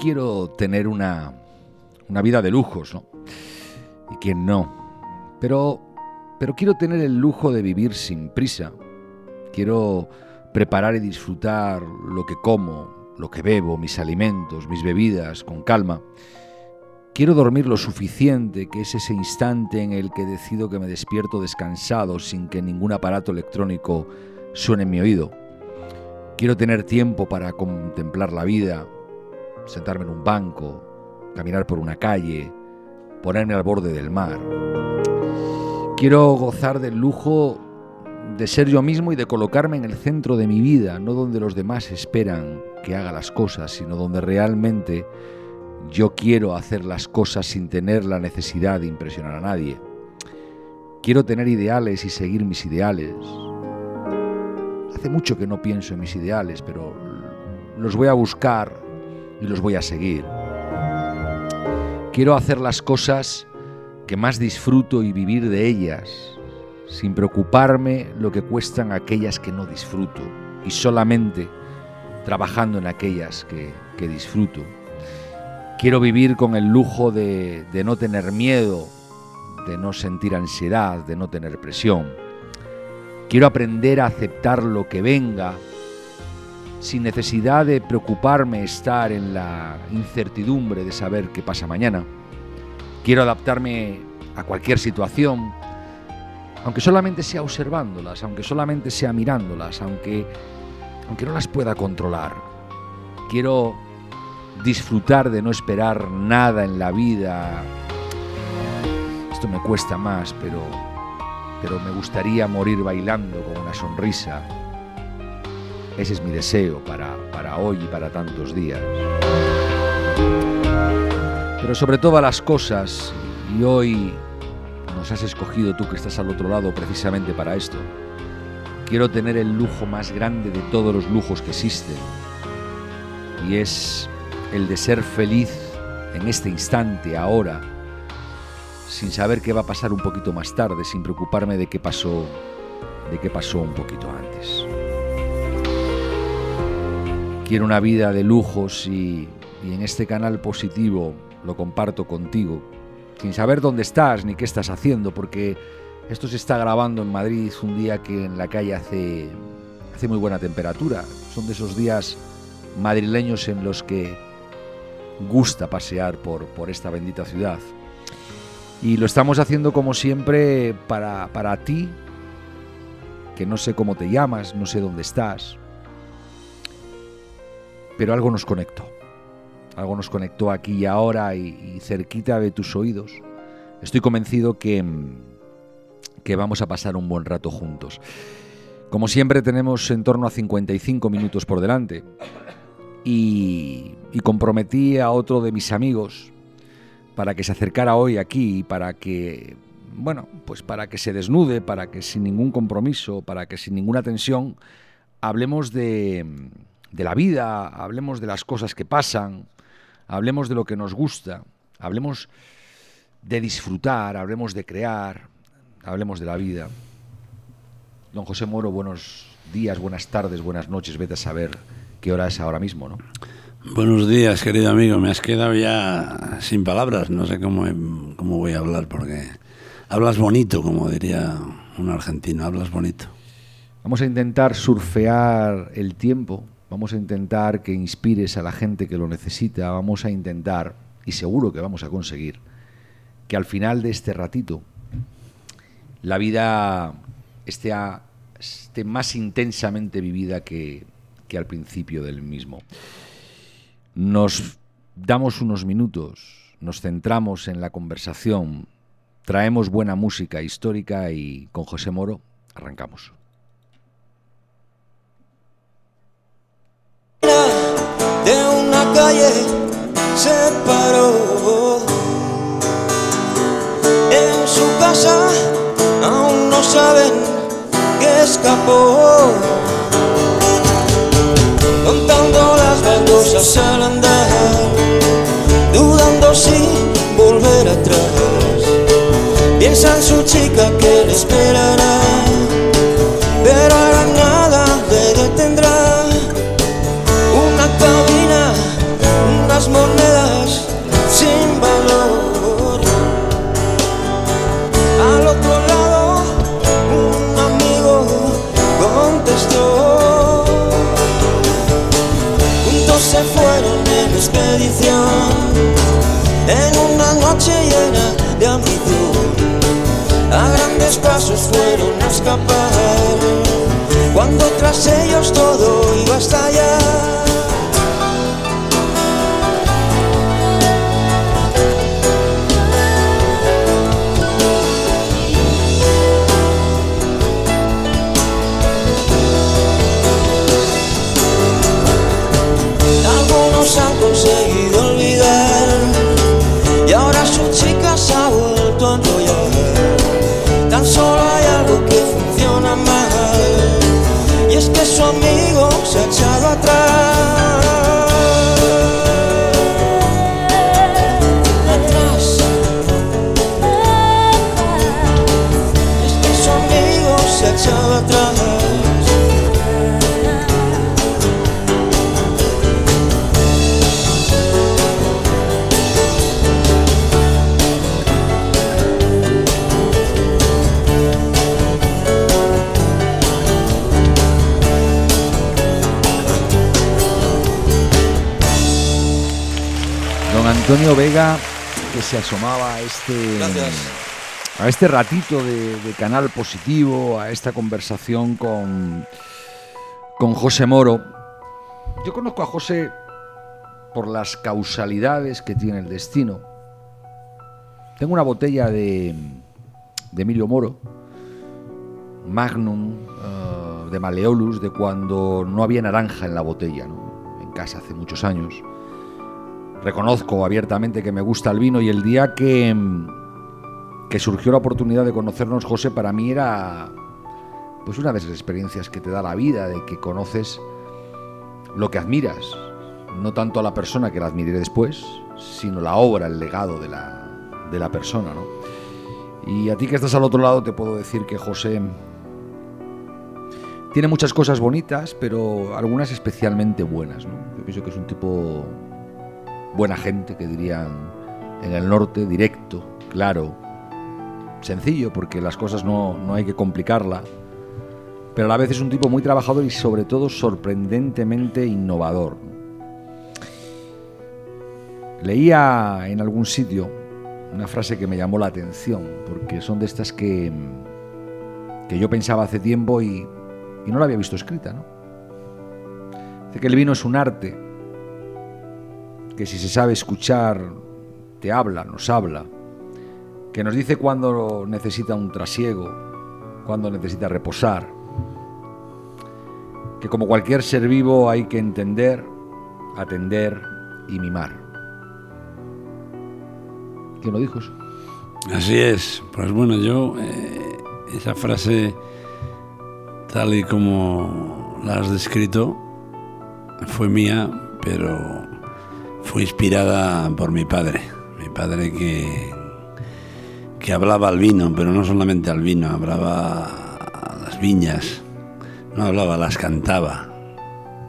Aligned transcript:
quiero 0.00 0.48
tener 0.50 0.88
una, 0.88 1.32
una 2.08 2.22
vida 2.22 2.40
de 2.40 2.50
lujos, 2.50 2.94
¿no? 2.94 3.04
Y 4.10 4.16
quién 4.16 4.46
no. 4.46 5.36
Pero, 5.40 5.80
pero 6.38 6.54
quiero 6.54 6.74
tener 6.74 7.00
el 7.00 7.16
lujo 7.16 7.52
de 7.52 7.62
vivir 7.62 7.94
sin 7.94 8.30
prisa. 8.30 8.72
Quiero 9.52 10.08
preparar 10.54 10.96
y 10.96 11.00
disfrutar 11.00 11.82
lo 11.82 12.24
que 12.24 12.34
como, 12.42 13.14
lo 13.18 13.30
que 13.30 13.42
bebo, 13.42 13.76
mis 13.76 13.98
alimentos, 13.98 14.66
mis 14.68 14.82
bebidas, 14.82 15.44
con 15.44 15.62
calma. 15.62 16.00
Quiero 17.12 17.34
dormir 17.34 17.66
lo 17.66 17.76
suficiente, 17.76 18.68
que 18.68 18.80
es 18.80 18.94
ese 18.94 19.12
instante 19.12 19.82
en 19.82 19.92
el 19.92 20.10
que 20.12 20.24
decido 20.24 20.70
que 20.70 20.78
me 20.78 20.86
despierto 20.86 21.40
descansado 21.40 22.18
sin 22.18 22.48
que 22.48 22.62
ningún 22.62 22.92
aparato 22.92 23.32
electrónico 23.32 24.08
suene 24.54 24.84
en 24.84 24.90
mi 24.90 25.00
oído. 25.00 25.30
Quiero 26.38 26.56
tener 26.56 26.84
tiempo 26.84 27.28
para 27.28 27.52
contemplar 27.52 28.32
la 28.32 28.44
vida, 28.44 28.86
sentarme 29.66 30.04
en 30.04 30.10
un 30.10 30.24
banco, 30.24 30.82
caminar 31.34 31.66
por 31.66 31.78
una 31.78 31.96
calle, 31.96 32.52
ponerme 33.22 33.54
al 33.54 33.62
borde 33.62 33.92
del 33.92 34.10
mar. 34.10 34.38
Quiero 35.96 36.32
gozar 36.32 36.80
del 36.80 36.96
lujo 36.96 37.58
de 38.36 38.46
ser 38.46 38.68
yo 38.68 38.82
mismo 38.82 39.12
y 39.12 39.16
de 39.16 39.26
colocarme 39.26 39.76
en 39.76 39.84
el 39.84 39.94
centro 39.94 40.36
de 40.36 40.46
mi 40.46 40.60
vida, 40.60 40.98
no 40.98 41.14
donde 41.14 41.40
los 41.40 41.54
demás 41.54 41.90
esperan 41.90 42.60
que 42.82 42.96
haga 42.96 43.12
las 43.12 43.30
cosas, 43.30 43.70
sino 43.70 43.96
donde 43.96 44.20
realmente 44.20 45.06
yo 45.90 46.14
quiero 46.14 46.54
hacer 46.54 46.84
las 46.84 47.08
cosas 47.08 47.46
sin 47.46 47.68
tener 47.68 48.04
la 48.04 48.18
necesidad 48.18 48.80
de 48.80 48.86
impresionar 48.86 49.34
a 49.34 49.40
nadie. 49.40 49.80
Quiero 51.02 51.24
tener 51.24 51.48
ideales 51.48 52.04
y 52.04 52.10
seguir 52.10 52.44
mis 52.44 52.64
ideales, 52.66 53.14
Hace 55.00 55.08
mucho 55.08 55.38
que 55.38 55.46
no 55.46 55.62
pienso 55.62 55.94
en 55.94 56.00
mis 56.00 56.14
ideales, 56.14 56.60
pero 56.60 56.92
los 57.78 57.96
voy 57.96 58.08
a 58.08 58.12
buscar 58.12 58.70
y 59.40 59.46
los 59.46 59.60
voy 59.60 59.74
a 59.74 59.82
seguir. 59.82 60.24
Quiero 62.12 62.34
hacer 62.34 62.58
las 62.58 62.82
cosas 62.82 63.46
que 64.06 64.16
más 64.16 64.38
disfruto 64.38 65.02
y 65.02 65.12
vivir 65.12 65.48
de 65.48 65.66
ellas, 65.66 66.38
sin 66.86 67.14
preocuparme 67.14 68.08
lo 68.18 68.32
que 68.32 68.42
cuestan 68.42 68.92
aquellas 68.92 69.38
que 69.38 69.52
no 69.52 69.66
disfruto 69.66 70.22
y 70.64 70.70
solamente 70.70 71.48
trabajando 72.24 72.78
en 72.78 72.86
aquellas 72.86 73.46
que, 73.46 73.72
disfruto. 74.08 74.62
Quiero 75.78 76.00
vivir 76.00 76.36
con 76.36 76.56
el 76.56 76.66
lujo 76.68 77.10
de 77.10 77.82
no 77.84 77.96
tener 77.96 78.32
miedo, 78.32 78.88
de 79.66 79.76
no 79.76 79.92
sentir 79.92 80.34
ansiedad, 80.34 81.04
de 81.04 81.16
no 81.16 81.28
tener 81.28 81.60
presión 81.60 82.06
Quiero 83.30 83.46
aprender 83.46 84.00
a 84.00 84.06
aceptar 84.06 84.60
lo 84.64 84.88
que 84.88 85.02
venga 85.02 85.54
sin 86.80 87.02
necesidad 87.02 87.66
de 87.66 87.80
preocuparme 87.80 88.64
estar 88.64 89.12
en 89.12 89.34
la 89.34 89.76
incertidumbre 89.92 90.84
de 90.84 90.90
saber 90.90 91.28
qué 91.28 91.42
pasa 91.42 91.66
mañana. 91.66 92.04
Quiero 93.04 93.22
adaptarme 93.22 94.00
a 94.34 94.42
cualquier 94.42 94.78
situación, 94.78 95.52
aunque 96.64 96.80
solamente 96.80 97.22
sea 97.22 97.42
observándolas, 97.42 98.24
aunque 98.24 98.42
solamente 98.42 98.90
sea 98.90 99.12
mirándolas, 99.12 99.80
aunque, 99.82 100.26
aunque 101.06 101.26
no 101.26 101.34
las 101.34 101.46
pueda 101.46 101.74
controlar. 101.74 102.34
Quiero 103.30 103.74
disfrutar 104.64 105.30
de 105.30 105.42
no 105.42 105.50
esperar 105.50 106.10
nada 106.10 106.64
en 106.64 106.78
la 106.78 106.90
vida. 106.90 107.62
Esto 109.30 109.46
me 109.46 109.60
cuesta 109.60 109.96
más, 109.96 110.34
pero 110.40 110.60
pero 111.60 111.78
me 111.80 111.90
gustaría 111.90 112.46
morir 112.46 112.82
bailando 112.82 113.42
con 113.44 113.58
una 113.58 113.74
sonrisa. 113.74 114.42
Ese 116.00 116.14
es 116.14 116.22
mi 116.22 116.30
deseo 116.30 116.82
para, 116.82 117.14
para 117.30 117.58
hoy 117.58 117.78
y 117.78 117.86
para 117.88 118.08
tantos 118.08 118.54
días. 118.54 118.80
Pero 121.60 121.74
sobre 121.74 121.98
todas 121.98 122.22
las 122.22 122.40
cosas, 122.40 123.12
y 123.54 123.62
hoy 123.64 124.14
nos 124.96 125.12
has 125.12 125.22
escogido 125.22 125.76
tú 125.76 125.86
que 125.86 125.96
estás 125.96 126.18
al 126.18 126.30
otro 126.30 126.48
lado 126.48 126.74
precisamente 126.74 127.34
para 127.34 127.54
esto, 127.54 127.76
quiero 128.86 129.10
tener 129.10 129.36
el 129.36 129.52
lujo 129.52 129.84
más 129.84 130.10
grande 130.10 130.50
de 130.50 130.60
todos 130.72 130.94
los 130.94 131.06
lujos 131.10 131.42
que 131.42 131.50
existen, 131.50 131.98
y 133.46 133.56
es 133.56 134.08
el 134.54 134.68
de 134.68 134.78
ser 134.78 135.02
feliz 135.02 135.50
en 136.14 136.26
este 136.28 136.48
instante, 136.48 137.18
ahora, 137.18 137.60
sin 138.88 139.12
saber 139.12 139.42
qué 139.42 139.52
va 139.52 139.60
a 139.60 139.66
pasar 139.66 139.92
un 139.92 140.00
poquito 140.00 140.32
más 140.32 140.54
tarde, 140.54 140.82
sin 140.82 141.02
preocuparme 141.02 141.58
de 141.58 141.66
qué 141.66 141.78
pasó, 141.78 142.24
de 143.10 143.20
qué 143.20 143.28
pasó 143.28 143.58
un 143.58 143.74
poquito 143.74 144.10
antes. 144.10 144.64
Quiero 147.50 147.64
una 147.64 147.80
vida 147.80 148.12
de 148.12 148.22
lujos 148.22 148.86
y, 148.86 149.28
en 149.64 149.82
este 149.82 150.06
canal 150.06 150.40
positivo 150.40 151.14
lo 151.44 151.56
comparto 151.56 152.06
contigo, 152.06 152.62
sin 153.20 153.34
saber 153.34 153.60
dónde 153.60 153.82
estás 153.82 154.24
ni 154.24 154.36
qué 154.36 154.44
estás 154.44 154.70
haciendo, 154.70 155.12
porque 155.12 155.56
esto 156.08 156.28
se 156.28 156.36
está 156.36 156.56
grabando 156.58 157.02
en 157.02 157.10
Madrid 157.10 157.50
un 157.64 157.76
día 157.76 158.04
que 158.04 158.26
en 158.26 158.38
la 158.38 158.46
calle 158.46 158.76
hace, 158.76 159.28
hace 159.92 160.06
muy 160.06 160.18
buena 160.18 160.38
temperatura. 160.38 161.02
Son 161.34 161.44
de 161.48 161.54
esos 161.54 161.76
días 161.76 162.16
madrileños 162.80 163.48
en 163.48 163.64
los 163.64 163.82
que 163.82 164.16
gusta 165.28 165.68
pasear 165.68 166.18
por, 166.18 166.46
por 166.46 166.70
esta 166.70 166.88
bendita 166.88 167.24
ciudad. 167.24 167.58
Y 168.80 168.96
lo 168.96 169.06
estamos 169.06 169.40
haciendo 169.40 169.72
como 169.72 169.92
siempre 169.92 170.72
para, 170.86 171.28
para 171.32 171.56
ti, 171.56 171.88
que 173.34 173.44
no 173.44 173.56
sé 173.56 173.74
cómo 173.74 173.96
te 173.96 174.08
llamas, 174.08 174.54
no 174.54 174.66
sé 174.66 174.80
dónde 174.80 175.02
estás, 175.02 175.58
pero 178.00 178.14
algo 178.14 178.30
nos 178.30 178.46
conectó. 178.46 178.88
Algo 179.76 179.94
nos 179.94 180.08
conectó 180.08 180.50
aquí 180.50 180.72
y 180.72 180.86
ahora 180.86 181.34
y, 181.34 181.78
cerquita 181.80 182.40
de 182.40 182.50
tus 182.50 182.74
oídos. 182.74 183.12
Estoy 183.82 184.00
convencido 184.00 184.58
que, 184.58 184.82
que 186.24 186.34
vamos 186.34 186.62
a 186.62 186.66
pasar 186.66 186.96
un 186.96 187.10
buen 187.10 187.26
rato 187.26 187.50
juntos. 187.50 188.00
Como 188.88 189.06
siempre 189.06 189.42
tenemos 189.42 189.90
en 189.90 190.02
torno 190.02 190.26
a 190.26 190.30
55 190.30 191.10
minutos 191.10 191.44
por 191.44 191.60
delante 191.60 192.02
y, 193.04 193.96
y 194.12 194.20
comprometí 194.20 194.96
a 194.96 195.10
otro 195.10 195.42
de 195.42 195.52
mis 195.52 195.70
amigos, 195.70 196.32
para 197.14 197.34
que 197.34 197.44
se 197.44 197.52
acercara 197.52 197.96
hoy 197.96 198.16
aquí, 198.16 198.62
para 198.62 198.94
que, 198.94 199.58
bueno, 199.94 200.26
pues 200.46 200.62
para 200.62 200.88
que 200.88 200.96
se 200.96 201.12
desnude, 201.12 201.60
para 201.60 201.90
que 201.90 202.00
sin 202.00 202.22
ningún 202.22 202.50
compromiso, 202.50 203.20
para 203.20 203.44
que 203.44 203.58
sin 203.58 203.74
ninguna 203.74 204.02
tensión, 204.02 204.56
hablemos 205.20 205.70
de, 205.70 206.24
de 206.92 207.04
la 207.04 207.14
vida, 207.14 207.68
hablemos 207.68 208.20
de 208.20 208.26
las 208.26 208.44
cosas 208.44 208.74
que 208.74 208.84
pasan, 208.84 209.46
hablemos 210.08 210.48
de 210.48 210.54
lo 210.54 210.64
que 210.64 210.76
nos 210.76 210.94
gusta, 210.94 211.42
hablemos 211.78 212.28
de 213.22 213.40
disfrutar, 213.40 214.16
hablemos 214.16 214.54
de 214.54 214.64
crear, 214.64 215.28
hablemos 215.84 216.20
de 216.20 216.26
la 216.26 216.36
vida. 216.36 216.68
Don 218.12 218.24
José 218.24 218.46
Moro, 218.46 218.70
buenos 218.70 219.26
días, 219.52 219.78
buenas 219.78 220.08
tardes, 220.08 220.40
buenas 220.40 220.68
noches, 220.68 220.98
vete 220.98 221.14
a 221.14 221.16
saber 221.16 221.50
qué 222.00 222.12
hora 222.12 222.26
es 222.26 222.40
ahora 222.40 222.58
mismo, 222.58 222.88
¿no? 222.88 222.98
Buenos 223.62 224.08
días, 224.08 224.42
querido 224.42 224.70
amigo. 224.70 224.98
Me 224.98 225.10
has 225.10 225.20
quedado 225.20 225.52
ya 225.52 226.38
sin 226.40 226.64
palabras. 226.64 227.10
No 227.10 227.26
sé 227.26 227.38
cómo, 227.38 227.66
cómo 228.16 228.38
voy 228.38 228.54
a 228.54 228.58
hablar 228.58 228.88
porque 228.88 229.28
hablas 229.90 230.16
bonito, 230.16 230.62
como 230.62 230.88
diría 230.88 231.36
un 231.76 231.90
argentino. 231.90 232.46
Hablas 232.46 232.70
bonito. 232.70 233.04
Vamos 233.84 234.00
a 234.00 234.06
intentar 234.06 234.54
surfear 234.54 235.72
el 235.74 235.94
tiempo. 235.94 236.42
Vamos 236.70 236.92
a 236.92 236.96
intentar 236.96 237.62
que 237.62 237.72
inspires 237.72 238.36
a 238.36 238.42
la 238.42 238.52
gente 238.52 238.86
que 238.86 238.96
lo 238.96 239.08
necesita. 239.08 239.70
Vamos 239.70 240.04
a 240.04 240.10
intentar, 240.10 240.76
y 241.04 241.12
seguro 241.12 241.52
que 241.52 241.60
vamos 241.60 241.82
a 241.82 241.90
conseguir, 241.90 242.38
que 243.26 243.36
al 243.36 243.44
final 243.44 243.82
de 243.82 243.90
este 243.90 244.12
ratito 244.12 244.62
la 246.02 246.16
vida 246.16 246.94
esté, 247.44 247.74
más 248.84 249.16
intensamente 249.16 250.00
vivida 250.00 250.42
que 250.42 250.86
al 251.36 251.46
principio 251.46 252.02
del 252.02 252.22
mismo. 252.22 252.62
Nos 253.94 254.58
damos 254.94 255.40
unos 255.40 255.64
minutos, 255.64 256.54
nos 256.60 256.80
centramos 256.80 257.48
en 257.48 257.60
la 257.60 257.70
conversación, 257.70 258.66
traemos 259.24 259.68
buena 259.68 259.96
música 259.96 260.42
histórica 260.42 261.10
y 261.10 261.48
con 261.52 261.64
José 261.64 261.90
Moro 261.90 262.20
arrancamos. 262.54 263.12
Una 268.80 268.94
calle 268.94 269.30
se 270.16 270.52
paró. 270.64 271.80
En 274.10 274.48
su 274.48 274.64
casa 274.78 275.14
aún 276.02 276.48
no 276.48 276.62
saben 276.62 277.12
que 278.00 278.22
escapó. 278.22 279.32
Contando 281.84 282.56
baldosas 282.82 283.56
al 283.58 283.82
andar, 283.82 284.28
dudando 285.74 286.34
si 286.34 286.66
volver 287.18 287.68
atrás. 287.68 288.62
Piensa 289.58 289.94
en 289.94 290.02
su 290.02 290.22
chica 290.22 290.70
que 290.78 291.04
le 291.06 291.12
esperará, 291.12 292.00
las 299.60 299.68
monedas 299.68 300.64
sin 301.10 301.60
valor. 301.60 302.80
Al 305.12 305.26
otro 305.26 305.54
lado, 305.68 306.22
un 306.96 307.38
amigo 307.38 308.06
contestó. 308.80 310.44
Juntos 312.64 313.02
se 313.02 313.22
fueron 313.34 313.86
en 313.98 314.14
expedición, 314.14 315.08
en 316.48 316.78
una 316.94 317.12
noche 317.14 317.52
llena 317.70 318.14
de 318.38 318.46
ambición. 318.46 319.12
A 320.32 320.48
grandes 320.52 320.96
pasos 320.96 321.40
fueron 321.52 322.00
a 322.02 322.06
escapar, 322.06 322.72
cuando 324.14 324.46
tras 324.58 324.86
ellos 324.86 325.30
todo 325.32 325.82
iba 326.02 326.14
a 326.14 326.18
estallar. 326.18 327.29
Antonio 390.70 390.94
Vega, 390.94 391.36
que 391.92 392.00
se 392.00 392.16
asomaba 392.18 392.74
a 392.74 392.80
este, 392.80 393.38
Gracias. 393.38 393.74
a 394.60 394.68
este 394.68 394.86
ratito 394.86 395.42
de, 395.42 395.80
de 395.80 395.92
canal 395.94 396.30
positivo, 396.30 397.18
a 397.18 397.30
esta 397.30 397.50
conversación 397.50 398.36
con, 398.36 399.04
con 400.16 400.32
José 400.32 400.66
Moro. 400.66 401.02
Yo 402.06 402.12
conozco 402.12 402.44
a 402.44 402.46
José 402.46 402.88
por 403.94 404.06
las 404.06 404.36
causalidades 404.36 405.42
que 405.42 405.56
tiene 405.56 405.80
el 405.80 405.88
destino. 405.88 406.38
Tengo 407.98 408.12
una 408.12 408.22
botella 408.22 408.68
de, 408.68 409.16
de 410.12 410.22
Emilio 410.22 410.46
Moro, 410.46 410.78
Magnum, 412.28 413.08
eh, 413.08 413.90
de 413.90 413.98
Maleolus, 413.98 414.62
de 414.62 414.70
cuando 414.70 415.44
no 415.44 415.64
había 415.64 415.82
naranja 415.82 416.26
en 416.26 416.36
la 416.36 416.42
botella, 416.42 416.86
¿no? 416.86 417.40
en 417.42 417.50
casa 417.50 417.78
hace 417.78 417.92
muchos 417.92 418.22
años. 418.22 418.62
Reconozco 419.82 420.44
abiertamente 420.44 421.02
que 421.02 421.10
me 421.10 421.22
gusta 421.22 421.50
el 421.50 421.58
vino 421.58 421.80
y 421.80 421.88
el 421.88 422.02
día 422.02 422.34
que, 422.34 422.76
que 424.10 424.18
surgió 424.18 424.52
la 424.52 424.58
oportunidad 424.58 425.06
de 425.06 425.12
conocernos, 425.12 425.64
José, 425.64 425.90
para 425.90 426.12
mí 426.12 426.30
era 426.30 426.90
pues 427.86 427.98
una 427.98 428.12
de 428.12 428.18
esas 428.18 428.30
experiencias 428.30 428.90
que 428.90 429.00
te 429.00 429.10
da 429.10 429.22
la 429.22 429.34
vida, 429.34 429.68
de 429.68 429.82
que 429.86 429.98
conoces 429.98 430.60
lo 431.74 431.90
que 431.90 431.98
admiras, 431.98 432.56
no 433.22 433.32
tanto 433.32 433.60
a 433.60 433.62
la 433.62 433.72
persona 433.72 434.10
que 434.10 434.20
la 434.20 434.26
admiré 434.26 434.52
después, 434.52 435.04
sino 435.38 435.80
la 435.80 435.96
obra, 435.96 436.26
el 436.26 436.38
legado 436.38 436.78
de 436.78 436.88
la, 436.88 437.30
de 437.70 437.78
la 437.78 437.90
persona. 437.90 438.34
¿no? 438.34 438.42
Y 439.50 439.70
a 439.70 439.76
ti 439.76 439.86
que 439.86 439.94
estás 439.94 440.14
al 440.14 440.24
otro 440.24 440.42
lado 440.42 440.62
te 440.62 440.72
puedo 440.72 440.96
decir 440.96 441.24
que 441.24 441.38
José 441.38 441.80
tiene 443.94 444.08
muchas 444.08 444.34
cosas 444.34 444.60
bonitas, 444.60 445.14
pero 445.18 445.76
algunas 445.76 446.12
especialmente 446.12 446.82
buenas. 446.82 447.24
¿no? 447.24 447.32
Yo 447.56 447.64
pienso 447.64 447.82
que 447.82 447.90
es 447.90 447.96
un 447.96 448.06
tipo 448.06 448.64
buena 449.76 449.96
gente, 449.96 450.36
que 450.36 450.46
dirían 450.46 450.88
en 451.62 451.72
el 451.72 451.88
norte, 451.88 452.26
directo, 452.26 452.84
claro, 453.10 453.54
sencillo, 454.60 455.12
porque 455.12 455.40
las 455.40 455.56
cosas 455.56 455.84
no, 455.84 456.16
no 456.16 456.34
hay 456.34 456.44
que 456.44 456.54
complicarla, 456.54 457.22
pero 458.34 458.46
a 458.46 458.48
la 458.48 458.56
vez 458.56 458.70
es 458.70 458.80
un 458.80 458.90
tipo 458.90 459.08
muy 459.08 459.22
trabajador 459.22 459.64
y 459.64 459.70
sobre 459.70 460.04
todo 460.04 460.28
sorprendentemente 460.28 461.66
innovador. 461.66 462.36
Leía 465.22 466.04
en 466.06 466.20
algún 466.20 466.46
sitio 466.46 466.88
una 467.52 467.66
frase 467.66 467.98
que 467.98 468.06
me 468.06 468.16
llamó 468.16 468.38
la 468.38 468.46
atención, 468.46 469.02
porque 469.26 469.60
son 469.60 469.78
de 469.78 469.86
estas 469.86 470.12
que, 470.12 470.50
que 471.88 471.98
yo 471.98 472.08
pensaba 472.08 472.44
hace 472.44 472.60
tiempo 472.60 473.02
y, 473.02 473.26
y 473.86 473.90
no 473.90 473.98
la 473.98 474.04
había 474.04 474.16
visto 474.16 474.36
escrita. 474.36 474.72
¿no? 474.72 474.84
Dice 476.46 476.60
que 476.60 476.66
el 476.68 476.76
vino 476.76 476.92
es 476.92 477.04
un 477.04 477.16
arte, 477.16 477.56
que 479.40 479.46
si 479.46 479.58
se 479.58 479.70
sabe 479.70 479.94
escuchar, 479.94 480.70
te 481.40 481.50
habla, 481.50 481.82
nos 481.82 482.10
habla, 482.10 482.44
que 483.54 483.64
nos 483.64 483.74
dice 483.74 483.96
cuando 483.96 484.66
necesita 484.68 485.14
un 485.14 485.32
trasiego, 485.32 485.90
cuando 486.66 486.90
necesita 486.90 487.26
reposar, 487.26 487.88
que 489.98 490.10
como 490.10 490.26
cualquier 490.26 490.62
ser 490.62 490.86
vivo 490.86 491.30
hay 491.30 491.46
que 491.46 491.56
entender, 491.56 492.22
atender 492.98 493.62
y 494.08 494.18
mimar. 494.18 494.52
¿Quién 497.22 497.32
lo 497.32 497.40
dijo 497.40 497.60
eso? 497.60 497.72
Así 498.54 498.78
es. 498.78 499.22
Pues 499.32 499.50
bueno, 499.52 499.74
yo 499.76 500.16
eh, 500.18 500.76
esa 501.14 501.34
frase, 501.34 501.94
tal 503.32 503.54
y 503.54 503.62
como 503.64 504.78
la 504.84 504.96
has 504.96 505.10
descrito, 505.10 505.78
fue 506.88 507.08
mía, 507.08 507.50
pero 507.80 508.49
fue 509.22 509.42
inspirada 509.42 510.28
por 510.36 510.50
mi 510.50 510.64
padre. 510.64 511.00
Mi 511.38 511.48
padre 511.48 511.92
que, 511.92 512.50
que 513.78 513.92
hablaba 513.92 514.28
al 514.28 514.38
vino, 514.38 514.72
pero 514.74 514.92
no 514.92 515.04
solamente 515.04 515.50
al 515.50 515.60
vino, 515.60 515.90
hablaba 515.90 516.66
a 516.66 517.36
las 517.44 517.60
viñas. 517.60 518.22
No 518.96 519.04
hablaba, 519.04 519.36
las 519.36 519.56
cantaba, 519.56 520.28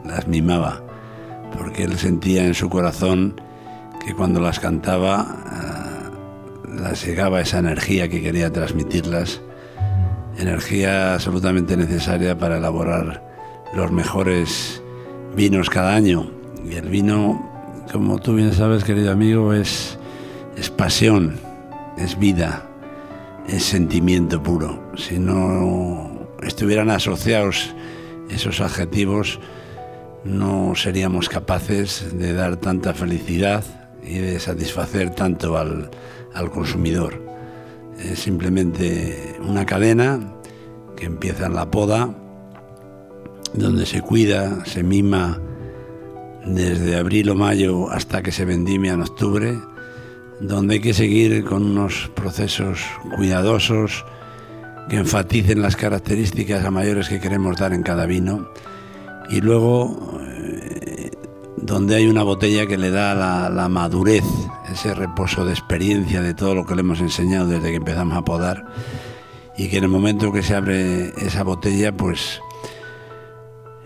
las 0.04 0.28
mimaba, 0.28 0.82
porque 1.56 1.84
él 1.84 1.98
sentía 1.98 2.44
en 2.44 2.54
su 2.54 2.70
corazón 2.70 3.40
que 4.04 4.14
cuando 4.14 4.40
las 4.40 4.60
cantaba 4.60 5.36
eh, 5.52 6.78
las 6.80 7.04
llegaba 7.04 7.40
esa 7.40 7.58
energía 7.58 8.08
que 8.08 8.22
quería 8.22 8.52
transmitirlas, 8.52 9.40
energía 10.38 11.14
absolutamente 11.14 11.76
necesaria 11.76 12.38
para 12.38 12.58
elaborar 12.58 13.22
los 13.74 13.90
mejores 13.90 14.82
vinos 15.34 15.70
cada 15.70 15.94
año. 15.94 16.30
Y 16.64 16.74
el 16.74 16.88
vino, 16.88 17.51
como 17.90 18.18
tú 18.18 18.34
bien 18.34 18.52
sabes, 18.52 18.84
querido 18.84 19.10
amigo, 19.12 19.52
es, 19.52 19.98
es 20.56 20.70
pasión, 20.70 21.36
es 21.98 22.18
vida, 22.18 22.64
es 23.48 23.64
sentimiento 23.64 24.42
puro. 24.42 24.92
Si 24.96 25.18
no 25.18 26.28
estuvieran 26.42 26.90
asociados 26.90 27.74
esos 28.30 28.60
adjetivos, 28.60 29.40
no 30.24 30.74
seríamos 30.74 31.28
capaces 31.28 32.16
de 32.18 32.32
dar 32.32 32.56
tanta 32.56 32.94
felicidad 32.94 33.64
y 34.04 34.18
de 34.18 34.38
satisfacer 34.38 35.10
tanto 35.10 35.56
al, 35.56 35.90
al 36.34 36.50
consumidor. 36.50 37.20
Es 37.98 38.20
simplemente 38.20 39.36
una 39.46 39.66
cadena 39.66 40.20
que 40.96 41.06
empieza 41.06 41.46
en 41.46 41.54
la 41.54 41.70
poda, 41.70 42.14
donde 43.54 43.86
se 43.86 44.00
cuida, 44.00 44.64
se 44.64 44.82
mima 44.82 45.40
desde 46.44 46.96
abril 46.96 47.30
o 47.30 47.34
mayo 47.34 47.90
hasta 47.90 48.22
que 48.22 48.32
se 48.32 48.44
vendimia 48.44 48.92
en 48.92 49.02
octubre, 49.02 49.58
donde 50.40 50.74
hay 50.74 50.80
que 50.80 50.94
seguir 50.94 51.44
con 51.44 51.64
unos 51.64 52.10
procesos 52.14 52.80
cuidadosos 53.16 54.04
que 54.88 54.96
enfaticen 54.96 55.62
las 55.62 55.76
características 55.76 56.64
a 56.64 56.70
mayores 56.70 57.08
que 57.08 57.20
queremos 57.20 57.56
dar 57.56 57.72
en 57.72 57.82
cada 57.82 58.06
vino. 58.06 58.48
Y 59.30 59.40
luego 59.40 60.18
eh, 60.20 61.10
donde 61.56 61.94
hay 61.94 62.06
una 62.06 62.24
botella 62.24 62.66
que 62.66 62.76
le 62.76 62.90
da 62.90 63.14
la, 63.14 63.48
la, 63.48 63.68
madurez, 63.68 64.24
ese 64.70 64.94
reposo 64.94 65.44
de 65.44 65.52
experiencia 65.52 66.20
de 66.20 66.34
todo 66.34 66.54
lo 66.54 66.66
que 66.66 66.74
le 66.74 66.80
hemos 66.80 67.00
enseñado 67.00 67.46
desde 67.46 67.70
que 67.70 67.76
empezamos 67.76 68.16
a 68.16 68.22
podar. 68.22 68.64
Y 69.56 69.68
que 69.68 69.78
en 69.78 69.84
el 69.84 69.90
momento 69.90 70.32
que 70.32 70.42
se 70.42 70.54
abre 70.54 71.12
esa 71.24 71.44
botella 71.44 71.92
pues 71.92 72.40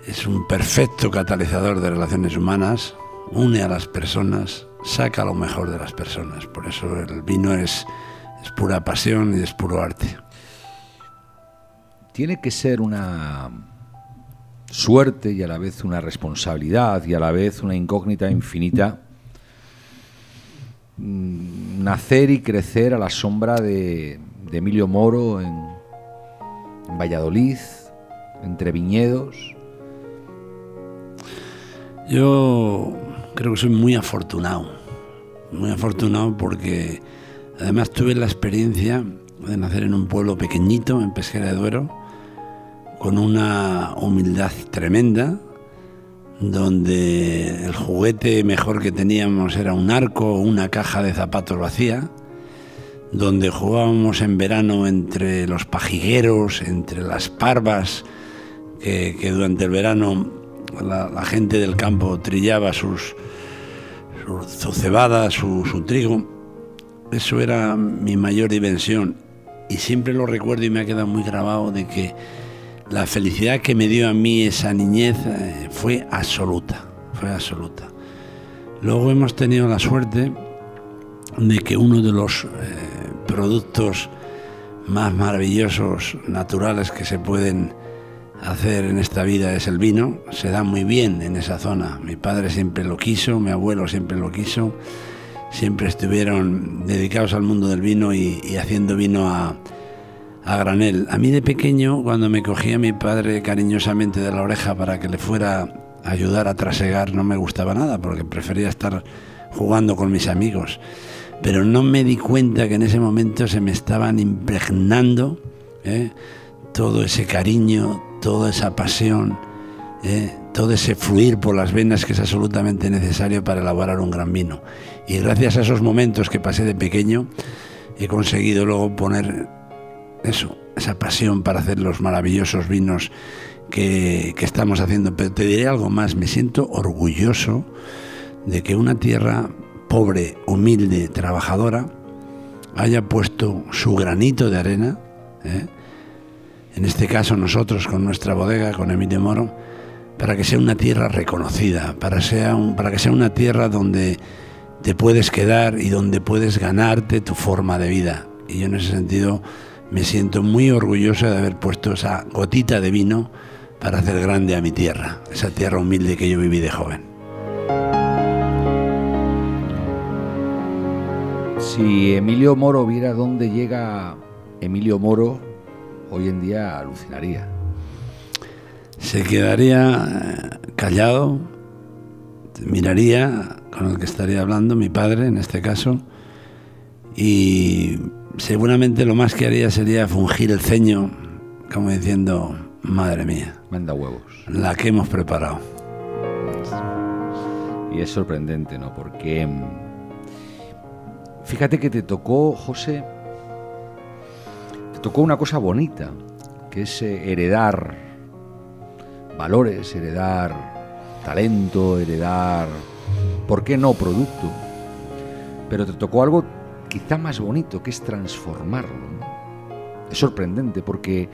es 0.07 0.25
un 0.27 0.47
perfecto 0.47 1.11
catalizador 1.11 1.81
de 1.81 1.91
relaciones 1.91 2.37
humanas, 2.37 2.95
une 3.33 3.63
a 3.63 3.69
las 3.69 3.89
personas, 3.89 4.67
saca 4.85 5.25
lo 5.25 5.35
mejor 5.35 5.69
de 5.69 5.79
las 5.79 5.93
personas. 5.93 6.47
Por 6.47 6.67
eso 6.67 6.87
el 7.01 7.23
vino 7.23 7.53
es, 7.53 7.85
pura 8.57 8.85
pasión 8.85 9.37
y 9.37 9.43
es 9.43 9.53
puro 9.53 9.83
arte. 9.83 10.17
Tiene 12.13 12.41
que 12.41 12.53
ser 12.53 12.81
una, 12.81 13.51
suerte 14.71 15.33
y 15.33 15.43
a 15.43 15.49
la 15.49 15.59
vez 15.59 15.83
una 15.83 16.01
responsabilidad 16.01 17.05
y 17.05 17.15
a 17.15 17.21
la 17.21 17.33
vez 17.33 17.63
una 17.63 17.75
incógnita 17.75 18.31
infinita. 18.31 19.01
Mm, 20.99 21.83
nacer 21.83 22.31
y 22.31 22.43
crecer 22.43 22.95
a 22.95 22.99
la 22.99 23.11
sombra 23.11 23.57
de, 23.57 24.21
Emilio 24.53 24.87
Moro 24.87 25.41
en, 25.41 25.69
en 26.89 26.97
Valladolid, 26.97 27.59
entre 28.45 28.71
viñedos. 28.71 29.56
Yo 32.09 32.97
creo 33.35 33.53
que 33.53 33.61
soy 33.61 33.71
muy 33.71 33.97
afortunado, 33.97 34.71
muy 35.51 35.71
afortunado 35.71 36.37
porque 36.37 37.03
además 37.59 37.91
tuve 37.91 38.15
la 38.15 38.27
experiencia 38.27 39.05
de 39.45 39.57
nacer 39.57 39.83
en 39.83 39.93
un 39.93 40.07
pueblo 40.07 40.39
pequeñito, 40.39 41.03
en 41.03 41.13
Pesquera 41.13 41.47
de 41.47 41.55
Duero, 41.55 41.91
con 43.01 43.19
una 43.19 43.95
humildad 43.97 44.53
tremenda, 44.71 45.41
donde 46.39 47.65
el 47.65 47.75
juguete 47.75 48.45
mejor 48.45 48.81
que 48.81 48.93
teníamos 48.93 49.57
era 49.57 49.75
un 49.75 49.91
arco 49.91 50.35
o 50.35 50.39
una 50.39 50.69
caja 50.69 51.03
de 51.03 51.13
zapatos 51.13 51.59
vacía, 51.59 52.09
donde 53.11 53.51
jugábamos 53.51 54.21
en 54.21 54.39
verano 54.39 54.87
entre 54.87 55.49
los 55.49 55.65
pajigueros, 55.65 56.63
entre 56.63 57.03
las 57.03 57.29
parvas, 57.31 58.05
que, 58.81 59.31
durante 59.33 59.65
el 59.65 59.71
verano 59.71 60.46
la, 60.83 61.25
gente 61.25 61.59
del 61.59 61.77
campo 61.77 62.19
trillaba 62.21 62.73
sus, 62.73 63.15
su, 64.59 64.73
cebada, 64.73 65.31
su, 65.31 65.65
su 65.65 65.83
trigo. 65.83 66.25
Eso 67.13 67.41
era 67.41 67.77
mi 67.77 68.17
mayor 68.17 68.51
dimensión 68.51 69.17
y 69.69 69.77
siempre 69.77 70.13
lo 70.13 70.27
recuerdo 70.27 70.65
y 70.65 70.71
me 70.71 70.81
ha 70.81 70.85
quedado 70.85 71.07
muy 71.07 71.23
grabado 71.23 71.71
de 71.71 71.87
que 71.87 72.15
la 72.91 73.07
felicidad 73.07 73.61
que 73.61 73.75
me 73.75 73.89
dio 73.89 74.09
a 74.09 74.15
mí 74.15 74.43
esa 74.43 74.73
niñez 74.73 75.17
eh, 75.27 75.69
fue 75.71 76.07
absoluta, 76.11 76.85
fue 77.15 77.33
absoluta. 77.33 77.89
Luego 78.83 79.11
hemos 79.11 79.35
tenido 79.35 79.67
la 79.69 79.79
suerte 79.79 80.33
de 81.37 81.59
que 81.59 81.77
uno 81.77 82.01
de 82.01 82.13
los 82.13 82.45
eh, 82.45 82.49
productos 83.27 84.09
más 84.87 85.13
maravillosos, 85.13 86.17
naturales 86.29 86.91
que 86.93 87.05
se 87.05 87.19
pueden 87.19 87.75
hacer 88.47 88.85
en 88.85 88.99
esta 88.99 89.23
vida 89.23 89.55
es 89.55 89.67
el 89.69 89.79
vino. 89.79 90.19
Se 90.31 90.51
da 90.51 90.63
muy 90.63 90.85
bien 90.85 91.23
en 91.23 91.37
esa 91.37 91.59
zona. 91.59 92.01
Mi 92.03 92.17
padre 92.17 92.51
siempre 92.51 92.85
lo 92.85 92.97
quiso, 92.97 93.41
mi 93.41 93.51
abuelo 93.51 93.89
siempre 93.89 94.17
lo 94.17 94.31
quiso. 94.33 94.75
Siempre 95.51 95.89
estuvieron 95.89 96.87
dedicados 96.87 97.33
al 97.35 97.43
mundo 97.43 97.69
del 97.69 97.81
vino 97.81 98.13
y 98.13 98.57
haciendo 98.57 98.97
vino 98.97 99.29
a, 99.29 99.57
a 100.47 100.57
granel. 100.57 101.07
A 101.11 101.19
mí 101.19 101.31
de 101.31 101.43
pequeño, 101.43 102.03
cuando 102.03 102.31
me 102.31 102.43
cogía 102.43 102.79
mi 102.79 102.93
padre 102.93 103.43
cariñosamente 103.43 104.21
de 104.21 104.31
la 104.31 104.43
oreja 104.43 104.75
para 104.77 105.01
que 105.01 105.09
le 105.09 105.19
fuera 105.19 105.63
a 106.05 106.11
ayudar 106.11 106.47
a 106.47 106.55
trasegar, 106.55 107.13
no 107.13 107.25
me 107.25 107.37
gustaba 107.37 107.75
nada, 107.75 107.99
porque 107.99 108.25
prefería 108.25 108.69
estar 108.69 109.03
jugando 109.51 109.97
con 109.97 110.13
mis 110.13 110.29
amigos. 110.29 110.79
Pero 111.43 111.65
no 111.65 111.83
me 111.83 112.05
di 112.05 112.17
cuenta 112.17 112.69
que 112.69 112.77
en 112.77 112.83
ese 112.83 113.01
momento 113.01 113.49
se 113.49 113.61
me 113.61 113.73
estaban 113.73 114.21
impregnando 114.21 115.41
¿eh? 115.85 116.13
todo 116.73 117.03
ese 117.03 117.27
cariño, 117.27 118.03
toda 118.21 118.51
esa 118.51 118.75
pasión, 118.77 119.39
¿eh? 120.03 120.35
todo 120.53 120.73
ese 120.73 120.95
fluir 120.95 121.39
por 121.39 121.55
las 121.55 121.73
venas 121.73 122.05
que 122.05 122.13
es 122.13 122.21
absolutamente 122.21 122.91
necesario 122.91 123.45
para 123.45 123.61
elaborar 123.61 124.01
un 124.01 124.11
gran 124.11 124.33
vino. 124.33 124.63
Y 125.07 125.19
gracias 125.19 125.57
a 125.57 125.61
esos 125.61 125.83
momentos 125.83 126.31
que 126.31 126.41
pasé 126.41 126.65
de 126.65 126.75
pequeño, 126.75 127.27
he 127.99 128.09
conseguido 128.09 128.65
luego 128.65 128.95
poner 128.97 129.49
eso, 130.25 130.57
esa 130.77 130.99
pasión 130.99 131.43
para 131.43 131.61
hacer 131.61 131.79
los 131.79 132.01
maravillosos 132.01 132.69
vinos 132.69 133.11
que, 133.71 134.35
estamos 134.41 134.81
haciendo. 134.81 135.17
Pero 135.17 135.33
te 135.33 135.45
diré 135.45 135.67
algo 135.67 135.91
más, 135.91 136.15
me 136.15 136.27
siento 136.27 136.69
orgulloso 136.69 137.65
de 138.47 138.63
que 138.63 138.77
una 138.77 138.99
tierra 138.99 139.51
pobre, 139.89 140.37
humilde, 140.47 141.09
trabajadora, 141.09 141.89
haya 142.77 143.03
puesto 143.09 143.65
su 143.73 143.95
granito 143.95 144.51
de 144.51 144.59
arena, 144.59 144.99
¿eh? 145.45 145.67
En 146.77 146.85
este 146.85 147.09
caso 147.09 147.37
nosotros 147.37 147.87
con 147.87 148.05
nuestra 148.05 148.35
bodega, 148.35 148.73
con 148.73 148.91
Emilio 148.91 149.19
Moro, 149.19 149.51
para 150.19 150.37
que 150.37 150.45
sea 150.45 150.59
una 150.59 150.77
tierra 150.77 151.09
reconocida, 151.09 151.97
para, 151.99 152.21
sea 152.21 152.57
para 152.77 152.91
que 152.91 152.99
sea 152.99 153.13
una 153.13 153.33
tierra 153.33 153.71
donde 153.71 154.19
te 154.83 154.95
puedes 154.95 155.31
quedar 155.31 155.81
y 155.81 155.89
donde 155.89 156.21
puedes 156.21 156.59
ganarte 156.59 157.23
tu 157.23 157.35
forma 157.35 157.79
de 157.79 157.89
vida. 157.89 158.27
Y 158.47 158.59
yo 158.61 158.67
en 158.67 158.75
ese 158.75 158.91
sentido 158.91 159.43
me 159.91 160.05
siento 160.05 160.43
muy 160.43 160.71
orgulloso 160.71 161.31
de 161.31 161.39
haber 161.39 161.59
puesto 161.59 161.95
esa 161.95 162.27
gotita 162.31 162.81
de 162.81 162.91
vino 162.91 163.31
para 163.81 163.99
hacer 163.99 164.21
grande 164.21 164.55
a 164.55 164.61
mi 164.61 164.71
tierra, 164.71 165.21
esa 165.33 165.49
tierra 165.49 165.79
humilde 165.79 166.17
que 166.17 166.29
yo 166.29 166.39
viví 166.39 166.61
de 166.61 166.71
joven. 166.71 167.03
Si 171.59 172.15
Emilio 172.15 172.55
Moro 172.55 172.87
viera 172.87 173.15
dónde 173.15 173.51
llega 173.51 174.17
Emilio 174.61 174.99
Moro, 174.99 175.41
hoy 176.11 176.29
en 176.29 176.41
día 176.41 176.79
alucinaría. 176.79 177.49
Se 178.99 179.23
quedaría 179.23 180.09
eh, 180.09 180.59
callado, 180.75 181.39
miraría 182.65 183.57
con 183.71 183.91
el 183.91 183.99
que 183.99 184.05
estaría 184.05 184.41
hablando, 184.41 184.75
mi 184.75 184.89
padre 184.89 185.27
en 185.27 185.37
este 185.37 185.61
caso, 185.61 186.01
y 187.15 187.99
seguramente 188.39 189.05
lo 189.05 189.15
más 189.15 189.35
que 189.35 189.47
haría 189.47 189.71
sería 189.71 190.09
fungir 190.09 190.51
el 190.51 190.61
ceño, 190.61 191.11
como 191.73 191.91
diciendo, 191.91 192.57
madre 192.83 193.25
mía. 193.25 193.55
Manda 193.71 193.95
huevos. 193.95 194.23
La 194.49 194.75
que 194.75 194.89
hemos 194.89 195.09
preparado. 195.09 195.59
Y 197.93 198.01
es 198.01 198.11
sorprendente, 198.11 198.79
¿no? 198.79 198.95
Porque 198.95 199.47
mm, 199.47 199.65
fíjate 201.45 201.79
que 201.79 201.91
te 201.91 202.03
tocó, 202.03 202.53
José, 202.53 203.05
tocó 205.07 205.21
una 205.21 205.37
cosa 205.37 205.59
bonita, 205.59 206.11
que 206.69 206.83
es 206.83 207.01
eh, 207.01 207.31
heredar 207.31 207.95
valores, 209.39 209.95
heredar 209.95 210.53
talento, 211.25 212.01
heredar, 212.01 212.67
¿por 213.47 213.63
qué 213.63 213.79
no 213.79 213.93
producto? 213.93 214.51
Pero 215.71 215.87
te 215.87 215.93
tocó 215.93 216.25
algo 216.25 216.45
quizá 216.89 217.19
más 217.19 217.39
bonito, 217.39 217.85
que 217.85 217.91
es 217.91 218.01
transformarlo. 218.01 219.07
Es 220.11 220.19
sorprendente 220.19 220.83
porque 220.83 221.29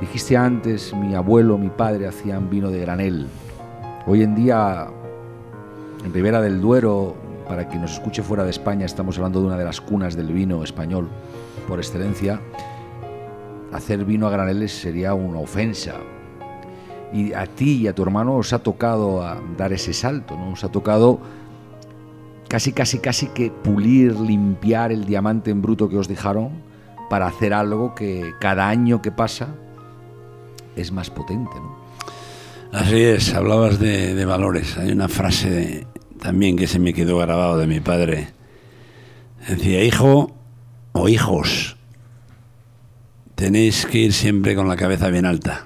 dijiste 0.00 0.36
antes, 0.36 0.92
mi 0.92 1.14
abuelo, 1.14 1.58
mi 1.58 1.70
padre 1.70 2.08
hacían 2.08 2.50
vino 2.50 2.72
de 2.72 2.80
granel. 2.80 3.28
Hoy 4.04 4.24
en 4.24 4.34
día, 4.34 4.88
en 6.04 6.12
Ribera 6.12 6.40
del 6.40 6.60
Duero, 6.60 7.14
para 7.46 7.68
quien 7.68 7.82
nos 7.82 7.92
escuche 7.92 8.24
fuera 8.24 8.42
de 8.42 8.50
España, 8.50 8.84
estamos 8.84 9.16
hablando 9.16 9.40
de 9.40 9.46
una 9.46 9.56
de 9.56 9.64
las 9.64 9.80
cunas 9.80 10.16
del 10.16 10.32
vino 10.32 10.64
español 10.64 11.08
por 11.68 11.78
excelencia. 11.78 12.40
Hacer 13.72 14.04
vino 14.04 14.26
a 14.26 14.30
graneles 14.30 14.72
sería 14.72 15.14
una 15.14 15.38
ofensa. 15.38 15.94
Y 17.12 17.32
a 17.32 17.46
ti 17.46 17.78
y 17.78 17.88
a 17.88 17.94
tu 17.94 18.02
hermano 18.02 18.36
os 18.36 18.52
ha 18.52 18.60
tocado 18.60 19.24
dar 19.56 19.72
ese 19.72 19.92
salto, 19.92 20.36
¿no? 20.36 20.52
Os 20.52 20.64
ha 20.64 20.70
tocado 20.70 21.20
casi, 22.48 22.72
casi, 22.72 22.98
casi 22.98 23.26
que 23.28 23.50
pulir, 23.50 24.18
limpiar 24.18 24.92
el 24.92 25.04
diamante 25.04 25.50
en 25.50 25.62
bruto 25.62 25.88
que 25.88 25.96
os 25.96 26.08
dejaron 26.08 26.50
para 27.08 27.26
hacer 27.26 27.52
algo 27.52 27.94
que 27.94 28.32
cada 28.40 28.68
año 28.68 29.02
que 29.02 29.10
pasa 29.10 29.48
es 30.76 30.92
más 30.92 31.10
potente. 31.10 31.54
¿no? 31.56 31.80
Así 32.72 33.02
es, 33.02 33.34
hablabas 33.34 33.78
de, 33.80 34.24
valores. 34.24 34.78
Hay 34.78 34.92
una 34.92 35.08
frase 35.08 35.86
también 36.20 36.56
que 36.56 36.66
se 36.68 36.78
me 36.78 36.94
quedó 36.94 37.18
grabado 37.18 37.58
de 37.58 37.66
mi 37.66 37.80
padre. 37.80 38.28
Decía, 39.48 39.82
hijo 39.82 40.32
o 40.92 41.08
hijos, 41.08 41.76
tenéis 43.40 43.86
que 43.86 43.96
ir 43.96 44.12
siempre 44.12 44.54
con 44.54 44.68
la 44.68 44.76
cabeza 44.76 45.08
bien 45.08 45.24
alta. 45.24 45.64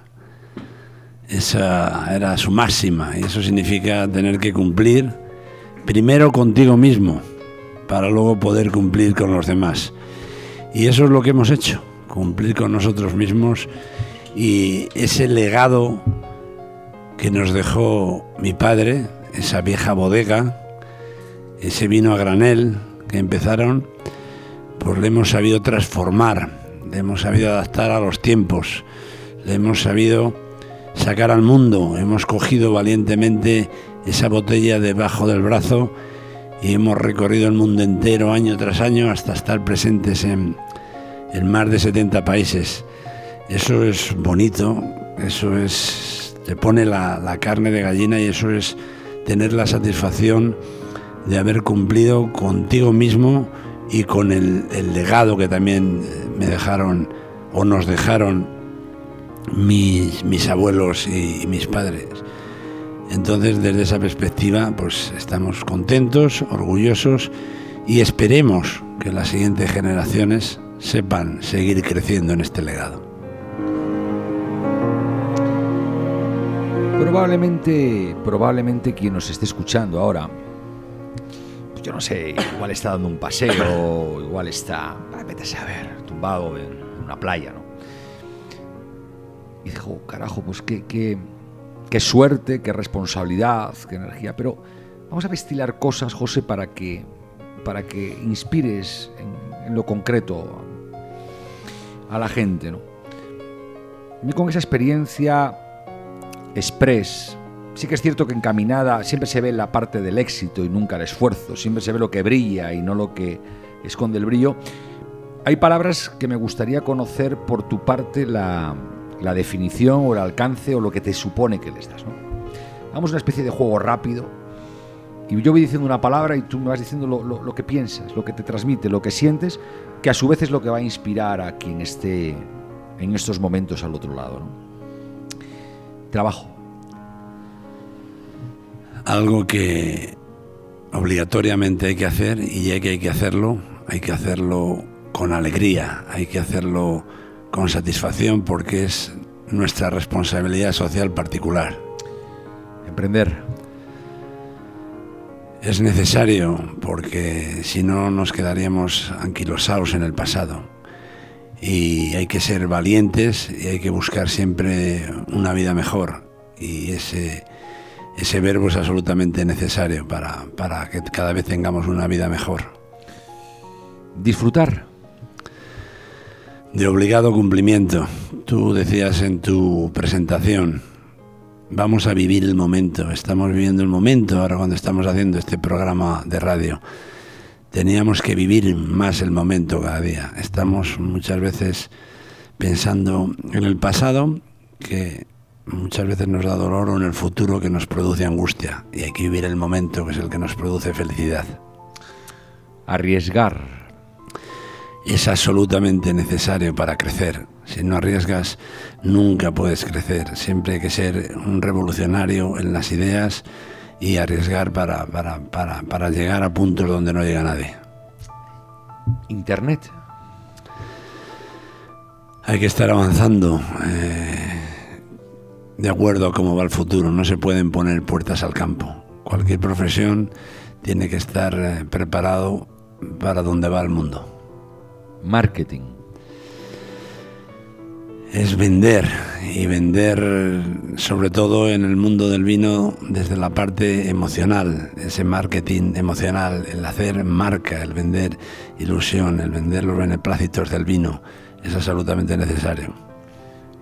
Esa 1.28 2.06
era 2.14 2.36
su 2.36 2.52
máxima 2.52 3.14
y 3.18 3.24
eso 3.24 3.42
significa 3.42 4.06
tener 4.06 4.38
que 4.38 4.52
cumplir 4.52 5.10
primero 5.84 6.30
contigo 6.30 6.76
mismo, 6.76 7.20
para 7.88 8.08
luego 8.08 8.38
poder 8.38 8.70
cumplir 8.70 9.16
con 9.16 9.34
los 9.34 9.48
demás. 9.48 9.92
Y 10.72 10.86
eso 10.86 11.04
es 11.04 11.10
lo 11.10 11.20
que 11.20 11.30
hemos 11.30 11.50
hecho, 11.50 11.82
cumplir 12.06 12.54
con 12.54 12.70
nosotros 12.70 13.16
mismos 13.16 13.68
y 14.36 14.88
ese 14.94 15.26
legado 15.26 16.00
que 17.18 17.32
nos 17.32 17.52
dejó 17.52 18.24
mi 18.38 18.52
padre, 18.52 19.08
esa 19.34 19.62
vieja 19.62 19.94
bodega, 19.94 20.60
ese 21.60 21.88
vino 21.88 22.14
a 22.14 22.18
granel 22.18 22.76
que 23.08 23.18
empezaron, 23.18 23.84
pues 24.78 24.96
le 24.98 25.08
hemos 25.08 25.30
sabido 25.30 25.60
transformar, 25.60 26.63
le 26.94 27.00
hemos 27.00 27.22
sabido 27.22 27.50
adaptar 27.50 27.90
a 27.90 27.98
los 27.98 28.22
tiempos, 28.22 28.84
le 29.44 29.54
hemos 29.54 29.82
sabido 29.82 30.32
sacar 30.94 31.32
al 31.32 31.42
mundo, 31.42 31.96
hemos 31.98 32.24
cogido 32.24 32.72
valientemente 32.72 33.68
esa 34.06 34.28
botella 34.28 34.78
debajo 34.78 35.26
del 35.26 35.42
brazo 35.42 35.92
y 36.62 36.72
hemos 36.72 36.96
recorrido 36.96 37.48
el 37.48 37.54
mundo 37.54 37.82
entero 37.82 38.32
año 38.32 38.56
tras 38.56 38.80
año 38.80 39.10
hasta 39.10 39.32
estar 39.32 39.64
presentes 39.64 40.22
en, 40.22 40.54
en 41.32 41.50
más 41.50 41.68
de 41.68 41.80
70 41.80 42.24
países. 42.24 42.84
Eso 43.48 43.82
es 43.82 44.14
bonito, 44.16 44.80
eso 45.18 45.58
es 45.58 46.36
te 46.46 46.54
pone 46.54 46.86
la, 46.86 47.18
la 47.18 47.38
carne 47.38 47.72
de 47.72 47.82
gallina 47.82 48.20
y 48.20 48.26
eso 48.26 48.52
es 48.52 48.76
tener 49.26 49.52
la 49.52 49.66
satisfacción 49.66 50.56
de 51.26 51.38
haber 51.38 51.62
cumplido 51.62 52.32
contigo 52.32 52.92
mismo 52.92 53.48
y 53.90 54.04
con 54.04 54.32
el, 54.32 54.66
legado 54.92 55.36
que 55.36 55.48
también 55.48 56.02
me 56.38 56.46
dejaron 56.46 57.08
o 57.52 57.64
nos 57.64 57.86
dejaron 57.86 58.46
mis, 59.52 60.24
mis 60.24 60.48
abuelos 60.48 61.06
y, 61.06 61.42
y 61.42 61.46
mis 61.46 61.66
padres. 61.66 62.08
Entonces, 63.10 63.62
desde 63.62 63.82
esa 63.82 63.98
perspectiva, 63.98 64.72
pues 64.76 65.12
estamos 65.16 65.64
contentos, 65.64 66.42
orgullosos 66.50 67.30
y 67.86 68.00
esperemos 68.00 68.82
que 68.98 69.12
las 69.12 69.28
siguientes 69.28 69.70
generaciones 69.70 70.58
sepan 70.78 71.42
seguir 71.42 71.82
creciendo 71.82 72.32
en 72.32 72.40
este 72.40 72.62
legado. 72.62 73.02
Probablemente, 76.98 78.16
probablemente 78.24 78.94
quien 78.94 79.12
nos 79.12 79.30
esté 79.30 79.44
escuchando 79.44 80.00
ahora, 80.00 80.28
yo 81.84 81.92
no 81.92 82.00
sé, 82.00 82.34
igual 82.54 82.70
está 82.70 82.92
dando 82.92 83.08
un 83.08 83.18
paseo, 83.18 84.18
igual 84.22 84.48
está, 84.48 84.96
vete 85.28 85.42
a 85.42 85.46
saber, 85.46 86.02
tumbado 86.06 86.56
en 86.56 86.82
una 87.04 87.20
playa, 87.20 87.52
¿no? 87.52 87.62
Y 89.64 89.70
dijo, 89.70 90.00
carajo, 90.06 90.40
pues 90.40 90.62
qué, 90.62 90.84
qué, 90.86 91.18
qué 91.90 92.00
suerte, 92.00 92.62
qué 92.62 92.72
responsabilidad, 92.72 93.74
qué 93.88 93.96
energía. 93.96 94.34
Pero 94.34 94.62
vamos 95.10 95.26
a 95.26 95.28
destilar 95.28 95.78
cosas, 95.78 96.14
José, 96.14 96.42
para 96.42 96.68
que, 96.68 97.04
para 97.64 97.82
que 97.82 98.18
inspires 98.24 99.10
en, 99.18 99.66
en 99.66 99.74
lo 99.74 99.84
concreto 99.84 100.62
a 102.10 102.18
la 102.18 102.28
gente, 102.28 102.72
¿no? 102.72 102.78
A 104.22 104.24
mí 104.24 104.32
con 104.32 104.48
esa 104.48 104.58
experiencia 104.58 105.54
express, 106.54 107.36
sí 107.74 107.86
que 107.86 107.94
es 107.94 108.02
cierto 108.02 108.26
que 108.26 108.34
encaminada 108.34 109.02
siempre 109.04 109.26
se 109.26 109.40
ve 109.40 109.52
la 109.52 109.70
parte 109.70 110.00
del 110.00 110.18
éxito 110.18 110.64
y 110.64 110.68
nunca 110.68 110.96
el 110.96 111.02
esfuerzo, 111.02 111.56
siempre 111.56 111.82
se 111.82 111.92
ve 111.92 111.98
lo 111.98 112.10
que 112.10 112.22
brilla 112.22 112.72
y 112.72 112.80
no 112.80 112.94
lo 112.94 113.14
que 113.14 113.40
esconde 113.84 114.18
el 114.18 114.26
brillo. 114.26 114.56
Hay 115.44 115.56
palabras 115.56 116.08
que 116.08 116.26
me 116.26 116.36
gustaría 116.36 116.80
conocer 116.80 117.36
por 117.36 117.68
tu 117.68 117.84
parte 117.84 118.26
la, 118.26 118.74
definición 119.34 120.06
o 120.06 120.12
el 120.12 120.20
alcance 120.20 120.74
o 120.74 120.80
lo 120.80 120.90
que 120.90 121.00
te 121.00 121.12
supone 121.12 121.58
que 121.58 121.70
les 121.70 121.88
das. 121.88 122.04
¿no? 122.04 122.12
Hagamos 122.90 123.10
una 123.10 123.18
especie 123.18 123.42
de 123.42 123.50
juego 123.50 123.78
rápido 123.78 124.26
y 125.28 125.40
yo 125.40 125.52
voy 125.52 125.62
diciendo 125.62 125.86
una 125.86 126.00
palabra 126.00 126.36
y 126.36 126.42
tú 126.42 126.58
me 126.58 126.68
vas 126.68 126.78
diciendo 126.78 127.06
lo, 127.06 127.54
que 127.54 127.62
piensas, 127.62 128.14
lo 128.14 128.24
que 128.24 128.32
te 128.32 128.42
transmite, 128.42 128.88
lo 128.88 129.00
que 129.00 129.10
sientes, 129.10 129.58
que 130.02 130.10
a 130.10 130.14
su 130.14 130.28
vez 130.28 130.42
es 130.42 130.50
lo 130.50 130.60
que 130.60 130.68
va 130.68 130.78
a 130.78 130.82
inspirar 130.82 131.40
a 131.40 131.56
quien 131.56 131.80
esté 131.80 132.36
en 132.98 133.14
estos 133.14 133.40
momentos 133.40 133.82
al 133.82 133.94
otro 133.94 134.14
lado. 134.14 134.42
Trabajo. 136.10 136.53
Algo 139.04 139.46
que 139.46 140.16
obligatoriamente 140.92 141.86
hay 141.86 141.94
que 141.96 142.06
hacer 142.06 142.38
y 142.38 142.64
ya 142.64 142.80
que 142.80 142.90
hay 142.90 142.98
que 142.98 143.10
hacerlo, 143.10 143.60
hay 143.86 144.00
que 144.00 144.12
hacerlo 144.12 144.84
con 145.12 145.32
alegría, 145.32 146.04
hay 146.08 146.26
que 146.26 146.38
hacerlo 146.38 147.04
con 147.50 147.68
satisfacción 147.68 148.42
porque 148.42 148.84
es 148.84 149.12
nuestra 149.48 149.90
responsabilidad 149.90 150.72
social 150.72 151.12
particular. 151.12 151.78
Emprender. 152.86 153.42
Es 155.62 155.80
necesario 155.80 156.76
porque 156.80 157.62
si 157.62 157.82
no 157.82 158.10
nos 158.10 158.32
quedaríamos 158.32 159.12
anquilosados 159.18 159.94
en 159.94 160.02
el 160.02 160.14
pasado. 160.14 160.62
Y 161.60 162.14
hay 162.14 162.26
que 162.26 162.40
ser 162.40 162.68
valientes 162.68 163.50
y 163.50 163.68
hay 163.68 163.80
que 163.80 163.88
buscar 163.88 164.28
siempre 164.28 165.06
una 165.28 165.52
vida 165.54 165.72
mejor. 165.72 166.28
Y 166.58 166.90
ese, 166.90 167.44
ese 168.16 168.40
verbo 168.40 168.68
es 168.68 168.76
absolutamente 168.76 169.44
necesario 169.44 170.06
para, 170.06 170.44
para 170.56 170.88
que 170.88 171.02
cada 171.02 171.32
vez 171.32 171.44
tengamos 171.44 171.86
una 171.86 172.06
vida 172.06 172.28
mejor. 172.28 172.62
Disfrutar 174.22 174.86
de 176.72 176.88
obligado 176.88 177.32
cumplimiento. 177.32 178.06
Tú 178.44 178.74
decías 178.74 179.22
en 179.22 179.40
tu 179.40 179.92
presentación, 179.92 180.82
vamos 181.70 182.06
a 182.06 182.14
vivir 182.14 182.44
el 182.44 182.54
momento, 182.54 183.10
estamos 183.10 183.52
viviendo 183.52 183.82
el 183.82 183.88
momento 183.88 184.40
ahora 184.40 184.56
cuando 184.56 184.74
estamos 184.74 185.06
haciendo 185.06 185.38
este 185.38 185.56
programa 185.56 186.22
de 186.26 186.40
radio. 186.40 186.80
Teníamos 187.70 188.22
que 188.22 188.34
vivir 188.34 188.76
más 188.76 189.22
el 189.22 189.30
momento 189.30 189.80
cada 189.80 190.00
día. 190.00 190.32
Estamos 190.36 190.98
muchas 190.98 191.40
veces 191.40 191.90
pensando 192.58 193.34
en 193.52 193.64
el 193.64 193.76
pasado, 193.76 194.40
que 194.78 195.26
muchas 195.66 196.06
veces 196.06 196.28
nos 196.28 196.44
da 196.44 196.54
dolor, 196.56 196.90
o 196.90 196.96
en 196.96 197.04
el 197.04 197.14
futuro, 197.14 197.60
que 197.60 197.70
nos 197.70 197.86
produce 197.86 198.24
angustia. 198.24 198.84
Y 198.92 199.02
hay 199.02 199.12
que 199.12 199.24
vivir 199.24 199.44
el 199.44 199.56
momento, 199.56 200.04
que 200.04 200.12
es 200.12 200.18
el 200.18 200.28
que 200.28 200.38
nos 200.38 200.54
produce 200.54 200.94
felicidad. 200.94 201.44
Arriesgar 202.86 203.84
es 205.06 205.28
absolutamente 205.28 206.12
necesario 206.14 206.74
para 206.74 206.96
crecer. 206.96 207.46
Si 207.64 207.82
no 207.82 207.96
arriesgas, 207.96 208.58
nunca 209.02 209.52
puedes 209.52 209.84
crecer. 209.84 210.36
Siempre 210.36 210.74
hay 210.74 210.80
que 210.80 210.90
ser 210.90 211.34
un 211.36 211.62
revolucionario 211.62 212.58
en 212.58 212.72
las 212.72 212.92
ideas 212.92 213.44
y 214.00 214.16
arriesgar 214.16 214.72
para, 214.72 215.06
para, 215.06 215.38
para, 215.38 215.82
para 215.82 216.10
llegar 216.10 216.42
a 216.42 216.52
puntos 216.52 216.88
donde 216.88 217.12
no 217.12 217.22
llega 217.22 217.42
nadie. 217.42 217.74
Internet. 219.28 219.90
Hay 222.44 222.60
que 222.60 222.66
estar 222.66 222.90
avanzando 222.90 223.60
eh, 223.86 224.53
de 225.78 225.88
acuerdo 225.88 226.26
a 226.28 226.32
cómo 226.32 226.56
va 226.56 226.62
el 226.62 226.70
futuro. 226.70 227.10
No 227.10 227.24
se 227.24 227.38
pueden 227.38 227.70
poner 227.70 228.02
puertas 228.02 228.42
al 228.42 228.54
campo. 228.54 228.94
Cualquier 229.24 229.60
profesión 229.60 230.30
tiene 230.82 231.08
que 231.08 231.16
estar 231.16 231.54
eh, 231.54 231.84
preparado 231.88 232.68
para 233.18 233.42
donde 233.42 233.68
va 233.68 233.80
el 233.80 233.88
mundo 233.88 234.34
marketing? 235.24 235.80
Es 238.32 238.56
vender 238.56 239.08
y 239.54 239.66
vender 239.66 240.62
sobre 240.96 241.30
todo 241.30 241.68
en 241.68 241.84
el 241.84 241.96
mundo 241.96 242.28
del 242.28 242.42
vino 242.42 242.96
desde 243.00 243.36
la 243.36 243.50
parte 243.50 244.08
emocional, 244.08 244.90
ese 244.96 245.22
marketing 245.22 245.94
emocional, 245.94 246.66
el 246.70 246.84
hacer 246.84 247.22
marca, 247.22 247.82
el 247.82 247.92
vender 247.92 248.36
ilusión, 248.78 249.40
el 249.40 249.50
vender 249.50 249.84
los 249.84 249.96
beneplácitos 249.96 250.70
del 250.70 250.84
vino, 250.84 251.22
es 251.62 251.74
absolutamente 251.76 252.36
necesario. 252.36 252.92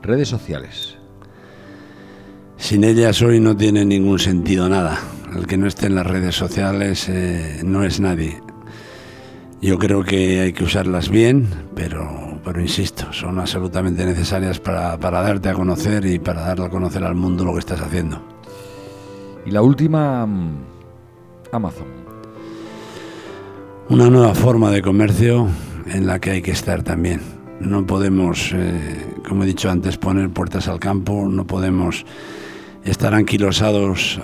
Redes 0.02 0.28
sociales. 0.28 0.98
Sin 2.62 2.84
ellas 2.84 3.20
hoy 3.22 3.40
no 3.40 3.56
tiene 3.56 3.84
ningún 3.84 4.20
sentido 4.20 4.68
nada. 4.68 4.96
El 5.34 5.48
que 5.48 5.56
no 5.56 5.66
esté 5.66 5.88
en 5.88 5.96
las 5.96 6.06
redes 6.06 6.36
sociales 6.36 7.08
eh, 7.08 7.60
no 7.64 7.82
es 7.82 7.98
nadie. 7.98 8.40
Yo 9.60 9.80
creo 9.80 10.04
que 10.04 10.40
hay 10.40 10.52
que 10.52 10.62
usarlas 10.62 11.08
bien, 11.08 11.48
pero, 11.74 12.40
pero 12.44 12.60
insisto, 12.60 13.12
son 13.12 13.40
absolutamente 13.40 14.06
necesarias 14.06 14.60
para, 14.60 14.96
para, 14.96 15.22
darte 15.22 15.48
a 15.48 15.54
conocer 15.54 16.06
y 16.06 16.20
para 16.20 16.42
darle 16.42 16.66
a 16.66 16.70
conocer 16.70 17.02
al 17.02 17.16
mundo 17.16 17.44
lo 17.44 17.52
que 17.52 17.58
estás 17.58 17.80
haciendo. 17.80 18.22
Y 19.44 19.50
la 19.50 19.60
última, 19.60 20.24
mm, 20.24 20.64
Amazon. 21.50 21.88
Una 23.88 24.08
nueva 24.08 24.36
forma 24.36 24.70
de 24.70 24.82
comercio 24.82 25.48
en 25.86 26.06
la 26.06 26.20
que 26.20 26.30
hay 26.30 26.42
que 26.42 26.52
estar 26.52 26.84
también. 26.84 27.22
No 27.58 27.84
podemos, 27.84 28.52
eh, 28.54 29.04
como 29.28 29.42
he 29.42 29.46
dicho 29.48 29.68
antes, 29.68 29.98
poner 29.98 30.30
puertas 30.30 30.68
al 30.68 30.78
campo, 30.78 31.28
no 31.28 31.44
podemos 31.44 32.06
estar 32.84 33.14
anquilosados 33.14 34.20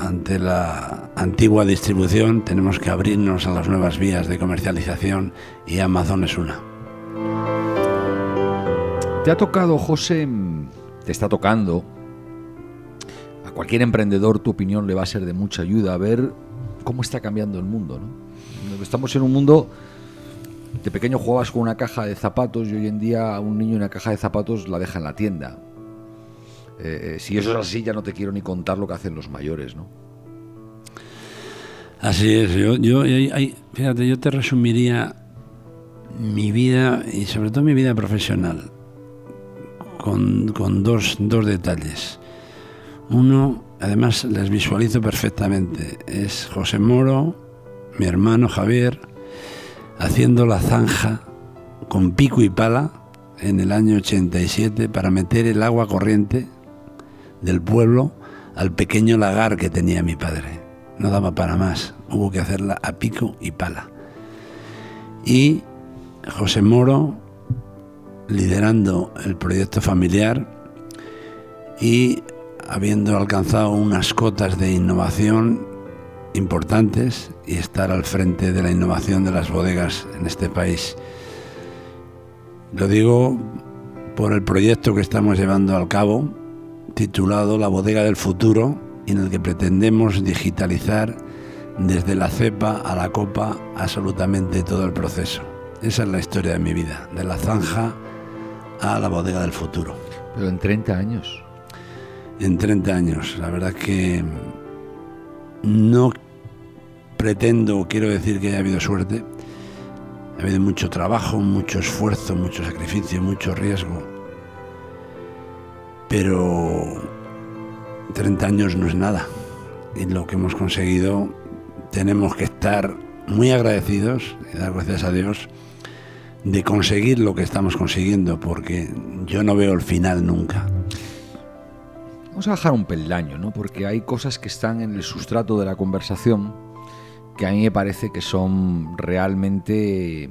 ante 0.00 0.38
la 0.38 1.10
antigua 1.16 1.64
distribución, 1.64 2.44
tenemos 2.44 2.78
que 2.78 2.90
abrirnos 2.90 3.46
a 3.46 3.52
las 3.52 3.68
nuevas 3.68 3.98
vías 3.98 4.28
de 4.28 4.38
comercialización 4.38 5.32
y 5.66 5.78
Amazon 5.78 6.24
es 6.24 6.36
una. 6.36 6.60
Te 9.24 9.30
ha 9.30 9.36
tocado, 9.36 9.78
José, 9.78 10.28
te 11.04 11.12
está 11.12 11.28
tocando, 11.28 11.84
a 13.46 13.50
cualquier 13.52 13.82
emprendedor 13.82 14.40
tu 14.40 14.50
opinión 14.50 14.86
le 14.86 14.94
va 14.94 15.04
a 15.04 15.06
ser 15.06 15.24
de 15.24 15.32
mucha 15.32 15.62
ayuda 15.62 15.94
a 15.94 15.96
ver 15.96 16.32
cómo 16.84 17.02
está 17.02 17.20
cambiando 17.20 17.58
el 17.58 17.64
mundo. 17.64 17.98
¿no? 17.98 18.82
Estamos 18.82 19.14
en 19.16 19.22
un 19.22 19.32
mundo, 19.32 19.70
de 20.84 20.90
pequeño 20.90 21.18
jugabas 21.18 21.50
con 21.50 21.62
una 21.62 21.76
caja 21.76 22.04
de 22.04 22.14
zapatos 22.14 22.68
y 22.68 22.74
hoy 22.74 22.88
en 22.88 22.98
día 22.98 23.40
un 23.40 23.56
niño 23.56 23.76
una 23.76 23.88
caja 23.88 24.10
de 24.10 24.16
zapatos 24.18 24.68
la 24.68 24.78
deja 24.78 24.98
en 24.98 25.04
la 25.04 25.14
tienda 25.14 25.58
eh, 26.80 27.16
si 27.18 27.38
eso 27.38 27.52
es 27.52 27.56
así, 27.56 27.82
ya 27.82 27.92
no 27.92 28.02
te 28.02 28.12
quiero 28.12 28.32
ni 28.32 28.42
contar 28.42 28.78
lo 28.78 28.86
que 28.86 28.94
hacen 28.94 29.14
los 29.14 29.28
mayores, 29.28 29.76
¿no? 29.76 29.88
Así 32.00 32.34
es, 32.34 32.52
yo, 32.54 32.74
yo 32.76 33.04
fíjate, 33.72 34.08
yo 34.08 34.18
te 34.18 34.30
resumiría 34.30 35.14
mi 36.18 36.50
vida 36.50 37.04
y 37.12 37.26
sobre 37.26 37.50
todo 37.50 37.62
mi 37.62 37.74
vida 37.74 37.94
profesional 37.94 38.72
con, 39.98 40.48
con 40.48 40.82
dos, 40.82 41.16
dos 41.20 41.46
detalles. 41.46 42.18
Uno, 43.08 43.62
además 43.80 44.24
les 44.24 44.50
visualizo 44.50 45.00
perfectamente, 45.00 45.98
es 46.06 46.48
José 46.52 46.80
Moro, 46.80 47.36
mi 47.98 48.06
hermano 48.06 48.48
Javier, 48.48 49.00
haciendo 49.98 50.44
la 50.44 50.58
zanja 50.58 51.20
con 51.88 52.12
pico 52.12 52.42
y 52.42 52.50
pala 52.50 52.90
en 53.38 53.60
el 53.60 53.70
año 53.70 53.96
87 53.96 54.88
para 54.88 55.10
meter 55.10 55.46
el 55.46 55.62
agua 55.62 55.86
corriente 55.86 56.48
del 57.42 57.60
pueblo 57.60 58.12
al 58.56 58.72
pequeño 58.72 59.18
lagar 59.18 59.56
que 59.56 59.70
tenía 59.70 60.02
mi 60.02 60.16
padre. 60.16 60.60
No 60.98 61.10
daba 61.10 61.34
para 61.34 61.56
más, 61.56 61.94
hubo 62.10 62.30
que 62.30 62.40
hacerla 62.40 62.78
a 62.82 62.92
pico 62.92 63.36
y 63.40 63.50
pala. 63.50 63.88
Y 65.24 65.62
José 66.38 66.62
Moro 66.62 67.16
liderando 68.28 69.12
el 69.24 69.36
proyecto 69.36 69.80
familiar 69.80 70.46
y 71.80 72.22
habiendo 72.68 73.16
alcanzado 73.16 73.70
unas 73.70 74.14
cotas 74.14 74.58
de 74.58 74.72
innovación 74.72 75.66
importantes 76.34 77.30
y 77.46 77.56
estar 77.56 77.90
al 77.90 78.04
frente 78.04 78.52
de 78.52 78.62
la 78.62 78.70
innovación 78.70 79.24
de 79.24 79.32
las 79.32 79.50
bodegas 79.50 80.06
en 80.18 80.26
este 80.26 80.48
país. 80.48 80.96
Lo 82.72 82.88
digo 82.88 83.38
por 84.16 84.32
el 84.32 84.42
proyecto 84.42 84.94
que 84.94 85.00
estamos 85.02 85.38
llevando 85.38 85.76
al 85.76 85.88
cabo, 85.88 86.28
titulado 86.94 87.58
La 87.58 87.68
bodega 87.68 88.02
del 88.02 88.16
futuro, 88.16 88.78
en 89.06 89.18
el 89.18 89.30
que 89.30 89.40
pretendemos 89.40 90.22
digitalizar 90.22 91.16
desde 91.78 92.14
la 92.14 92.28
cepa 92.28 92.82
a 92.84 92.94
la 92.94 93.10
copa 93.10 93.56
absolutamente 93.76 94.62
todo 94.62 94.84
el 94.84 94.92
proceso. 94.92 95.42
Esa 95.82 96.02
es 96.04 96.08
la 96.08 96.18
historia 96.18 96.52
de 96.52 96.58
mi 96.58 96.74
vida, 96.74 97.08
de 97.14 97.24
la 97.24 97.36
zanja 97.36 97.92
a 98.80 98.98
la 98.98 99.08
bodega 99.08 99.40
del 99.40 99.52
futuro. 99.52 99.94
Pero 100.34 100.48
en 100.48 100.58
30 100.58 100.96
años. 100.96 101.42
En 102.40 102.58
30 102.58 102.94
años, 102.94 103.36
la 103.38 103.50
verdad 103.50 103.72
que 103.72 104.24
no 105.62 106.12
pretendo, 107.16 107.86
quiero 107.88 108.08
decir 108.08 108.40
que 108.40 108.48
haya 108.48 108.58
habido 108.58 108.80
suerte. 108.80 109.24
Ha 110.38 110.42
habido 110.42 110.60
mucho 110.60 110.90
trabajo, 110.90 111.38
mucho 111.38 111.78
esfuerzo, 111.78 112.34
mucho 112.34 112.64
sacrificio, 112.64 113.22
mucho 113.22 113.54
riesgo. 113.54 114.11
Pero 116.12 117.00
30 118.12 118.46
años 118.46 118.76
no 118.76 118.86
es 118.86 118.94
nada. 118.94 119.26
Y 119.96 120.04
lo 120.04 120.26
que 120.26 120.34
hemos 120.34 120.54
conseguido 120.54 121.30
tenemos 121.90 122.36
que 122.36 122.44
estar 122.44 122.94
muy 123.26 123.50
agradecidos 123.50 124.36
y 124.52 124.58
dar 124.58 124.74
gracias 124.74 125.04
a 125.04 125.10
Dios 125.10 125.48
de 126.44 126.62
conseguir 126.64 127.18
lo 127.18 127.34
que 127.34 127.42
estamos 127.42 127.78
consiguiendo, 127.78 128.38
porque 128.38 128.92
yo 129.24 129.42
no 129.42 129.56
veo 129.56 129.72
el 129.72 129.80
final 129.80 130.26
nunca. 130.26 130.66
Vamos 132.28 132.46
a 132.46 132.50
bajar 132.50 132.72
un 132.72 132.84
peldaño, 132.84 133.38
¿no? 133.38 133.50
Porque 133.50 133.86
hay 133.86 134.02
cosas 134.02 134.38
que 134.38 134.48
están 134.48 134.82
en 134.82 134.94
el 134.94 135.04
sustrato 135.04 135.58
de 135.58 135.64
la 135.64 135.76
conversación 135.76 136.54
que 137.38 137.46
a 137.46 137.52
mí 137.52 137.62
me 137.62 137.70
parece 137.70 138.12
que 138.12 138.20
son 138.20 138.98
realmente 138.98 140.30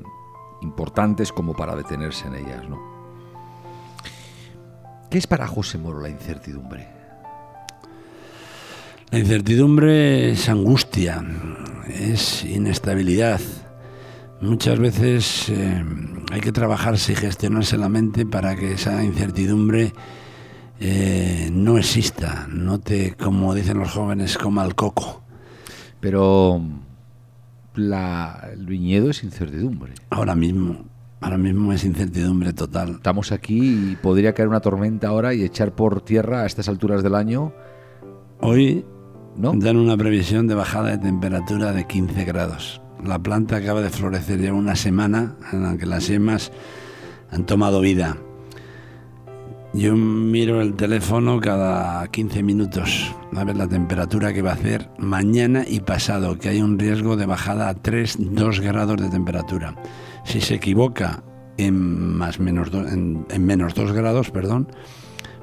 importantes 0.62 1.32
como 1.32 1.56
para 1.56 1.76
detenerse 1.76 2.28
en 2.28 2.36
ellas, 2.36 2.70
¿no? 2.70 2.90
¿Qué 5.12 5.17
es 5.17 5.28
para 5.28 5.45
José 5.45 5.78
Moro 5.78 6.00
la 6.00 6.08
incertidumbre? 6.08 6.88
La 9.10 9.19
incertidumbre 9.19 10.32
es 10.32 10.47
angustia, 10.47 11.21
es 11.89 12.45
inestabilidad. 12.45 13.41
Muchas 14.39 14.80
veces 14.80 15.50
eh, 15.50 15.84
hay 16.32 16.39
que 16.39 16.54
trabajarse 16.54 17.12
y 17.12 17.15
gestionarse 17.15 17.78
la 17.78 17.89
mente 17.89 18.26
para 18.26 18.56
que 18.56 18.71
esa 18.71 19.04
incertidumbre 19.04 19.91
eh, 20.80 21.50
no 21.52 21.78
exista, 21.78 22.47
no 22.50 22.80
te, 22.80 23.15
como 23.15 23.54
dicen 23.54 23.80
los 23.80 23.91
jóvenes, 23.91 24.38
coma 24.38 24.63
el 24.63 24.76
coco. 24.76 25.24
Pero 26.00 26.62
la, 27.76 28.50
el 28.54 28.65
viñedo 28.65 29.10
es 29.10 29.26
incertidumbre. 29.26 29.93
Ahora 30.10 30.36
mismo, 30.36 30.86
ahora 31.22 31.38
mismo 31.38 31.72
es 31.72 31.86
incertidumbre 31.86 32.52
total. 32.52 32.96
Estamos 32.96 33.32
aquí 33.32 33.92
y 33.92 33.96
podría 33.96 34.34
caer 34.34 34.50
una 34.50 34.60
tormenta 34.60 35.08
ahora 35.08 35.34
y 35.34 35.44
echar 35.44 35.74
por 35.74 36.02
tierra 36.02 36.42
a 36.42 36.46
estas 36.46 36.68
alturas 36.68 37.04
del 37.04 37.16
año. 37.16 37.54
Hoy 38.42 38.84
¿no? 39.38 39.54
dan 39.54 39.78
una 39.78 39.96
previsión 39.96 40.48
de 40.48 40.56
bajada 40.56 40.90
de 40.90 40.98
temperatura 40.98 41.72
de 41.72 41.86
15 41.86 42.26
grados. 42.26 42.82
La 43.06 43.20
planta 43.20 43.58
acaba 43.58 43.82
de 43.82 43.90
florecer 43.90 44.42
ya 44.42 44.54
una 44.54 44.76
semana 44.76 45.36
en 45.54 45.64
la 45.64 45.78
que 45.78 45.86
las 45.86 46.08
yemas 46.08 46.52
han 47.32 47.46
tomado 47.46 47.82
vida. 47.82 48.18
Yo 49.74 49.96
miro 49.96 50.60
el 50.60 50.74
teléfono 50.74 51.40
cada 51.40 52.06
15 52.08 52.44
minutos 52.44 53.16
a 53.34 53.44
ver 53.46 53.56
la 53.56 53.68
temperatura 53.68 54.34
que 54.34 54.42
va 54.42 54.52
a 54.52 54.56
hacer 54.56 54.90
mañana 54.98 55.64
y 55.66 55.80
pasado, 55.80 56.38
que 56.38 56.50
hay 56.50 56.62
un 56.62 56.78
riesgo 56.78 57.16
de 57.16 57.26
bajada 57.26 57.70
a 57.70 57.76
3, 57.76 58.18
2 58.20 58.60
grados 58.60 59.02
de 59.02 59.10
temperatura. 59.10 59.76
Si 60.24 60.42
se 60.42 60.56
equivoca 60.56 61.24
en, 61.58 62.18
más 62.18 62.40
menos 62.40 62.72
en, 62.74 63.26
en 63.30 63.46
menos 63.46 63.74
2 63.74 63.92
grados, 63.94 64.32
perdón, 64.32 64.68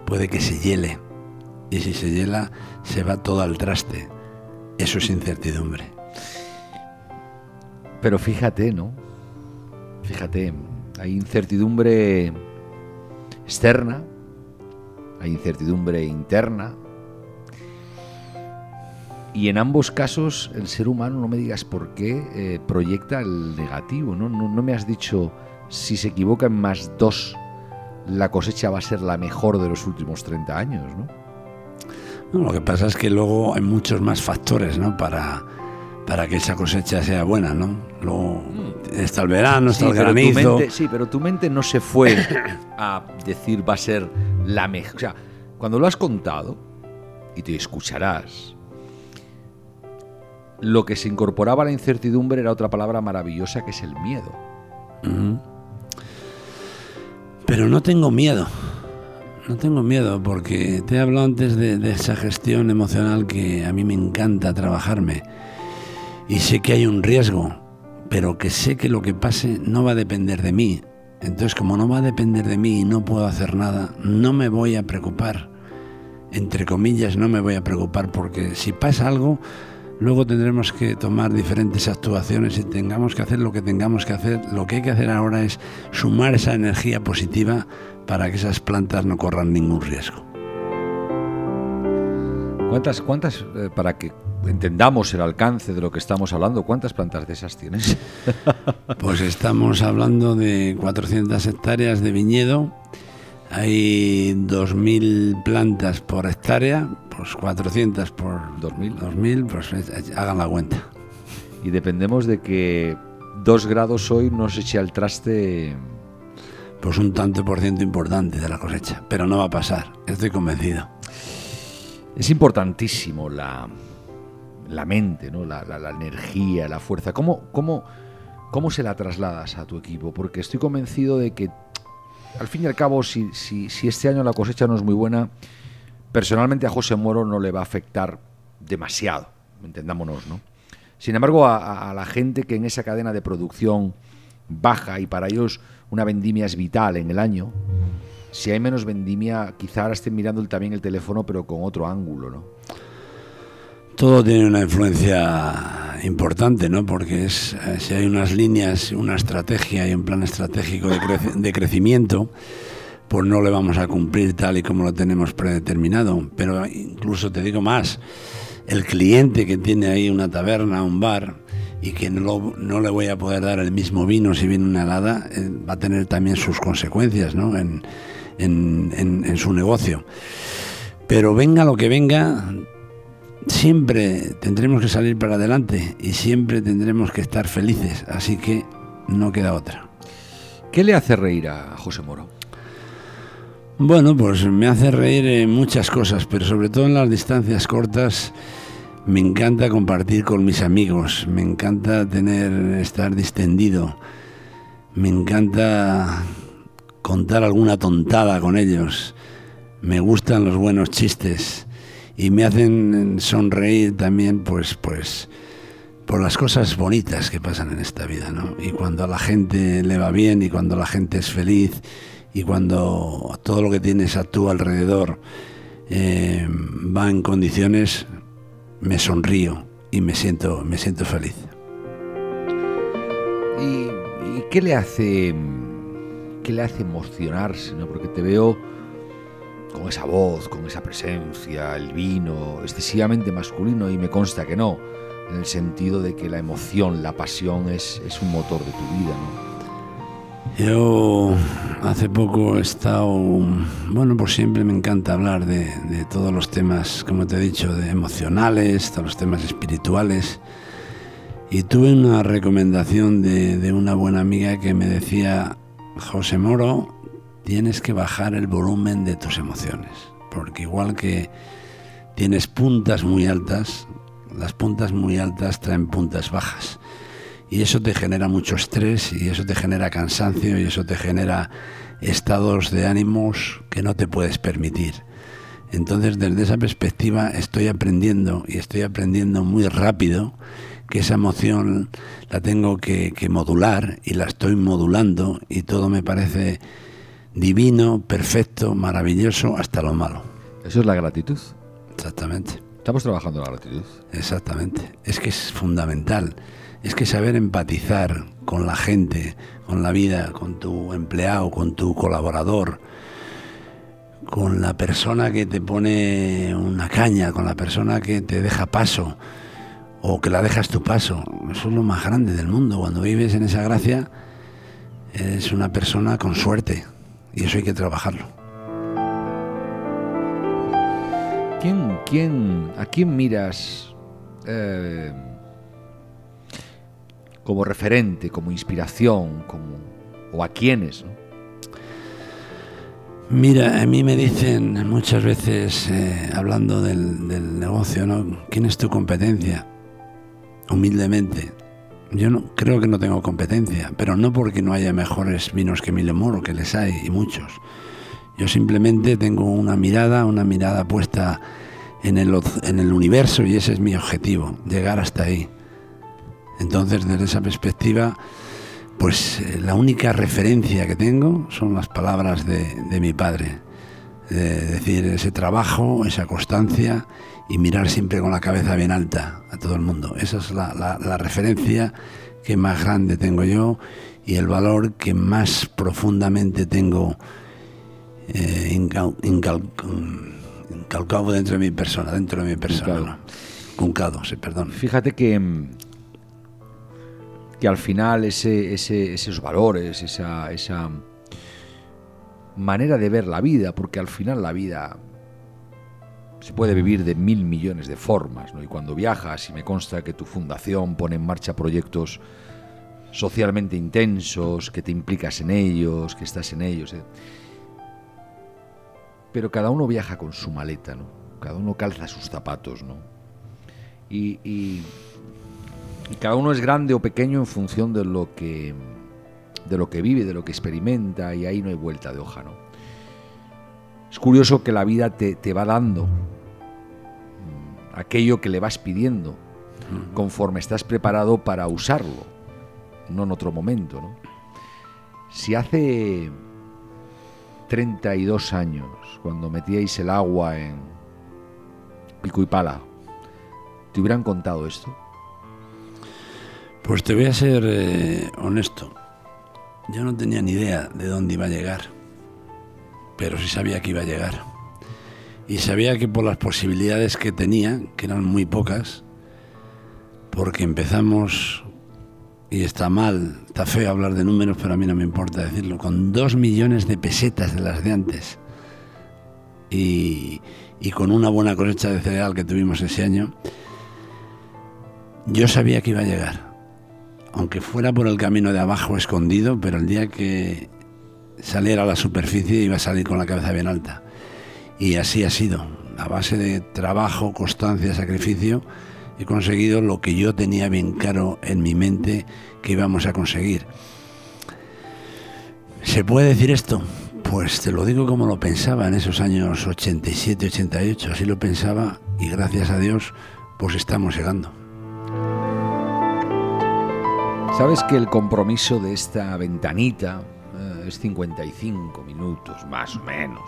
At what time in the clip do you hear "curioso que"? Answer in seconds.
434.18-434.72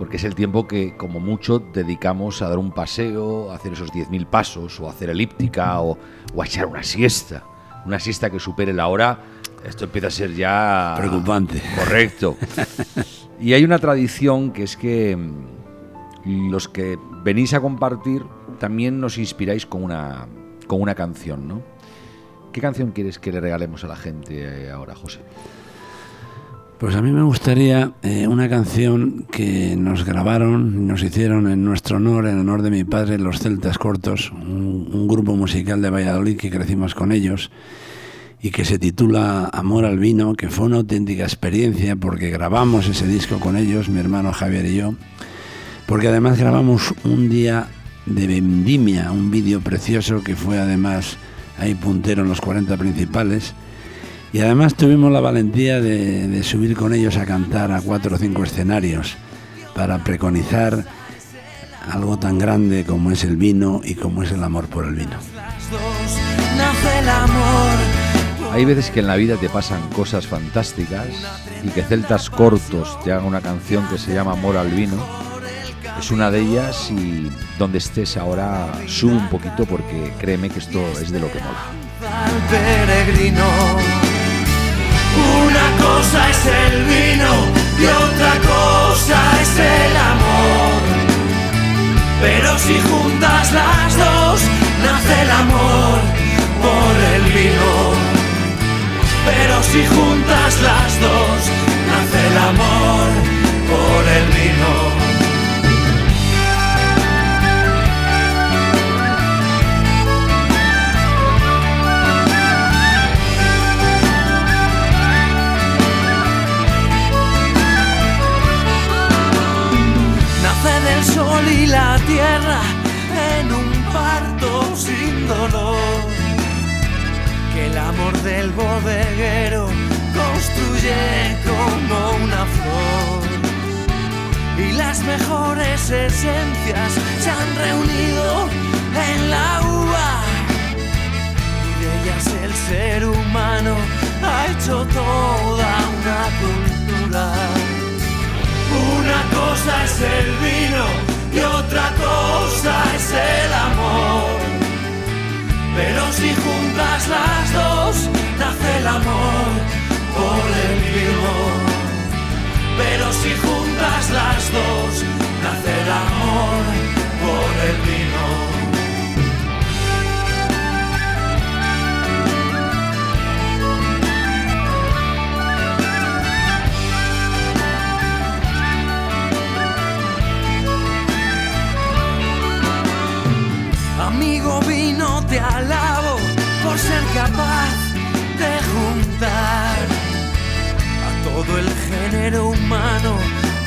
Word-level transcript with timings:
porque 0.00 0.16
es 0.16 0.24
el 0.24 0.34
tiempo 0.34 0.66
que 0.66 0.96
como 0.96 1.20
mucho 1.20 1.58
dedicamos 1.58 2.40
a 2.40 2.48
dar 2.48 2.56
un 2.56 2.72
paseo, 2.72 3.52
a 3.52 3.56
hacer 3.56 3.74
esos 3.74 3.92
10.000 3.92 4.24
pasos, 4.24 4.80
o 4.80 4.88
a 4.88 4.92
hacer 4.92 5.10
elíptica, 5.10 5.78
o, 5.82 5.98
o 6.34 6.42
a 6.42 6.46
echar 6.46 6.64
una 6.64 6.82
siesta. 6.82 7.44
Una 7.84 8.00
siesta 8.00 8.30
que 8.30 8.40
supere 8.40 8.72
la 8.72 8.88
hora, 8.88 9.18
esto 9.62 9.84
empieza 9.84 10.06
a 10.06 10.10
ser 10.10 10.34
ya... 10.34 10.94
Preocupante. 10.96 11.62
Correcto. 11.76 12.36
Y 13.42 13.54
hay 13.54 13.64
una 13.64 13.78
tradición 13.78 14.52
que 14.52 14.64
es 14.64 14.76
que 14.76 15.16
mm, 15.16 16.50
los 16.50 16.68
que 16.68 16.98
venís 17.24 17.54
a 17.54 17.60
compartir 17.60 18.22
también 18.58 19.00
nos 19.00 19.16
inspiráis 19.16 19.64
con 19.64 19.82
una, 19.82 20.26
con 20.66 20.82
una 20.82 20.94
canción, 20.94 21.48
¿no? 21.48 21.62
¿Qué 22.52 22.60
canción 22.60 22.90
quieres 22.90 23.18
que 23.18 23.32
le 23.32 23.40
regalemos 23.40 23.82
a 23.84 23.88
la 23.88 23.96
gente 23.96 24.66
eh, 24.66 24.70
ahora, 24.70 24.94
José? 24.94 25.20
Pues 26.80 26.96
a 26.96 27.02
mí 27.02 27.12
me 27.12 27.22
gustaría 27.22 27.92
eh, 28.02 28.26
una 28.26 28.48
canción 28.48 29.26
que 29.30 29.76
nos 29.76 30.06
grabaron, 30.06 30.86
nos 30.86 31.02
hicieron 31.02 31.46
en 31.50 31.62
nuestro 31.62 31.98
honor, 31.98 32.26
en 32.26 32.38
honor 32.38 32.62
de 32.62 32.70
mi 32.70 32.84
padre, 32.84 33.18
los 33.18 33.40
Celtas 33.40 33.76
Cortos, 33.76 34.32
un, 34.32 34.88
un 34.90 35.06
grupo 35.06 35.36
musical 35.36 35.82
de 35.82 35.90
Valladolid 35.90 36.38
que 36.38 36.50
crecimos 36.50 36.94
con 36.94 37.12
ellos 37.12 37.50
y 38.40 38.50
que 38.50 38.64
se 38.64 38.78
titula 38.78 39.50
Amor 39.52 39.84
al 39.84 39.98
Vino, 39.98 40.32
que 40.32 40.48
fue 40.48 40.64
una 40.64 40.78
auténtica 40.78 41.24
experiencia 41.24 41.96
porque 41.96 42.30
grabamos 42.30 42.88
ese 42.88 43.06
disco 43.06 43.40
con 43.40 43.58
ellos, 43.58 43.90
mi 43.90 44.00
hermano 44.00 44.32
Javier 44.32 44.64
y 44.64 44.76
yo, 44.76 44.94
porque 45.84 46.08
además 46.08 46.38
grabamos 46.38 46.94
un 47.04 47.28
día 47.28 47.66
de 48.06 48.26
vendimia, 48.26 49.12
un 49.12 49.30
vídeo 49.30 49.60
precioso 49.60 50.24
que 50.24 50.34
fue 50.34 50.58
además 50.58 51.18
ahí 51.58 51.74
puntero 51.74 52.22
en 52.22 52.30
los 52.30 52.40
40 52.40 52.74
principales. 52.78 53.52
Y 54.32 54.40
además 54.40 54.74
tuvimos 54.74 55.10
la 55.10 55.20
valentía 55.20 55.80
de, 55.80 56.28
de, 56.28 56.42
subir 56.42 56.76
con 56.76 56.94
ellos 56.94 57.16
a 57.16 57.26
cantar 57.26 57.72
a 57.72 57.80
cuatro 57.80 58.14
o 58.14 58.18
cinco 58.18 58.44
escenarios 58.44 59.16
para 59.74 60.04
preconizar 60.04 60.84
algo 61.90 62.18
tan 62.18 62.38
grande 62.38 62.84
como 62.84 63.10
es 63.10 63.24
el 63.24 63.36
vino 63.36 63.80
y 63.82 63.94
como 63.94 64.22
es 64.22 64.30
el 64.30 64.44
amor 64.44 64.68
por 64.68 64.86
el 64.86 64.94
vino. 64.94 65.16
Hay 68.52 68.64
veces 68.64 68.90
que 68.90 69.00
en 69.00 69.06
la 69.06 69.16
vida 69.16 69.36
te 69.36 69.48
pasan 69.48 69.80
cosas 69.90 70.26
fantásticas 70.26 71.06
y 71.62 71.68
que 71.68 71.82
Celtas 71.82 72.28
Cortos 72.30 72.98
te 73.04 73.12
hagan 73.12 73.26
una 73.26 73.40
canción 73.40 73.86
que 73.88 73.98
se 73.98 74.12
llama 74.12 74.32
Amor 74.32 74.56
al 74.56 74.70
Vino. 74.70 74.96
Es 75.98 76.10
una 76.10 76.30
de 76.30 76.40
ellas 76.40 76.90
y 76.90 77.30
donde 77.58 77.78
estés 77.78 78.16
ahora 78.16 78.72
sube 78.86 79.12
un 79.12 79.28
poquito 79.28 79.66
porque 79.66 80.12
créeme 80.18 80.50
que 80.50 80.58
esto 80.58 80.80
es 81.00 81.10
de 81.12 81.20
lo 81.20 81.30
que 81.30 81.38
mola. 81.38 81.70
Una 85.16 85.66
cosa 85.84 86.28
es 86.30 86.46
el 86.46 86.84
vino 86.84 87.32
y 87.78 87.86
otra 87.86 88.34
cosa 88.52 89.18
es 89.40 89.58
el 89.58 89.96
amor. 89.96 90.80
Pero 92.20 92.58
si 92.58 92.78
juntas 92.80 93.52
las 93.52 93.96
dos, 93.96 94.40
nace 94.82 95.22
el 95.22 95.30
amor 95.30 95.98
por 96.64 96.94
el 97.14 97.22
vino. 97.32 97.70
Pero 99.26 99.62
si 99.62 99.86
juntas 99.86 100.60
las 100.62 101.00
dos, 101.00 101.40
nace 101.90 102.26
el 102.30 102.38
amor 102.38 103.06
por 103.70 104.08
el 104.08 104.26
vino. 104.26 104.99
Y 121.48 121.66
la 121.66 121.98
tierra 122.06 122.60
en 123.38 123.52
un 123.52 123.72
parto 123.92 124.76
sin 124.76 125.26
dolor 125.26 125.76
que 127.54 127.66
el 127.66 127.78
amor 127.78 128.12
del 128.22 128.50
bodeguero 128.50 129.68
construye 130.14 131.36
como 131.44 132.24
una 132.24 132.46
flor. 132.56 133.22
Y 134.58 134.72
las 134.72 135.02
mejores 135.04 135.90
esencias 135.90 136.92
se 137.22 137.30
han 137.30 137.56
reunido 137.56 138.48
en 139.10 139.30
la 139.30 139.60
uva. 139.62 140.22
Y 141.68 141.84
de 141.84 142.02
ellas 142.02 142.26
el 142.44 142.54
ser 142.54 143.06
humano 143.06 143.74
ha 144.22 144.46
hecho 144.50 144.84
toda 144.86 145.70
una 145.96 146.20
cultura. 146.40 147.32
Una 148.98 149.22
cosa 149.34 149.84
es 149.84 150.00
el 150.00 150.30
vino 150.38 151.09
y 151.32 151.38
otra 151.40 151.92
cosa 151.94 152.74
es 152.96 153.12
el 153.12 153.52
amor. 153.52 154.38
Pero 155.76 156.12
si 156.12 156.34
juntas 156.34 157.08
las 157.08 157.52
dos, 157.52 158.10
nace 158.38 158.78
el 158.78 158.86
amor 158.86 159.50
por 160.16 160.44
el 160.66 160.76
vino. 160.94 161.34
Pero 162.78 163.12
si 163.12 163.30
juntas 163.44 164.10
las 164.10 164.52
dos, 164.52 165.04
nace 165.44 165.82
el 165.82 165.90
amor 165.90 166.62
por 167.22 167.50
el 167.68 167.76
vino. 167.88 168.59
Amigo 184.12 184.60
vino, 184.62 185.24
te 185.26 185.38
alabo 185.38 186.16
por 186.64 186.76
ser 186.76 187.02
capaz 187.14 187.74
de 188.42 188.52
juntar 188.72 189.76
a 191.08 191.10
todo 191.24 191.58
el 191.58 191.68
género 191.88 192.48
humano 192.48 193.16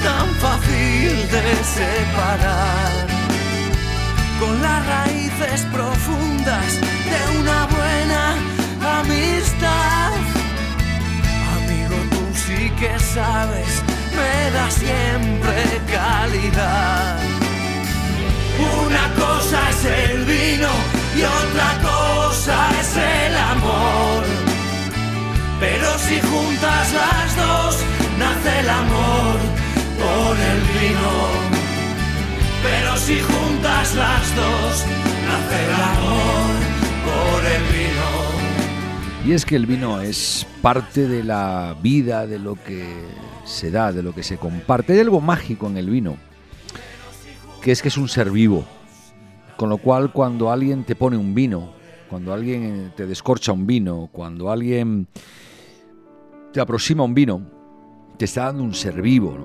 tan 0.04 0.28
fácil 0.44 1.16
de 1.32 1.46
separar. 1.64 2.92
Con 4.40 4.62
las 4.62 4.86
raíces 4.86 5.62
profundas 5.72 6.70
de 7.12 7.40
una 7.40 7.66
buena 7.78 8.24
amistad. 9.00 10.12
Amigo, 11.56 11.96
tú 12.12 12.24
sí 12.46 12.70
que 12.80 13.00
sabes, 13.00 13.82
me 14.18 14.52
da 14.52 14.70
siempre 14.70 15.82
calidad. 15.90 17.43
Una 18.60 19.14
cosa 19.16 19.70
es 19.70 19.86
el 19.86 20.26
vino 20.26 20.70
y 21.16 21.22
otra 21.24 21.80
cosa 21.82 22.70
es 22.80 22.98
el 22.98 23.36
amor. 23.36 24.24
Pero 25.60 25.98
si 25.98 26.20
juntas 26.20 26.94
las 26.94 27.36
dos, 27.36 27.84
nace 28.20 28.60
el 28.60 28.70
amor 28.70 29.36
por 29.98 30.38
el 30.38 30.62
vino. 30.74 31.54
Pero 32.64 32.98
si 32.98 33.20
juntas 33.20 33.96
las 33.96 34.36
dos, 34.36 34.86
nace 35.28 35.66
el 35.66 35.74
amor 35.74 36.50
por 37.06 37.46
el 37.46 37.64
vino. 37.64 38.34
Y 39.26 39.32
es 39.32 39.46
que 39.46 39.56
el 39.56 39.66
vino 39.66 40.02
es 40.02 40.46
parte 40.62 41.08
de 41.08 41.24
la 41.24 41.76
vida, 41.82 42.28
de 42.28 42.40
lo 42.40 42.56
que 42.56 42.86
se 43.46 43.72
da, 43.72 43.92
de 43.92 44.04
lo 44.04 44.14
que 44.14 44.24
se 44.24 44.38
comparte. 44.38 44.94
Hay 44.94 45.00
algo 45.00 45.22
mágico 45.22 45.68
en 45.68 45.78
el 45.78 45.90
vino 45.90 46.18
que 47.64 47.72
es 47.72 47.82
que 47.82 47.88
es 47.88 47.98
un 47.98 48.10
ser 48.10 48.30
vivo. 48.30 48.66
Con 49.56 49.70
lo 49.70 49.78
cual, 49.78 50.12
cuando 50.12 50.52
alguien 50.52 50.84
te 50.84 50.96
pone 50.96 51.16
un 51.16 51.34
vino, 51.34 51.70
cuando 52.10 52.34
alguien 52.34 52.92
te 52.96 53.08
descorcha 53.08 53.54
un 53.54 53.66
vino, 53.66 54.10
cuando 54.12 54.52
alguien 54.52 55.08
te 56.52 56.60
aproxima 56.60 57.06
un 57.06 57.14
vino, 57.14 57.42
te 58.18 58.26
está 58.26 58.46
dando 58.48 58.64
un 58.64 58.74
ser 58.74 59.02
vivo. 59.02 59.38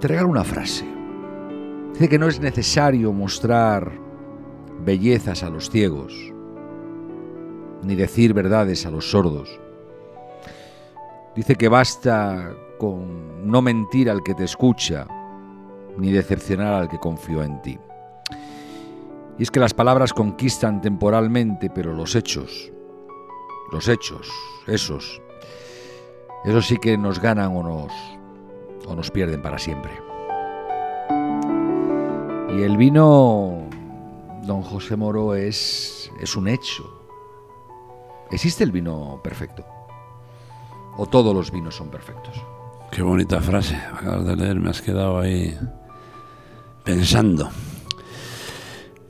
Te 0.00 0.08
regalo 0.08 0.30
una 0.30 0.42
frase. 0.42 0.86
Dice 1.92 2.08
que 2.08 2.18
no 2.18 2.26
es 2.26 2.40
necesario 2.40 3.12
mostrar 3.12 3.92
bellezas 4.82 5.42
a 5.42 5.50
los 5.50 5.68
ciegos, 5.68 6.14
ni 7.82 7.94
decir 7.96 8.32
verdades 8.32 8.86
a 8.86 8.90
los 8.90 9.10
sordos. 9.10 9.60
Dice 11.36 11.54
que 11.56 11.68
basta 11.68 12.54
con 12.78 13.46
no 13.46 13.60
mentir 13.60 14.08
al 14.08 14.22
que 14.22 14.34
te 14.34 14.44
escucha, 14.44 15.06
ni 16.00 16.10
decepcionar 16.10 16.74
al 16.74 16.88
que 16.88 16.98
confió 16.98 17.42
en 17.42 17.60
ti. 17.62 17.78
Y 19.38 19.42
es 19.42 19.50
que 19.50 19.60
las 19.60 19.74
palabras 19.74 20.12
conquistan 20.12 20.80
temporalmente, 20.80 21.70
pero 21.70 21.92
los 21.94 22.14
hechos, 22.14 22.70
los 23.72 23.88
hechos, 23.88 24.30
esos, 24.66 25.22
esos 26.44 26.66
sí 26.66 26.76
que 26.76 26.98
nos 26.98 27.20
ganan 27.20 27.56
o 27.56 27.62
nos, 27.62 27.92
o 28.86 28.94
nos 28.94 29.10
pierden 29.10 29.40
para 29.40 29.58
siempre. 29.58 29.92
Y 32.50 32.62
el 32.62 32.76
vino, 32.76 33.62
don 34.42 34.62
José 34.62 34.96
Moro, 34.96 35.34
es, 35.34 36.10
es 36.20 36.36
un 36.36 36.48
hecho. 36.48 36.84
¿Existe 38.30 38.64
el 38.64 38.72
vino 38.72 39.20
perfecto? 39.22 39.64
¿O 40.96 41.06
todos 41.06 41.34
los 41.34 41.50
vinos 41.50 41.76
son 41.76 41.88
perfectos? 41.88 42.42
Qué 42.90 43.02
bonita 43.02 43.40
frase, 43.40 43.76
acabas 43.76 44.26
de 44.26 44.36
leer, 44.36 44.60
me 44.60 44.70
has 44.70 44.82
quedado 44.82 45.20
ahí 45.20 45.56
pensando. 46.84 47.50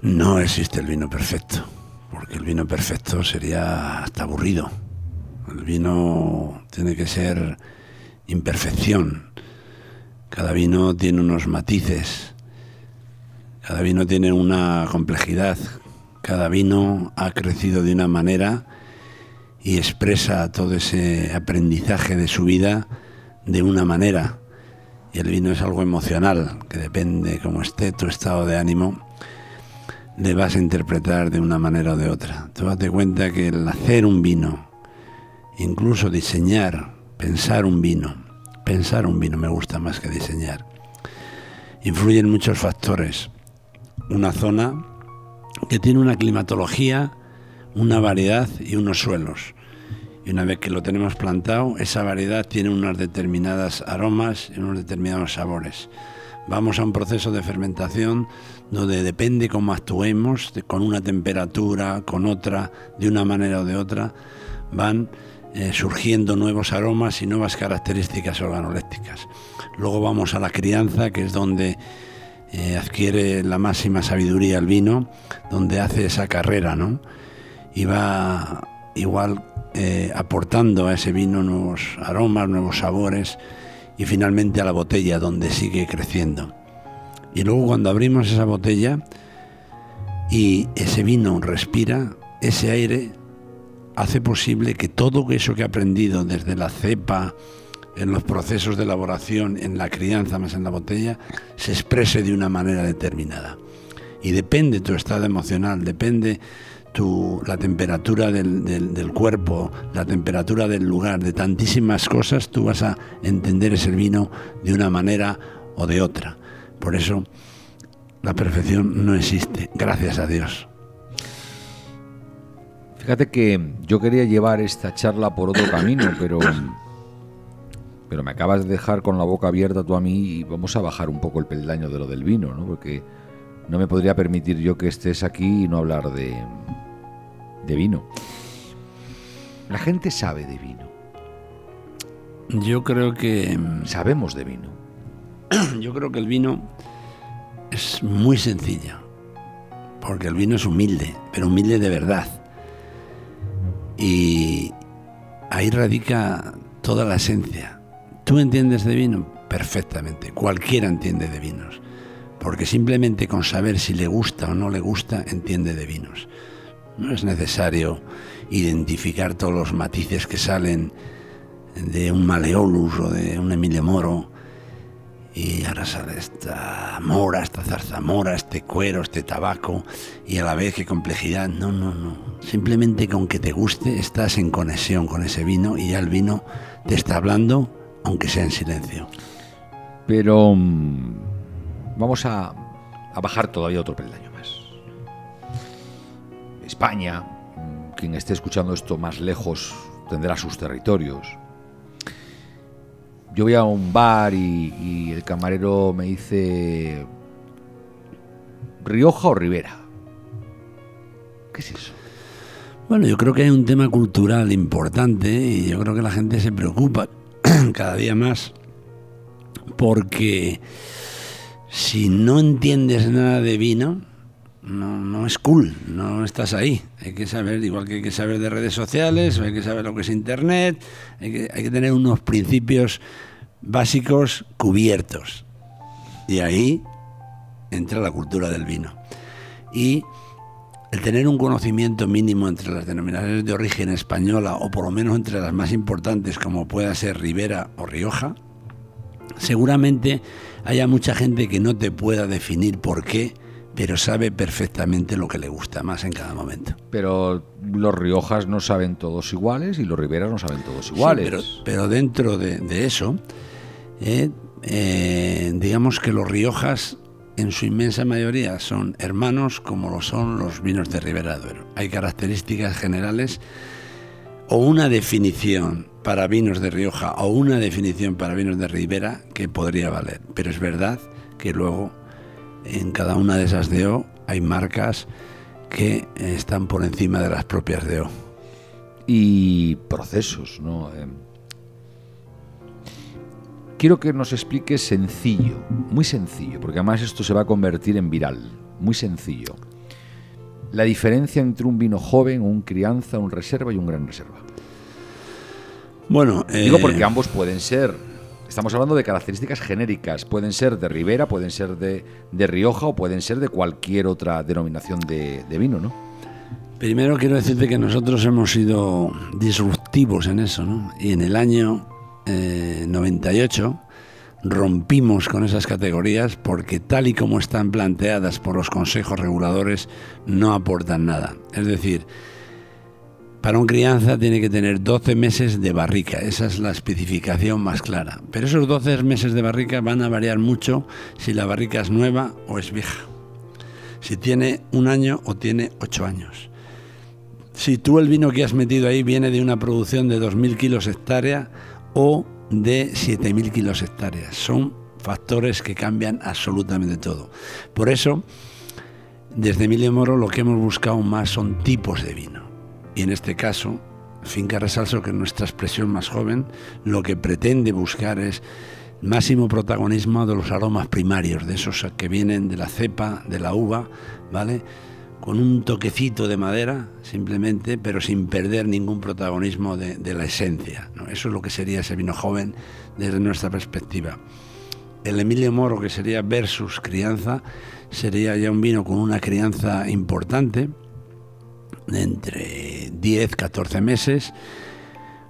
No 0.03 0.39
existe 0.39 0.81
el 0.81 0.87
vino 0.87 1.09
perfecto, 1.11 1.65
porque 2.11 2.37
el 2.37 2.45
vino 2.45 2.67
perfecto 2.67 3.23
sería 3.23 4.03
hasta 4.03 4.23
aburrido. 4.23 4.71
El 5.49 5.65
vino 5.65 6.63
tiene 6.71 6.97
que 6.97 7.07
ser 7.07 7.59
imperfección. 8.27 9.33
Cada 10.29 10.53
vino 10.53 10.95
tiene 10.97 11.21
unos 11.21 11.47
matices, 11.47 12.35
cada 13.61 13.83
vino 13.83 14.07
tiene 14.07 14.33
una 14.33 14.87
complejidad, 14.91 15.59
cada 16.23 16.49
vino 16.49 17.13
ha 17.17 17.33
crecido 17.33 17.83
de 17.83 17.93
una 17.93 18.09
manera 18.09 18.65
y 19.63 19.77
expresa 19.77 20.51
todo 20.53 20.75
ese 20.75 21.33
aprendizaje 21.35 22.17
de 22.17 22.29
su 22.29 22.45
vida 22.45 22.89
de 23.47 23.63
una 23.63 23.85
manera. 23.85 24.40
Y 25.13 25.19
el 25.19 25.29
vino 25.29 25.51
es 25.51 25.61
algo 25.63 25.83
emocional, 25.83 26.59
que 26.69 26.79
depende 26.79 27.41
cómo 27.43 27.63
esté 27.63 27.93
tu 27.93 28.07
estado 28.07 28.47
de 28.47 28.57
ánimo, 28.57 29.09
le 30.17 30.35
vas 30.35 30.55
a 30.55 30.61
interpretar 30.61 31.31
de 31.31 31.41
una 31.41 31.59
manera 31.59 31.95
o 31.95 31.97
de 31.97 32.11
otra. 32.11 32.51
Tú 32.55 32.67
date 32.67 32.91
cuenta 32.91 33.33
que 33.33 33.49
el 33.49 33.67
hacer 33.67 34.05
un 34.07 34.23
vino, 34.23 34.69
incluso 35.59 36.11
diseñar, 36.11 36.95
pensar 37.17 37.65
un 37.65 37.81
vino, 37.81 38.15
pensar 38.65 39.07
un 39.07 39.19
vino 39.19 39.37
me 39.37 39.49
gusta 39.49 39.79
más 39.79 39.99
que 39.99 40.09
diseñar, 40.09 40.67
influyen 41.83 42.31
muchos 42.31 42.59
factores. 42.59 43.31
Una 44.11 44.33
zona 44.33 44.85
que 45.69 45.79
tiene 45.79 46.01
una 46.01 46.17
climatología, 46.17 47.13
una 47.75 48.01
variedad 48.01 48.49
y 48.59 48.77
unos 48.77 49.01
suelos. 49.01 49.55
Una 50.31 50.45
vez 50.45 50.59
que 50.59 50.71
lo 50.71 50.81
tenemos 50.81 51.17
plantado, 51.17 51.75
esa 51.79 52.05
variedad 52.05 52.47
tiene 52.47 52.71
unas 52.71 52.97
determinadas 52.97 53.83
aromas 53.87 54.51
y 54.55 54.61
unos 54.61 54.77
determinados 54.77 55.35
sabores. 55.35 55.89
Vamos 56.47 56.79
a 56.79 56.85
un 56.85 56.93
proceso 56.93 57.33
de 57.33 57.43
fermentación 57.43 58.29
donde 58.71 59.03
depende 59.03 59.49
cómo 59.49 59.73
actuemos, 59.73 60.53
con 60.69 60.83
una 60.83 61.01
temperatura, 61.01 62.03
con 62.03 62.27
otra, 62.27 62.71
de 62.99 63.09
una 63.09 63.25
manera 63.25 63.61
o 63.61 63.65
de 63.65 63.75
otra, 63.77 64.15
van 64.71 65.11
eh, 65.53 65.73
surgiendo 65.73 66.37
nuevos 66.37 66.73
aromas 66.73 67.23
y 67.23 67.27
nuevas 67.27 67.57
características 67.57 68.41
organolépticas. 68.41 69.27
Luego 69.79 70.01
vamos 70.01 70.35
a 70.35 70.39
la 70.39 70.51
crianza, 70.51 71.11
que 71.11 71.25
es 71.25 71.33
donde 71.33 71.77
eh, 72.53 72.77
adquiere 72.77 73.43
la 73.43 73.59
máxima 73.59 74.03
sabiduría 74.03 74.59
el 74.59 74.67
vino, 74.67 75.11
donde 75.51 75.81
hace 75.81 76.07
esa 76.07 76.29
carrera, 76.29 76.77
¿no? 76.77 77.01
Y 77.75 77.85
va 77.85 78.67
igual 78.95 79.50
eh, 79.75 80.11
aportando 80.15 80.87
a 80.87 80.95
ese 80.95 81.13
vino 81.13 81.43
nuevos 81.43 81.97
aromas, 82.03 82.49
nuevos 82.49 82.79
sabores 82.79 83.39
y 83.97 84.05
finalmente 84.05 84.61
a 84.61 84.65
la 84.65 84.73
botella, 84.73 85.19
donde 85.19 85.51
sigue 85.51 85.87
creciendo. 85.87 86.55
Y 87.35 87.43
luego 87.43 87.67
cuando 87.67 87.91
abrimos 87.91 88.31
esa 88.31 88.45
botella 88.45 88.99
y 90.31 90.69
ese 90.75 91.03
vino 91.03 91.41
respira, 91.41 92.17
ese 92.41 92.71
aire 92.71 93.11
hace 93.97 94.21
posible 94.21 94.75
que 94.75 94.89
todo 94.89 95.31
eso 95.31 95.55
que 95.55 95.63
ha 95.63 95.67
aprendido 95.67 96.25
desde 96.25 96.57
la 96.57 96.71
cepa, 96.71 97.35
en 97.97 98.13
los 98.13 98.23
procesos 98.23 98.77
de 98.77 98.85
elaboración, 98.85 99.59
en 99.59 99.77
la 99.77 99.91
crianza 99.91 100.39
más 100.39 100.55
en 100.55 100.65
la 100.65 100.71
botella, 100.71 101.19
se 101.57 101.73
exprese 101.73 102.23
de 102.23 102.33
una 102.33 102.49
manera 102.49 102.83
determinada. 102.83 103.59
Y 104.23 104.33
depende 104.33 104.81
tu 104.81 104.95
estado 104.95 105.25
emocional, 105.25 105.85
depende 105.85 106.41
tu, 106.93 107.41
la 107.47 107.57
temperatura 107.57 108.31
del, 108.33 108.65
del- 108.65 108.95
del 108.95 109.13
cuerpo, 109.13 109.71
la 109.95 110.05
temperatura 110.05 110.67
del 110.69 110.85
lugar, 110.85 111.21
de 111.21 111.33
tantísimas 111.33 112.09
cosas, 112.09 112.49
tú 112.51 112.65
vas 112.65 112.83
a 112.83 112.97
entender 113.23 113.73
ese 113.75 113.91
vino 113.91 114.31
de 114.65 114.75
una 114.75 114.91
manera 114.91 115.39
o 115.77 115.87
de 115.87 116.03
otra. 116.03 116.37
Por 116.79 116.97
eso 116.97 117.25
la 118.23 118.35
perfección 118.35 119.05
no 119.07 119.15
existe, 119.15 119.71
gracias 119.75 120.19
a 120.19 120.27
Dios. 120.27 120.67
Fíjate 122.99 123.29
que 123.31 123.75
yo 123.87 123.99
quería 124.01 124.25
llevar 124.25 124.61
esta 124.61 124.95
charla 124.95 125.35
por 125.35 125.49
otro 125.51 125.65
camino, 125.71 126.11
pero, 126.19 126.39
pero 128.09 128.23
me 128.23 128.31
acabas 128.33 128.65
de 128.65 128.71
dejar 128.71 129.03
con 129.03 129.17
la 129.17 129.25
boca 129.25 129.49
abierta 129.49 129.85
tú 129.85 129.95
a 129.95 130.01
mí 130.01 130.19
y 130.39 130.45
vamos 130.45 130.77
a 130.77 130.81
bajar 130.81 131.09
un 131.09 131.21
poco 131.21 131.39
el 131.39 131.47
peldaño 131.47 131.89
de 131.89 131.99
lo 131.99 132.07
del 132.07 132.25
vino, 132.25 132.55
¿no? 132.55 132.67
Porque 132.67 133.03
no 133.69 133.79
me 133.79 133.87
podría 133.87 134.15
permitir 134.15 134.59
yo 134.59 134.77
que 134.77 134.89
estés 134.89 135.23
aquí 135.23 135.65
y 135.65 135.69
no 135.69 135.79
hablar 135.79 136.13
de, 136.13 136.35
de 137.67 137.77
vino. 137.77 138.05
La 139.69 139.79
gente 139.79 140.11
sabe 140.11 140.47
de 140.47 140.59
vino, 140.59 140.91
Yo 142.49 142.83
creo 142.83 143.15
que 143.15 143.59
sabemos 143.85 144.35
de 144.35 144.45
vino. 144.45 144.69
Yo 145.81 145.95
creo 145.95 146.11
que 146.11 146.19
el 146.19 146.27
vino 146.27 146.61
es 147.71 148.03
muy 148.03 148.37
sencillo, 148.37 148.97
porque 150.01 150.27
el 150.27 150.35
vino 150.35 150.57
es 150.57 150.67
humilde, 150.67 151.15
pero 151.33 151.47
humilde 151.47 151.79
de 151.79 151.89
verdad. 151.89 152.27
Y 153.97 154.73
ahí 155.51 155.71
radica 155.71 156.55
toda 156.83 157.05
la 157.05 157.17
esencia. 157.17 157.81
¿Tú 158.25 158.39
entiendes 158.39 158.85
de 158.85 158.95
vino? 158.95 159.27
Perfectamente. 159.49 160.33
Cualquiera 160.33 160.89
entiende 160.89 161.29
de 161.29 161.39
vinos, 161.39 161.81
porque 162.41 162.67
simplemente 162.67 163.29
con 163.29 163.45
saber 163.45 163.79
si 163.79 163.95
le 163.95 164.07
gusta 164.07 164.51
o 164.51 164.55
no 164.55 164.71
le 164.71 164.81
gusta, 164.81 165.25
entiende 165.29 165.75
de 165.75 165.87
vinos. 165.87 166.29
No 167.01 167.15
es 167.15 167.25
necesario 167.25 167.99
identificar 168.51 169.33
todos 169.33 169.55
los 169.55 169.73
matices 169.73 170.27
que 170.27 170.37
salen 170.37 170.93
de 171.75 172.13
un 172.13 172.27
Maleolus 172.27 173.01
o 173.01 173.09
de 173.09 173.39
un 173.39 173.51
Emile 173.53 173.81
Moro 173.81 174.31
y 175.33 175.65
ahora 175.65 175.87
sale 175.87 176.19
esta 176.19 176.99
mora, 177.01 177.43
esta 177.43 177.63
zarzamora, 177.63 178.35
este 178.35 178.63
cuero, 178.63 179.01
este 179.01 179.23
tabaco, 179.23 179.83
y 180.27 180.37
a 180.37 180.45
la 180.45 180.55
vez 180.55 180.75
qué 180.75 180.85
complejidad. 180.85 181.49
No, 181.49 181.73
no, 181.73 181.95
no. 181.95 182.17
Simplemente 182.41 183.09
con 183.09 183.27
que 183.27 183.39
te 183.39 183.53
guste 183.53 183.99
estás 183.99 184.37
en 184.37 184.51
conexión 184.51 185.07
con 185.07 185.23
ese 185.23 185.43
vino 185.43 185.79
y 185.79 185.93
ya 185.93 186.01
el 186.01 186.11
vino 186.11 186.45
te 186.87 186.97
está 186.97 187.17
hablando, 187.17 188.01
aunque 188.05 188.29
sea 188.29 188.43
en 188.43 188.51
silencio. 188.51 189.09
Pero 190.07 190.55
mm, 190.55 191.97
vamos 191.97 192.27
a, 192.27 192.49
a 193.15 193.21
bajar 193.23 193.51
todavía 193.51 193.81
otro 193.81 193.97
peldaño. 193.97 194.30
España, 196.71 197.25
quien 197.97 198.15
esté 198.15 198.33
escuchando 198.33 198.73
esto 198.73 198.97
más 198.97 199.19
lejos, 199.19 199.75
tendrá 200.09 200.37
sus 200.37 200.57
territorios. 200.57 201.27
Yo 203.35 203.45
voy 203.45 203.55
a 203.55 203.65
un 203.65 203.93
bar 203.93 204.33
y, 204.35 204.73
y 204.81 205.11
el 205.11 205.25
camarero 205.25 205.93
me 205.93 206.05
dice 206.05 207.05
Rioja 208.85 209.29
o 209.29 209.35
Ribera. 209.35 209.81
¿Qué 211.53 211.61
es 211.61 211.73
eso? 211.73 211.93
Bueno, 212.89 213.09
yo 213.09 213.17
creo 213.17 213.35
que 213.35 213.43
hay 213.43 213.51
un 213.51 213.65
tema 213.65 213.89
cultural 213.89 214.53
importante 214.53 215.29
y 215.29 215.71
yo 215.71 215.81
creo 215.81 215.95
que 215.97 216.03
la 216.03 216.11
gente 216.13 216.39
se 216.39 216.53
preocupa 216.53 217.09
cada 217.73 217.97
día 217.97 218.15
más 218.15 218.55
porque 219.77 220.61
si 221.69 222.09
no 222.09 222.39
entiendes 222.39 223.11
nada 223.11 223.41
de 223.41 223.59
vino, 223.59 224.03
no, 224.71 224.99
no 224.99 225.27
es 225.27 225.39
cool, 225.39 225.75
no 225.89 226.25
estás 226.25 226.55
ahí. 226.55 226.81
Hay 227.05 227.13
que 227.13 227.27
saber, 227.27 227.63
igual 227.63 227.87
que 227.87 227.95
hay 227.95 228.03
que 228.03 228.11
saber 228.11 228.39
de 228.39 228.49
redes 228.49 228.73
sociales, 228.73 229.39
hay 229.41 229.53
que 229.53 229.63
saber 229.63 229.85
lo 229.85 229.95
que 229.95 230.03
es 230.03 230.09
Internet, 230.09 230.83
hay 231.21 231.33
que, 231.33 231.51
hay 231.53 231.63
que 231.65 231.71
tener 231.71 231.93
unos 231.93 232.21
principios 232.21 233.01
básicos 233.61 234.47
cubiertos. 234.57 235.45
Y 236.29 236.39
ahí 236.39 236.83
entra 237.71 238.01
la 238.01 238.13
cultura 238.13 238.49
del 238.49 238.65
vino. 238.65 238.95
Y 239.73 240.05
el 240.93 241.01
tener 241.01 241.27
un 241.27 241.39
conocimiento 241.39 242.07
mínimo 242.07 242.49
entre 242.49 242.73
las 242.73 242.87
denominaciones 242.87 243.45
de 243.45 243.53
origen 243.53 243.89
española, 243.89 244.57
o 244.57 244.71
por 244.71 244.85
lo 244.85 244.93
menos 244.93 245.17
entre 245.17 245.41
las 245.41 245.53
más 245.53 245.73
importantes, 245.73 246.39
como 246.39 246.69
pueda 246.69 246.95
ser 246.95 247.21
Ribera 247.21 247.71
o 247.77 247.87
Rioja, 247.87 248.37
seguramente 249.37 250.23
haya 250.65 250.87
mucha 250.87 251.15
gente 251.15 251.49
que 251.49 251.59
no 251.59 251.77
te 251.77 251.91
pueda 251.91 252.27
definir 252.27 252.79
por 252.79 253.05
qué, 253.05 253.35
pero 253.75 253.97
sabe 253.97 254.31
perfectamente 254.31 255.17
lo 255.17 255.29
que 255.29 255.39
le 255.39 255.49
gusta 255.49 255.83
más 255.83 256.05
en 256.05 256.13
cada 256.13 256.35
momento. 256.35 256.75
Pero 256.91 257.45
los 257.73 257.95
Riojas 257.95 258.47
no 258.47 258.61
saben 258.61 258.97
todos 258.97 259.33
iguales 259.33 259.79
y 259.79 259.85
los 259.85 259.99
Riberas 259.99 260.31
no 260.31 260.39
saben 260.39 260.63
todos 260.63 260.91
iguales. 260.91 261.27
Sí, 261.27 261.31
pero, 261.31 261.43
pero 261.65 261.89
dentro 261.89 262.37
de, 262.37 262.59
de 262.59 262.85
eso, 262.85 263.17
eh, 264.01 264.31
eh, 264.63 265.53
digamos 265.55 266.01
que 266.01 266.13
los 266.13 266.29
Riojas 266.29 266.99
en 267.37 267.53
su 267.53 267.67
inmensa 267.67 268.05
mayoría 268.05 268.59
son 268.59 268.97
hermanos 268.99 269.61
como 269.61 269.89
lo 269.89 270.03
son 270.03 270.39
los 270.39 270.63
vinos 270.63 270.91
de 270.91 271.01
Ribera 271.01 271.39
Duero. 271.39 271.67
Hay 271.77 271.89
características 271.89 272.77
generales 272.77 273.41
o 274.49 274.57
una 274.57 274.89
definición 274.89 275.89
para 276.03 276.27
vinos 276.27 276.61
de 276.61 276.71
Rioja 276.71 277.13
o 277.13 277.29
una 277.29 277.59
definición 277.59 278.17
para 278.17 278.35
vinos 278.35 278.59
de 278.59 278.69
Ribera 278.69 279.23
que 279.33 279.49
podría 279.49 279.91
valer. 279.91 280.21
Pero 280.35 280.51
es 280.51 280.59
verdad 280.59 280.99
que 281.39 281.53
luego 281.53 281.93
en 282.65 282.93
cada 282.93 283.17
una 283.17 283.37
de 283.37 283.45
esas 283.45 283.71
DO 283.71 284.07
hay 284.27 284.41
marcas 284.41 285.07
que 285.69 286.07
están 286.17 286.67
por 286.67 286.85
encima 286.85 287.21
de 287.21 287.31
las 287.31 287.45
propias 287.45 287.87
DO. 287.87 288.09
Y 289.07 289.77
procesos, 289.89 290.61
¿no? 290.61 290.91
Eh, 290.95 291.07
quiero 293.79 293.99
que 293.99 294.13
nos 294.13 294.33
expliques 294.33 294.83
sencillo, 294.83 295.57
muy 295.91 296.05
sencillo, 296.05 296.61
porque 296.61 296.79
además 296.79 297.03
esto 297.03 297.25
se 297.25 297.33
va 297.33 297.43
a 297.43 297.45
convertir 297.45 297.97
en 297.97 298.11
viral, 298.11 298.39
muy 298.79 298.95
sencillo. 298.95 299.57
La 300.73 300.85
diferencia 300.85 301.43
entre 301.43 301.67
un 301.67 301.79
vino 301.79 301.99
joven, 301.99 302.43
un 302.43 302.63
crianza, 302.63 303.19
un 303.19 303.31
reserva 303.31 303.73
y 303.73 303.77
un 303.77 303.87
gran 303.87 304.07
reserva. 304.07 304.39
Bueno, 306.09 306.45
Digo 306.53 306.77
eh, 306.77 306.81
porque 306.81 307.03
ambos 307.03 307.27
pueden 307.29 307.59
ser, 307.59 307.95
estamos 308.51 308.75
hablando 308.75 308.97
de 308.97 309.05
características 309.05 309.61
genéricas, 309.61 310.25
pueden 310.25 310.53
ser 310.53 310.77
de 310.77 310.89
Ribera, 310.89 311.29
pueden 311.29 311.53
ser 311.53 311.77
de, 311.77 312.05
Rioja 312.33 312.87
o 312.87 312.97
pueden 312.97 313.23
ser 313.23 313.39
de 313.39 313.49
cualquier 313.49 314.09
otra 314.09 314.43
denominación 314.43 314.99
de, 314.99 315.45
de 315.49 315.59
vino, 315.59 315.79
¿no? 315.79 315.95
Primero 316.77 317.17
quiero 317.17 317.37
decirte 317.37 317.69
que 317.69 317.79
nosotros 317.79 318.25
hemos 318.25 318.51
sido 318.51 319.13
disruptivos 319.39 320.27
en 320.27 320.41
eso, 320.41 320.65
¿no? 320.65 320.91
Y 320.99 321.13
en 321.13 321.23
el 321.23 321.37
año 321.37 321.87
eh, 322.27 322.87
98 322.89 323.81
rompimos 324.43 325.29
con 325.29 325.45
esas 325.45 325.69
categorías 325.69 326.35
porque 326.35 326.81
tal 326.81 327.07
y 327.07 327.15
como 327.15 327.39
están 327.39 327.71
planteadas 327.71 328.41
por 328.41 328.57
los 328.57 328.69
consejos 328.69 329.21
reguladores 329.21 329.89
no 330.27 330.55
aportan 330.55 331.07
nada. 331.07 331.35
Es 331.53 331.67
decir, 331.67 332.05
para 333.41 333.59
un 333.59 333.67
crianza 333.67 334.19
tiene 334.19 334.41
que 334.41 334.51
tener 334.51 334.83
12 334.83 335.15
meses 335.15 335.61
de 335.61 335.73
barrica, 335.73 336.19
esa 336.19 336.47
es 336.47 336.59
la 336.59 336.71
especificación 336.71 337.61
más 337.63 337.81
clara. 337.81 338.21
Pero 338.31 338.47
esos 338.47 338.69
12 338.69 339.03
meses 339.03 339.33
de 339.33 339.43
barrica 339.43 339.81
van 339.81 340.03
a 340.03 340.09
variar 340.09 340.39
mucho 340.39 340.87
si 341.19 341.33
la 341.33 341.47
barrica 341.47 341.81
es 341.81 341.91
nueva 341.91 342.35
o 342.49 342.59
es 342.59 342.71
vieja. 342.71 343.01
Si 344.01 344.17
tiene 344.17 344.61
un 344.73 344.89
año 344.89 345.21
o 345.25 345.37
tiene 345.37 345.73
8 345.81 346.05
años. 346.05 346.51
Si 347.55 347.79
tú 347.79 347.99
el 347.99 348.09
vino 348.09 348.31
que 348.31 348.45
has 348.45 348.55
metido 348.55 348.89
ahí 348.89 349.03
viene 349.03 349.31
de 349.31 349.43
una 349.43 349.59
producción 349.59 350.09
de 350.09 350.21
2.000 350.21 350.57
kilos 350.57 350.87
hectárea 350.87 351.51
o 351.95 352.27
de 352.51 352.91
7.000 352.93 353.53
kilos 353.53 353.83
hectáreas. 353.83 354.37
Son 354.37 354.75
factores 354.99 355.63
que 355.63 355.75
cambian 355.75 356.21
absolutamente 356.23 356.97
todo. 356.97 357.31
Por 357.75 357.89
eso, 357.89 358.23
desde 359.35 359.65
Emilio 359.65 359.93
Moro 359.93 360.17
lo 360.17 360.29
que 360.29 360.43
hemos 360.43 360.59
buscado 360.59 360.99
más 360.99 361.31
son 361.31 361.63
tipos 361.63 362.03
de 362.03 362.15
vino. 362.15 362.50
Y 363.01 363.03
en 363.03 363.13
este 363.13 363.35
caso, 363.35 363.81
Finca 364.25 364.59
Resalso, 364.59 365.01
que 365.01 365.09
es 365.09 365.17
nuestra 365.17 365.47
expresión 365.47 365.89
más 365.89 366.11
joven, 366.11 366.45
lo 366.85 367.03
que 367.03 367.17
pretende 367.17 367.73
buscar 367.73 368.19
es 368.19 368.43
máximo 369.01 369.49
protagonismo 369.49 370.27
de 370.27 370.35
los 370.35 370.51
aromas 370.51 370.87
primarios, 370.89 371.47
de 371.47 371.55
esos 371.55 371.87
que 371.97 372.09
vienen 372.09 372.49
de 372.49 372.59
la 372.59 372.69
cepa, 372.69 373.25
de 373.27 373.41
la 373.41 373.55
uva, 373.55 373.89
¿vale? 374.31 374.61
Con 375.19 375.39
un 375.39 375.63
toquecito 375.65 376.29
de 376.29 376.37
madera, 376.37 376.91
simplemente, 377.01 377.79
pero 377.79 378.03
sin 378.03 378.27
perder 378.27 378.69
ningún 378.69 379.01
protagonismo 379.01 379.79
de, 379.79 380.13
la 380.13 380.25
esencia. 380.25 380.91
Eso 381.11 381.29
es 381.29 381.33
lo 381.33 381.41
que 381.41 381.49
sería 381.49 381.81
ese 381.81 381.97
vino 381.97 382.13
joven 382.13 382.55
desde 382.99 383.19
nuestra 383.19 383.49
perspectiva. 383.49 384.19
El 385.05 385.19
Emilio 385.19 385.51
Moro, 385.53 385.81
que 385.81 385.89
sería 385.89 386.21
versus 386.21 386.81
crianza, 386.81 387.43
sería 387.89 388.37
ya 388.37 388.51
un 388.51 388.61
vino 388.61 388.85
con 388.85 388.99
una 388.99 389.21
crianza 389.21 389.89
importante, 389.89 390.69
entre 391.95 392.91
10, 392.93 393.37
14 393.37 393.81
meses, 393.81 394.33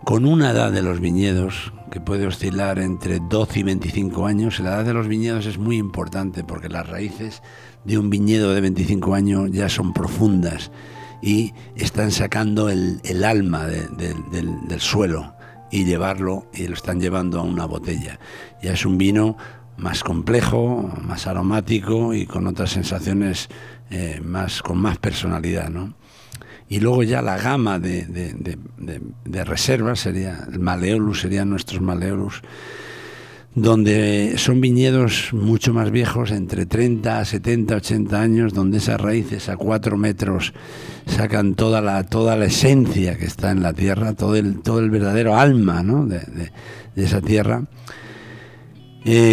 con 0.05 0.25
una 0.27 0.51
edad 0.51 0.73
de 0.73 0.83
los 0.83 1.01
viñedos 1.01 1.73
que 1.91 2.01
puede 2.01 2.27
oscilar 2.27 2.79
entre 2.79 3.19
12 3.21 3.61
y 3.61 3.63
25 3.65 4.27
años. 4.27 4.61
La 4.61 4.77
edad 4.77 4.85
de 4.85 4.95
los 4.95 5.09
viñedos 5.09 5.47
es 5.47 5.59
muy 5.59 5.77
importante 5.77 6.45
porque 6.45 6.69
las 6.69 6.89
raíces 6.89 7.43
de 7.85 7.99
un 7.99 8.11
viñedo 8.11 8.55
de 8.55 8.61
25 8.61 9.15
años 9.15 9.51
ya 9.51 9.69
son 9.69 9.93
profundas 9.93 10.71
y 11.23 11.53
están 11.77 12.13
sacando 12.13 12.69
el, 12.71 13.01
alma 13.25 13.67
de- 13.67 13.89
de- 13.89 14.15
del, 14.31 14.69
del 14.69 14.81
suelo 14.81 15.35
y 15.71 15.85
llevarlo 15.85 16.47
y 16.55 16.67
lo 16.67 16.75
están 16.75 17.01
llevando 17.01 17.39
a 17.41 17.43
una 17.43 17.67
botella. 17.67 18.19
Ya 18.63 18.73
es 18.73 18.87
un 18.87 18.97
vino 18.99 19.37
más 19.77 20.03
complejo, 20.03 20.91
más 21.03 21.27
aromático 21.27 22.15
y 22.15 22.27
con 22.27 22.47
otras 22.47 22.71
sensaciones 22.71 23.49
eh, 23.91 24.21
más 24.25 24.63
con 24.63 24.79
más 24.79 24.99
personalidad, 24.99 25.69
¿no? 25.69 25.95
Y 26.71 26.79
luego 26.81 27.03
ya 27.03 27.21
la 27.21 27.37
gama 27.37 27.79
de, 27.81 28.07
de, 28.07 28.33
de- 29.27 29.45
reservas 29.45 30.01
sería, 30.01 30.47
el 30.53 30.61
Maleolus 30.61 31.21
serían 31.21 31.51
nuestros 31.51 31.81
Maleolus, 31.83 32.43
donde 33.57 34.35
son 34.37 34.61
viñedos 34.61 35.31
mucho 35.33 35.75
más 35.75 35.91
viejos, 35.91 36.31
entre 36.31 36.67
30, 36.67 37.25
70, 37.25 37.75
80 37.75 38.21
años, 38.21 38.55
donde 38.55 38.79
esas 38.79 39.01
raíces 39.01 39.49
a 39.49 39.57
4 39.57 39.97
metros 39.97 40.55
sacan 41.07 41.55
toda 41.57 41.81
la, 41.81 42.05
toda 42.05 42.37
la 42.37 42.45
esencia 42.45 43.19
que 43.19 43.27
está 43.27 43.51
en 43.51 43.63
la 43.63 43.73
tierra, 43.73 44.15
todo 44.15 44.37
el, 44.37 44.61
todo 44.61 44.79
el 44.79 44.91
verdadero 44.91 45.37
alma 45.37 45.83
¿no? 45.83 46.07
de 46.07 46.23
esa 46.95 47.21
tierra. 47.21 47.65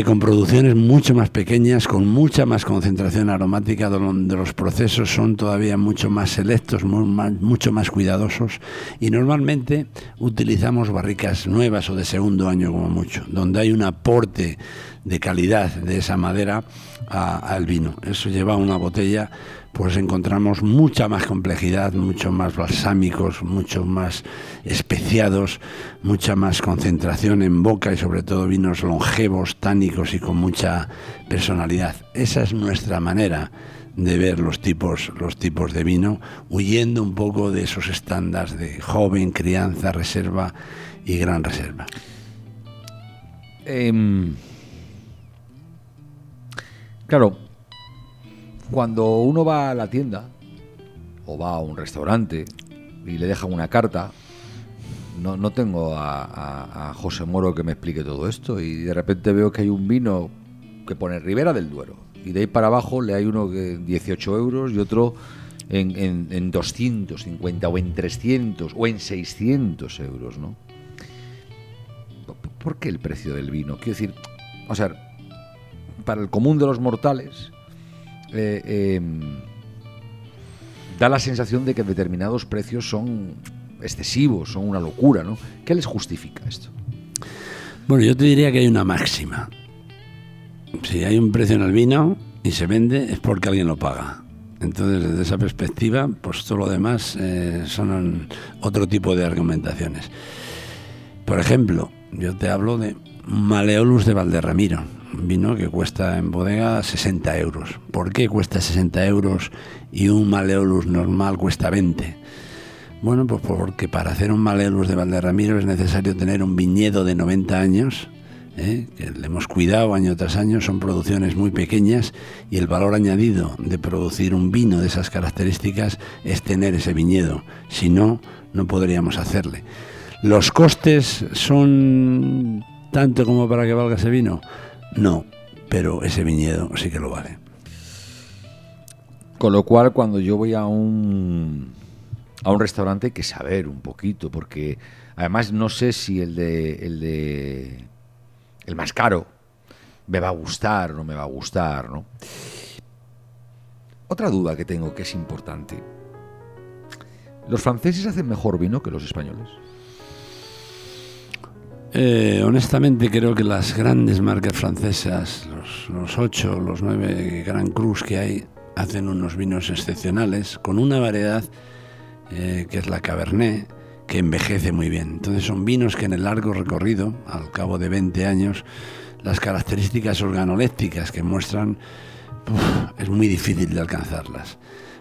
Con 0.05 0.19
producciones 0.19 0.75
mucho 0.75 1.13
más 1.13 1.29
pequeñas, 1.29 1.87
con 1.87 2.07
mucha 2.07 2.45
más 2.45 2.63
concentración 2.63 3.29
aromática, 3.29 3.89
donde 3.89 4.35
los 4.35 4.53
procesos 4.53 5.13
son 5.13 5.35
todavía 5.35 5.75
mucho 5.75 6.09
más 6.09 6.31
selectos, 6.31 6.85
mucho 6.85 7.71
más 7.73 7.91
cuidadosos 7.91 8.61
y 9.01 9.11
normalmente 9.11 9.87
utilizamos 10.19 10.89
barricas 10.89 11.47
nuevas 11.47 11.89
o 11.89 11.95
de 11.95 12.05
segundo 12.05 12.47
año 12.47 12.71
como 12.71 12.89
mucho, 12.89 13.23
donde 13.27 13.59
hay 13.59 13.71
un 13.71 13.83
aporte 13.83 14.57
de 15.03 15.19
calidad 15.19 15.69
de 15.75 15.97
esa 15.97 16.15
madera 16.15 16.63
al 17.09 17.65
vino. 17.65 17.95
Eso 18.03 18.29
lleva 18.29 18.55
una 18.55 18.77
botella, 18.77 19.29
pues 19.77 19.95
encontramos 19.95 20.63
mucha 20.63 21.07
más 21.07 21.27
complejidad, 21.27 21.93
mucho 21.93 22.31
más 22.31 22.55
balsámicos, 22.55 23.43
mucho 23.43 23.85
más 23.85 24.23
especiados, 24.63 25.59
mucha 26.01 26.35
más 26.35 26.63
concentración 26.63 27.43
en 27.43 27.61
boca 27.61 27.93
y 27.93 27.97
sobre 27.97 28.23
todo 28.23 28.47
vinos 28.47 28.81
longevos, 28.81 29.57
tánicos 29.57 30.15
y 30.15 30.19
con 30.19 30.37
mucha 30.37 30.89
personalidad. 31.29 31.95
Esa 32.15 32.41
es 32.41 32.53
nuestra 32.53 32.99
manera 32.99 33.51
de 33.95 34.17
ver 34.17 34.39
los 34.39 34.61
tipos, 34.61 35.11
los 35.19 35.37
tipos 35.37 35.73
de 35.73 35.83
vino, 35.83 36.19
huyendo 36.49 37.03
un 37.03 37.13
poco 37.13 37.51
de 37.51 37.61
esos 37.61 37.87
estándares 37.87 38.57
de 38.57 38.81
joven, 38.81 39.29
crianza, 39.29 39.91
reserva 39.91 40.55
y 41.05 41.19
gran 41.19 41.43
reserva. 41.43 41.85
Em, 43.63 44.33
claro, 47.05 47.46
cuando 48.71 49.21
uno 49.21 49.45
va 49.45 49.71
a 49.71 49.75
la 49.75 49.89
tienda 49.89 50.29
o 51.25 51.37
va 51.37 51.51
a 51.51 51.59
un 51.59 51.77
restaurante 51.77 52.45
y 53.05 53.17
le 53.17 53.27
dejan 53.27 53.53
una 53.53 53.67
carta, 53.67 54.11
no, 55.21 55.37
no 55.37 55.51
tengo 55.51 55.93
a, 55.95 56.93
José 56.95 57.25
Moro 57.25 57.53
que 57.53 57.63
me 57.63 57.73
explique 57.73 58.03
todo 58.03 58.27
esto 58.27 58.59
y 58.59 58.75
de 58.75 58.93
repente 58.93 59.31
veo 59.31 59.51
que 59.51 59.61
hay 59.61 59.69
un 59.69 59.87
vino 59.87 60.29
que 60.87 60.95
pone 60.95 61.19
Ribera 61.19 61.53
del 61.53 61.69
Duero 61.69 61.95
y 62.25 62.31
de 62.31 62.41
ahí 62.41 62.47
para 62.47 62.67
abajo 62.67 63.01
le 63.01 63.13
hay 63.13 63.25
uno 63.25 63.49
que 63.49 63.73
en 63.73 63.85
18 63.85 64.37
euros 64.37 64.71
y 64.71 64.79
otro 64.79 65.15
en, 65.69 65.95
en, 65.97 66.27
en 66.31 66.51
250 66.51 67.67
o 67.67 67.77
en 67.77 67.93
300 67.93 68.73
o 68.75 68.87
en 68.87 68.99
600 68.99 69.99
euros, 69.99 70.37
¿no? 70.37 70.55
¿Por 72.59 72.77
qué 72.77 72.89
el 72.89 72.99
precio 72.99 73.33
del 73.33 73.51
vino? 73.51 73.77
Quiero 73.77 73.91
decir, 73.91 74.13
o 74.67 74.75
sea, 74.75 75.15
para 76.03 76.21
el 76.21 76.29
común 76.29 76.57
de 76.57 76.65
los 76.65 76.79
mortales, 76.79 77.51
eh, 78.33 78.61
eh, 78.65 79.01
da 80.99 81.09
la 81.09 81.19
sensación 81.19 81.65
de 81.65 81.73
que 81.73 81.83
determinados 81.83 82.45
precios 82.45 82.89
son 82.89 83.35
excesivos, 83.81 84.51
son 84.51 84.67
una 84.67 84.79
locura, 84.79 85.23
¿no? 85.23 85.37
¿Qué 85.65 85.75
les 85.75 85.85
justifica 85.85 86.43
esto? 86.47 86.69
Bueno, 87.87 88.03
yo 88.03 88.17
te 88.17 88.25
diría 88.25 88.51
que 88.51 88.59
hay 88.59 88.67
una 88.67 88.83
máxima. 88.83 89.49
Si 90.83 91.03
hay 91.03 91.17
un 91.17 91.31
precio 91.31 91.55
en 91.55 91.61
el 91.61 91.71
vino 91.71 92.17
y 92.43 92.51
se 92.51 92.67
vende 92.67 93.11
es 93.11 93.19
porque 93.19 93.49
alguien 93.49 93.67
lo 93.67 93.77
paga. 93.77 94.23
Entonces, 94.59 95.09
desde 95.09 95.21
esa 95.21 95.37
perspectiva, 95.37 96.09
pues 96.21 96.43
todo 96.45 96.57
lo 96.57 96.69
demás 96.69 97.15
eh, 97.19 97.63
son 97.65 98.27
otro 98.61 98.87
tipo 98.87 99.15
de 99.15 99.23
argumentaciones. 99.23 100.09
Por 101.25 101.39
ejemplo, 101.39 101.91
yo 102.11 102.35
te 102.35 102.49
hablo 102.49 102.77
de 102.77 102.95
Maleolus 103.25 104.05
de 104.05 104.13
Valderramiro, 104.13 104.83
vino 105.13 105.55
que 105.55 105.69
cuesta 105.69 106.17
en 106.17 106.31
bodega 106.31 106.81
60 106.83 107.37
euros. 107.37 107.79
¿Por 107.91 108.11
qué 108.11 108.27
cuesta 108.27 108.61
60 108.61 109.05
euros 109.05 109.51
y 109.91 110.09
un 110.09 110.29
Maleolus 110.29 110.85
normal 110.87 111.37
cuesta 111.37 111.69
20? 111.69 112.17
Bueno, 113.01 113.27
pues 113.27 113.41
porque 113.41 113.87
para 113.87 114.11
hacer 114.11 114.31
un 114.31 114.39
Maleolus 114.39 114.87
de 114.87 114.95
Valderramiro 114.95 115.59
es 115.59 115.65
necesario 115.65 116.15
tener 116.15 116.41
un 116.41 116.55
viñedo 116.55 117.03
de 117.03 117.13
90 117.13 117.59
años, 117.59 118.09
¿eh? 118.57 118.87
que 118.97 119.11
le 119.11 119.27
hemos 119.27 119.47
cuidado 119.47 119.93
año 119.93 120.15
tras 120.15 120.35
año, 120.35 120.61
son 120.61 120.79
producciones 120.79 121.35
muy 121.35 121.51
pequeñas 121.51 122.13
y 122.49 122.57
el 122.57 122.67
valor 122.67 122.95
añadido 122.95 123.55
de 123.59 123.77
producir 123.77 124.33
un 124.33 124.51
vino 124.51 124.81
de 124.81 124.87
esas 124.87 125.11
características 125.11 125.99
es 126.23 126.41
tener 126.41 126.73
ese 126.73 126.93
viñedo. 126.93 127.43
Si 127.69 127.89
no, 127.89 128.19
no 128.53 128.65
podríamos 128.65 129.17
hacerle. 129.17 129.63
¿Los 130.23 130.51
costes 130.51 131.25
son 131.33 132.63
tanto 132.91 133.25
como 133.25 133.47
para 133.47 133.65
que 133.65 133.73
valga 133.73 133.95
ese 133.95 134.09
vino? 134.09 134.41
No, 134.95 135.25
pero 135.69 136.03
ese 136.03 136.23
viñedo 136.23 136.69
sí 136.75 136.89
que 136.89 136.99
lo 136.99 137.09
vale. 137.09 137.37
Con 139.37 139.53
lo 139.53 139.63
cual, 139.63 139.93
cuando 139.93 140.19
yo 140.19 140.37
voy 140.37 140.53
a 140.53 140.65
un 140.65 141.73
a 142.43 142.51
un 142.51 142.59
restaurante 142.59 143.07
hay 143.07 143.11
que 143.11 143.23
saber 143.23 143.67
un 143.67 143.81
poquito, 143.81 144.31
porque 144.31 144.77
además 145.15 145.51
no 145.51 145.69
sé 145.69 145.93
si 145.93 146.21
el 146.21 146.35
de 146.35 146.75
el 146.85 146.99
de 146.99 147.87
el 148.65 148.75
más 148.75 148.93
caro 148.93 149.27
me 150.07 150.19
va 150.19 150.29
a 150.29 150.31
gustar 150.31 150.91
o 150.91 150.95
no 150.95 151.03
me 151.03 151.15
va 151.15 151.23
a 151.23 151.27
gustar, 151.27 151.89
¿no? 151.89 152.05
Otra 154.07 154.29
duda 154.29 154.55
que 154.55 154.65
tengo 154.65 154.95
que 154.95 155.01
es 155.01 155.13
importante. 155.13 155.83
¿Los 157.49 157.61
franceses 157.61 158.05
hacen 158.05 158.27
mejor 158.27 158.57
vino 158.57 158.81
que 158.81 158.91
los 158.91 159.03
españoles? 159.03 159.49
Eh, 161.93 162.43
honestamente 162.45 163.09
creo 163.09 163.33
que 163.33 163.43
las 163.43 163.75
grandes 163.75 164.19
marcas 164.19 164.53
francesas, 164.53 165.47
los, 165.89 166.17
ocho, 166.17 166.59
los 166.59 166.81
nueve 166.81 167.43
Gran 167.45 167.67
Cruz 167.67 168.03
que 168.03 168.17
hay, 168.17 168.45
hacen 168.75 169.07
unos 169.07 169.37
vinos 169.37 169.69
excepcionales 169.69 170.59
con 170.59 170.79
una 170.79 170.99
variedad 170.99 171.43
eh, 172.31 172.67
que 172.69 172.79
es 172.79 172.87
la 172.87 172.99
Cabernet, 172.99 173.67
que 174.05 174.19
envejece 174.19 174.71
muy 174.71 174.89
bien. 174.89 175.11
Entonces 175.13 175.45
son 175.45 175.65
vinos 175.65 175.95
que 175.95 176.05
en 176.05 176.13
el 176.13 176.23
largo 176.23 176.53
recorrido, 176.53 177.13
al 177.25 177.51
cabo 177.51 177.77
de 177.77 177.89
20 177.89 178.25
años, 178.25 178.65
las 179.23 179.39
características 179.39 180.21
organolépticas 180.21 181.11
que 181.11 181.23
muestran 181.23 181.77
es 182.97 183.09
muy 183.09 183.27
difícil 183.27 183.73
de 183.73 183.81
alcanzarlas. 183.81 184.57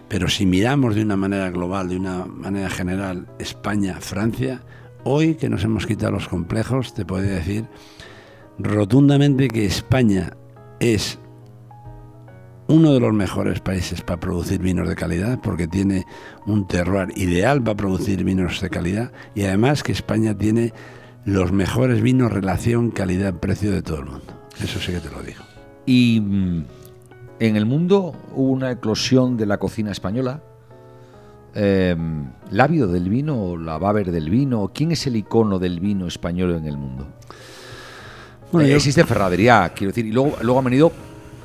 Pero 0.07 0.29
si 0.29 0.45
miramos 0.45 0.95
de 0.95 1.01
una 1.01 1.17
manera 1.17 1.49
global, 1.49 1.89
de 1.89 1.97
una 1.97 2.25
manera 2.25 2.69
general, 2.69 3.27
España, 3.39 3.97
Francia, 3.99 4.61
hoy 5.07 5.35
que 5.35 5.49
nos 5.49 5.63
hemos 5.63 5.85
quitado 5.85 6.11
los 6.11 6.27
complejos, 6.27 6.93
te 6.93 7.05
puedo 7.05 7.23
decir 7.23 7.65
rotundamente 8.59 9.47
que 9.47 9.65
España 9.65 10.31
es 10.79 11.19
uno 12.67 12.93
de 12.93 12.99
los 12.99 13.13
mejores 13.13 13.59
países 13.59 14.01
para 14.01 14.19
producir 14.19 14.59
vinos 14.59 14.89
de 14.89 14.95
calidad 14.95 15.39
porque 15.41 15.67
tiene 15.67 16.05
un 16.45 16.67
terroir 16.67 17.17
ideal 17.17 17.63
para 17.63 17.77
producir 17.77 18.23
vinos 18.23 18.59
de 18.61 18.69
calidad 18.69 19.11
y 19.35 19.43
además 19.43 19.83
que 19.83 19.93
España 19.93 20.37
tiene 20.37 20.73
los 21.23 21.51
mejores 21.51 22.01
vinos 22.01 22.31
relación 22.31 22.91
calidad-precio 22.91 23.71
de 23.71 23.81
todo 23.81 23.99
el 23.99 24.05
mundo. 24.05 24.33
Eso 24.61 24.79
sí 24.79 24.91
que 24.91 24.99
te 24.99 25.09
lo 25.09 25.21
digo. 25.21 25.43
Y 25.85 26.19
mm, 26.21 26.65
en 27.39 27.55
el 27.55 27.65
mundo 27.65 28.15
hubo 28.33 28.51
una 28.51 28.71
eclosión 28.71 29.37
de 29.37 29.45
la 29.45 29.57
cocina 29.57 29.91
española. 29.91 30.41
Eh, 31.59 31.95
¿Labio 32.51 32.85
del 32.87 33.09
vino, 33.09 33.57
la 33.57 33.79
Baber 33.79 34.11
del 34.11 34.29
vino? 34.29 34.69
¿Quién 34.73 34.91
es 34.91 35.07
el 35.07 35.15
icono 35.15 35.57
del 35.57 35.79
vino 35.79 36.05
español 36.05 36.51
en 36.55 36.65
el 36.65 36.77
mundo? 36.77 37.07
Bueno, 38.51 38.67
Eh, 38.67 38.71
yo- 38.71 38.75
Existe 38.77 39.03
Ferradería, 39.05 39.71
quiero 39.75 39.89
decir, 39.89 40.05
y 40.05 40.11
luego, 40.11 40.37
luego 40.41 40.59
han 40.59 40.65
venido 40.65 40.91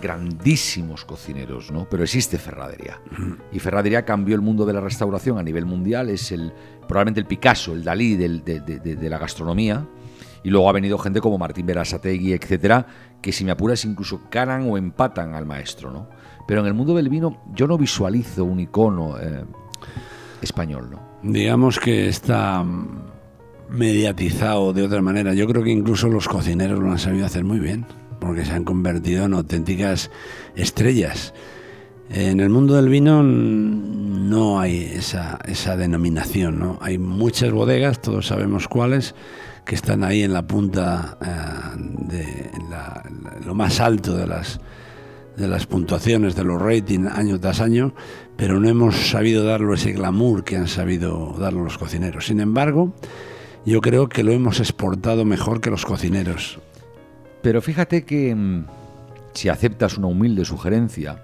grandísimos 0.03 1.05
cocineros, 1.05 1.71
¿no? 1.71 1.87
Pero 1.91 2.03
existe 2.03 2.37
Ferradería. 2.37 3.01
Y 3.53 3.59
Ferradería 3.59 4.05
cambió 4.05 4.35
el 4.35 4.41
mundo 4.43 4.67
de 4.67 4.73
la 4.73 4.81
restauración 4.81 5.39
a 5.39 5.43
nivel 5.43 5.65
mundial, 5.65 6.11
es 6.11 6.31
el 6.33 6.53
probablemente 6.87 7.21
el 7.21 7.27
Picasso, 7.27 7.73
el 7.73 7.83
Dalí 7.83 8.17
del- 8.17 8.45
de, 8.45 8.61
de- 8.61 8.81
de- 8.81 8.97
de 8.97 9.09
la 9.11 9.19
gastronomía. 9.19 9.87
Y 10.45 10.51
luego 10.51 10.69
ha 10.69 10.73
venido 10.73 10.99
gente 10.99 11.21
como 11.21 11.39
Martín 11.39 11.65
Berasategui, 11.67 12.33
etcétera, 12.33 12.85
que 13.23 13.31
si 13.33 13.45
me 13.45 13.53
apuras 13.53 13.85
incluso 13.85 14.23
ganan 14.31 14.69
o 14.69 14.77
empatan 14.77 15.35
al 15.35 15.47
maestro, 15.47 15.91
¿no? 15.93 16.09
Pero 16.49 16.61
en 16.61 16.67
el 16.67 16.75
mundo 16.75 16.95
del 16.95 17.09
vino 17.09 17.41
yo 17.55 17.69
no 17.69 17.79
visualizo 17.79 18.45
un 18.45 18.59
icono 18.59 19.19
eh, 19.21 19.45
español, 20.41 20.97
digamos 21.23 21.79
que 21.79 22.09
está 22.09 22.65
mediatizado 23.71 24.73
de 24.73 24.83
otra 24.83 25.01
manera. 25.03 25.35
Yo 25.35 25.47
creo 25.47 25.63
que 25.63 25.71
incluso 25.71 26.09
los 26.09 26.29
cocineros 26.29 26.79
lo 26.81 26.91
han 26.91 26.99
sabido 26.99 27.27
hacer 27.27 27.45
muy 27.45 27.59
bien, 27.59 27.87
porque 28.21 28.45
se 28.45 28.53
han 28.53 28.65
convertido 28.65 29.25
en 29.25 29.35
auténticas 29.35 30.11
estrellas. 30.57 31.33
En 32.11 32.41
el 32.41 32.51
mundo 32.51 32.75
del 32.75 32.89
vino 32.89 33.23
no 33.23 34.61
hay 34.61 34.83
esa, 34.95 35.39
esa 35.47 35.77
denominación, 35.77 36.59
¿no? 36.59 36.79
Hay 36.83 36.99
muchas 36.99 37.53
bodegas, 37.53 38.03
todos 38.03 38.27
sabemos 38.27 38.69
cuáles, 38.69 39.15
que 39.65 39.75
están 39.75 40.05
ahí 40.05 40.23
en 40.23 40.33
la 40.35 40.43
punta 40.47 41.17
eh, 41.25 41.79
de 42.09 42.51
la- 42.69 43.03
lo 43.47 43.55
más 43.55 43.81
alto 43.81 44.15
de 44.17 44.27
las, 44.27 44.61
de 45.37 45.49
las 45.49 45.67
puntuaciones, 45.67 46.35
de 46.35 46.45
los 46.45 46.61
ratings 46.61 47.11
año 47.13 47.41
tras 47.41 47.61
año, 47.61 47.95
pero 48.37 48.59
no 48.59 48.69
hemos 48.69 49.11
sabido 49.11 49.45
darlo 49.45 49.75
ese 49.75 49.93
glamour 49.93 50.45
que 50.45 50.57
han 50.57 50.69
sabido 50.69 51.35
darlo 51.39 51.65
los 51.65 51.79
cocineros. 51.79 52.27
Sin 52.27 52.41
embargo, 52.41 52.93
yo 53.65 53.81
creo 53.81 54.09
que 54.09 54.25
lo 54.25 54.33
hemos 54.33 54.61
exportado 54.61 55.25
mejor 55.25 55.61
que 55.61 55.71
los 55.71 55.85
cocineros. 55.85 56.59
Pero 57.43 57.61
fíjate 57.61 58.05
que 58.05 58.35
mm, 58.35 58.67
si 59.35 59.49
aceptas 59.49 59.99
una 59.99 60.09
humilde 60.09 60.45
sugerencia, 60.45 61.23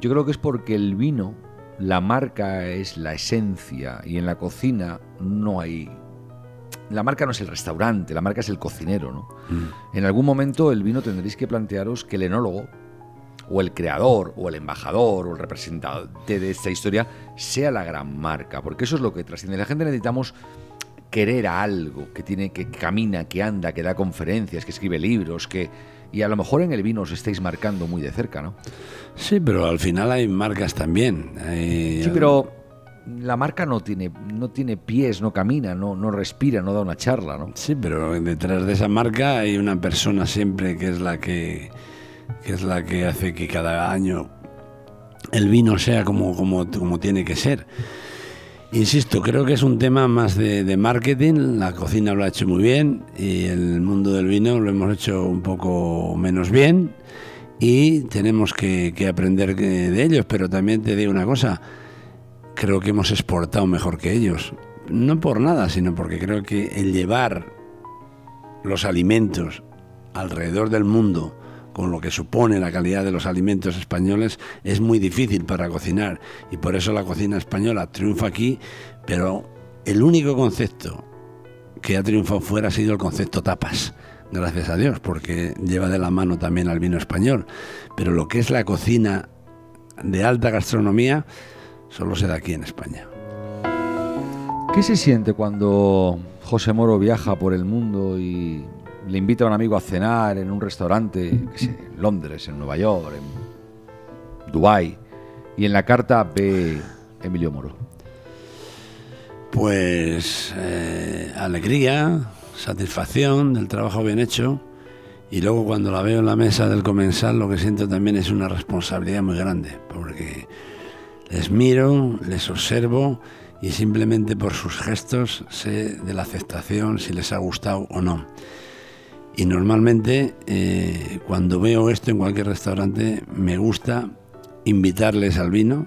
yo 0.00 0.10
creo 0.10 0.24
que 0.24 0.30
es 0.30 0.38
porque 0.38 0.74
el 0.74 0.94
vino, 0.94 1.34
la 1.78 2.00
marca 2.00 2.66
es 2.66 2.96
la 2.96 3.14
esencia 3.14 4.00
y 4.04 4.16
en 4.16 4.26
la 4.26 4.36
cocina 4.36 5.00
no 5.20 5.60
hay... 5.60 5.90
La 6.90 7.02
marca 7.02 7.26
no 7.26 7.32
es 7.32 7.40
el 7.42 7.48
restaurante, 7.48 8.14
la 8.14 8.22
marca 8.22 8.40
es 8.40 8.48
el 8.48 8.58
cocinero, 8.58 9.12
¿no? 9.12 9.28
En 9.92 10.06
algún 10.06 10.24
momento 10.24 10.72
el 10.72 10.82
vino 10.82 11.02
tendréis 11.02 11.36
que 11.36 11.46
plantearos 11.46 12.04
que 12.04 12.16
el 12.16 12.22
enólogo 12.22 12.66
o 13.50 13.60
el 13.60 13.72
creador 13.72 14.34
o 14.36 14.48
el 14.48 14.54
embajador 14.56 15.26
o 15.26 15.32
el 15.32 15.38
representante 15.38 16.38
de 16.38 16.50
esta 16.50 16.70
historia 16.70 17.06
sea 17.36 17.70
la 17.70 17.84
gran 17.84 18.18
marca, 18.18 18.62
porque 18.62 18.84
eso 18.84 18.96
es 18.96 19.00
lo 19.02 19.12
que 19.14 19.24
trasciende. 19.24 19.56
La 19.56 19.64
gente 19.64 19.84
necesitamos 19.84 20.34
querer 21.10 21.46
a 21.46 21.62
algo 21.62 22.12
que 22.12 22.22
tiene 22.22 22.50
que 22.50 22.68
camina, 22.70 23.24
que 23.24 23.42
anda, 23.42 23.72
que 23.72 23.82
da 23.82 23.94
conferencias, 23.94 24.64
que 24.64 24.70
escribe 24.72 24.98
libros, 24.98 25.48
que 25.48 25.70
y 26.12 26.22
a 26.22 26.28
lo 26.28 26.36
mejor 26.36 26.62
en 26.62 26.72
el 26.72 26.82
vino 26.82 27.02
os 27.02 27.10
estáis 27.12 27.40
marcando 27.40 27.86
muy 27.86 28.00
de 28.00 28.10
cerca, 28.10 28.40
¿no? 28.40 28.54
Sí, 29.14 29.40
pero 29.40 29.66
al 29.66 29.78
final 29.78 30.10
hay 30.12 30.26
marcas 30.28 30.74
también. 30.74 31.32
Hay- 31.46 32.02
Sí, 32.02 32.10
pero 32.12 32.50
la 33.20 33.36
marca 33.38 33.64
no 33.64 33.80
tiene 33.80 34.10
no 34.34 34.50
tiene 34.50 34.76
pies, 34.76 35.22
no 35.22 35.32
camina, 35.32 35.74
no 35.74 35.96
no 35.96 36.10
respira, 36.10 36.60
no 36.62 36.72
da 36.74 36.80
una 36.82 36.96
charla, 36.96 37.38
¿no? 37.38 37.52
Sí, 37.54 37.74
pero 37.74 38.18
detrás 38.20 38.66
de 38.66 38.72
esa 38.74 38.88
marca 38.88 39.38
hay 39.38 39.56
una 39.56 39.80
persona 39.80 40.26
siempre 40.26 40.76
que 40.76 40.88
es 40.88 41.00
la 41.00 41.18
que, 41.18 41.70
que 42.44 42.52
es 42.52 42.62
la 42.62 42.84
que 42.84 43.06
hace 43.06 43.34
que 43.34 43.48
cada 43.48 43.90
año 43.90 44.30
el 45.32 45.48
vino 45.48 45.78
sea 45.78 46.04
como, 46.04 46.34
como, 46.34 46.70
como 46.70 46.98
tiene 46.98 47.24
que 47.24 47.36
ser. 47.36 47.66
Insisto, 48.72 49.22
creo 49.22 49.46
que 49.46 49.54
es 49.54 49.62
un 49.62 49.78
tema 49.78 50.08
más 50.08 50.36
de, 50.36 50.76
marketing. 50.76 51.58
La 51.58 51.72
cocina 51.72 52.12
lo 52.14 52.24
ha 52.24 52.28
hecho 52.28 52.46
muy 52.46 52.62
bien 52.62 53.02
y 53.16 53.44
el 53.44 53.80
mundo 53.80 54.12
del 54.12 54.26
vino 54.26 54.60
lo 54.60 54.70
hemos 54.70 54.92
hecho 54.92 55.24
un 55.24 55.42
poco 55.42 56.14
menos 56.16 56.50
bien 56.50 56.94
y 57.58 58.02
tenemos 58.02 58.52
que, 58.52 58.92
aprender 59.08 59.56
de 59.56 60.02
ellos. 60.02 60.26
Pero 60.26 60.50
también 60.50 60.82
te 60.82 60.96
digo 60.96 61.10
una 61.10 61.24
cosa, 61.24 61.60
creo 62.54 62.80
que 62.80 62.90
hemos 62.90 63.10
exportado 63.10 63.66
mejor 63.66 63.96
que 63.96 64.12
ellos. 64.12 64.52
No 64.90 65.20
por 65.20 65.40
nada, 65.40 65.68
sino 65.68 65.94
porque 65.94 66.18
creo 66.18 66.42
que 66.42 66.66
el 66.66 66.92
llevar 66.92 67.52
los 68.64 68.84
alimentos 68.84 69.62
alrededor 70.12 70.68
del 70.68 70.84
mundo, 70.84 71.37
con 71.78 71.92
lo 71.92 72.00
que 72.00 72.10
supone 72.10 72.58
la 72.58 72.72
calidad 72.72 73.04
de 73.04 73.12
los 73.12 73.24
alimentos 73.24 73.76
españoles, 73.76 74.40
es 74.64 74.80
muy 74.80 74.98
difícil 74.98 75.44
para 75.44 75.68
cocinar. 75.68 76.18
Y 76.50 76.56
por 76.56 76.74
eso 76.74 76.92
la 76.92 77.04
cocina 77.04 77.36
española 77.36 77.92
triunfa 77.92 78.26
aquí, 78.26 78.58
pero 79.06 79.48
el 79.84 80.02
único 80.02 80.34
concepto 80.34 81.04
que 81.80 81.96
ha 81.96 82.02
triunfado 82.02 82.40
fuera 82.40 82.66
ha 82.66 82.72
sido 82.72 82.90
el 82.90 82.98
concepto 82.98 83.44
tapas. 83.44 83.94
gracias 84.32 84.70
a 84.70 84.76
Dios, 84.76 84.98
porque 84.98 85.54
lleva 85.64 85.88
de 85.88 86.00
la 86.00 86.10
mano 86.10 86.36
también 86.36 86.66
al 86.66 86.80
vino 86.80 86.98
español. 86.98 87.46
Pero 87.96 88.10
lo 88.10 88.26
que 88.26 88.40
es 88.40 88.50
la 88.50 88.64
cocina 88.64 89.28
de 90.02 90.24
alta 90.24 90.50
gastronomía 90.50 91.26
solo 91.90 92.16
se 92.16 92.26
da 92.26 92.34
aquí 92.34 92.54
en 92.54 92.64
España. 92.64 93.06
¿Qué 94.74 94.82
se 94.82 94.96
siente 94.96 95.32
cuando 95.32 96.18
José 96.42 96.72
Moro 96.72 96.98
viaja 96.98 97.38
por 97.38 97.54
el 97.54 97.64
mundo 97.64 98.18
y 98.18 98.64
le 99.08 99.18
invita 99.18 99.44
a 99.44 99.46
un 99.48 99.52
amigo 99.52 99.76
a 99.76 99.80
cenar 99.80 100.38
en 100.38 100.50
un 100.50 100.60
restaurante, 100.60 101.28
en 101.28 101.50
Londres, 101.98 102.48
en 102.48 102.58
Nueva 102.58 102.76
York, 102.76 103.14
en 103.16 104.52
Dubái, 104.52 104.96
y 105.56 105.64
en 105.64 105.72
la 105.72 105.84
carta 105.84 106.22
ve 106.22 106.80
Emilio 107.22 107.50
Moro? 107.50 107.76
Pues 109.50 110.54
eh, 110.56 111.32
alegría, 111.36 112.30
satisfacción 112.56 113.54
del 113.54 113.66
trabajo 113.66 114.04
bien 114.04 114.18
hecho 114.18 114.60
y 115.30 115.40
luego 115.40 115.64
cuando 115.64 115.90
la 115.90 116.02
veo 116.02 116.20
en 116.20 116.26
la 116.26 116.36
mesa 116.36 116.68
del 116.68 116.82
comensal 116.82 117.38
lo 117.38 117.48
que 117.48 117.58
siento 117.58 117.88
también 117.88 118.16
es 118.16 118.30
una 118.30 118.48
responsabilidad 118.48 119.22
muy 119.22 119.36
grande 119.36 119.78
porque 119.92 120.46
les 121.30 121.50
miro, 121.50 122.18
les 122.26 122.48
observo 122.50 123.20
y 123.60 123.70
simplemente 123.70 124.36
por 124.36 124.54
sus 124.54 124.76
gestos 124.76 125.44
sé 125.50 125.96
de 125.96 126.14
la 126.14 126.22
aceptación 126.22 126.98
si 126.98 127.12
les 127.12 127.32
ha 127.32 127.38
gustado 127.38 127.86
o 127.90 128.00
no. 128.00 128.26
Y 129.38 129.46
normalmente 129.46 130.34
eh, 130.48 131.20
cuando 131.24 131.60
veo 131.60 131.90
esto 131.90 132.10
en 132.10 132.18
cualquier 132.18 132.48
restaurante 132.48 133.22
me 133.32 133.56
gusta 133.56 134.10
invitarles 134.64 135.38
al 135.38 135.52
vino. 135.52 135.86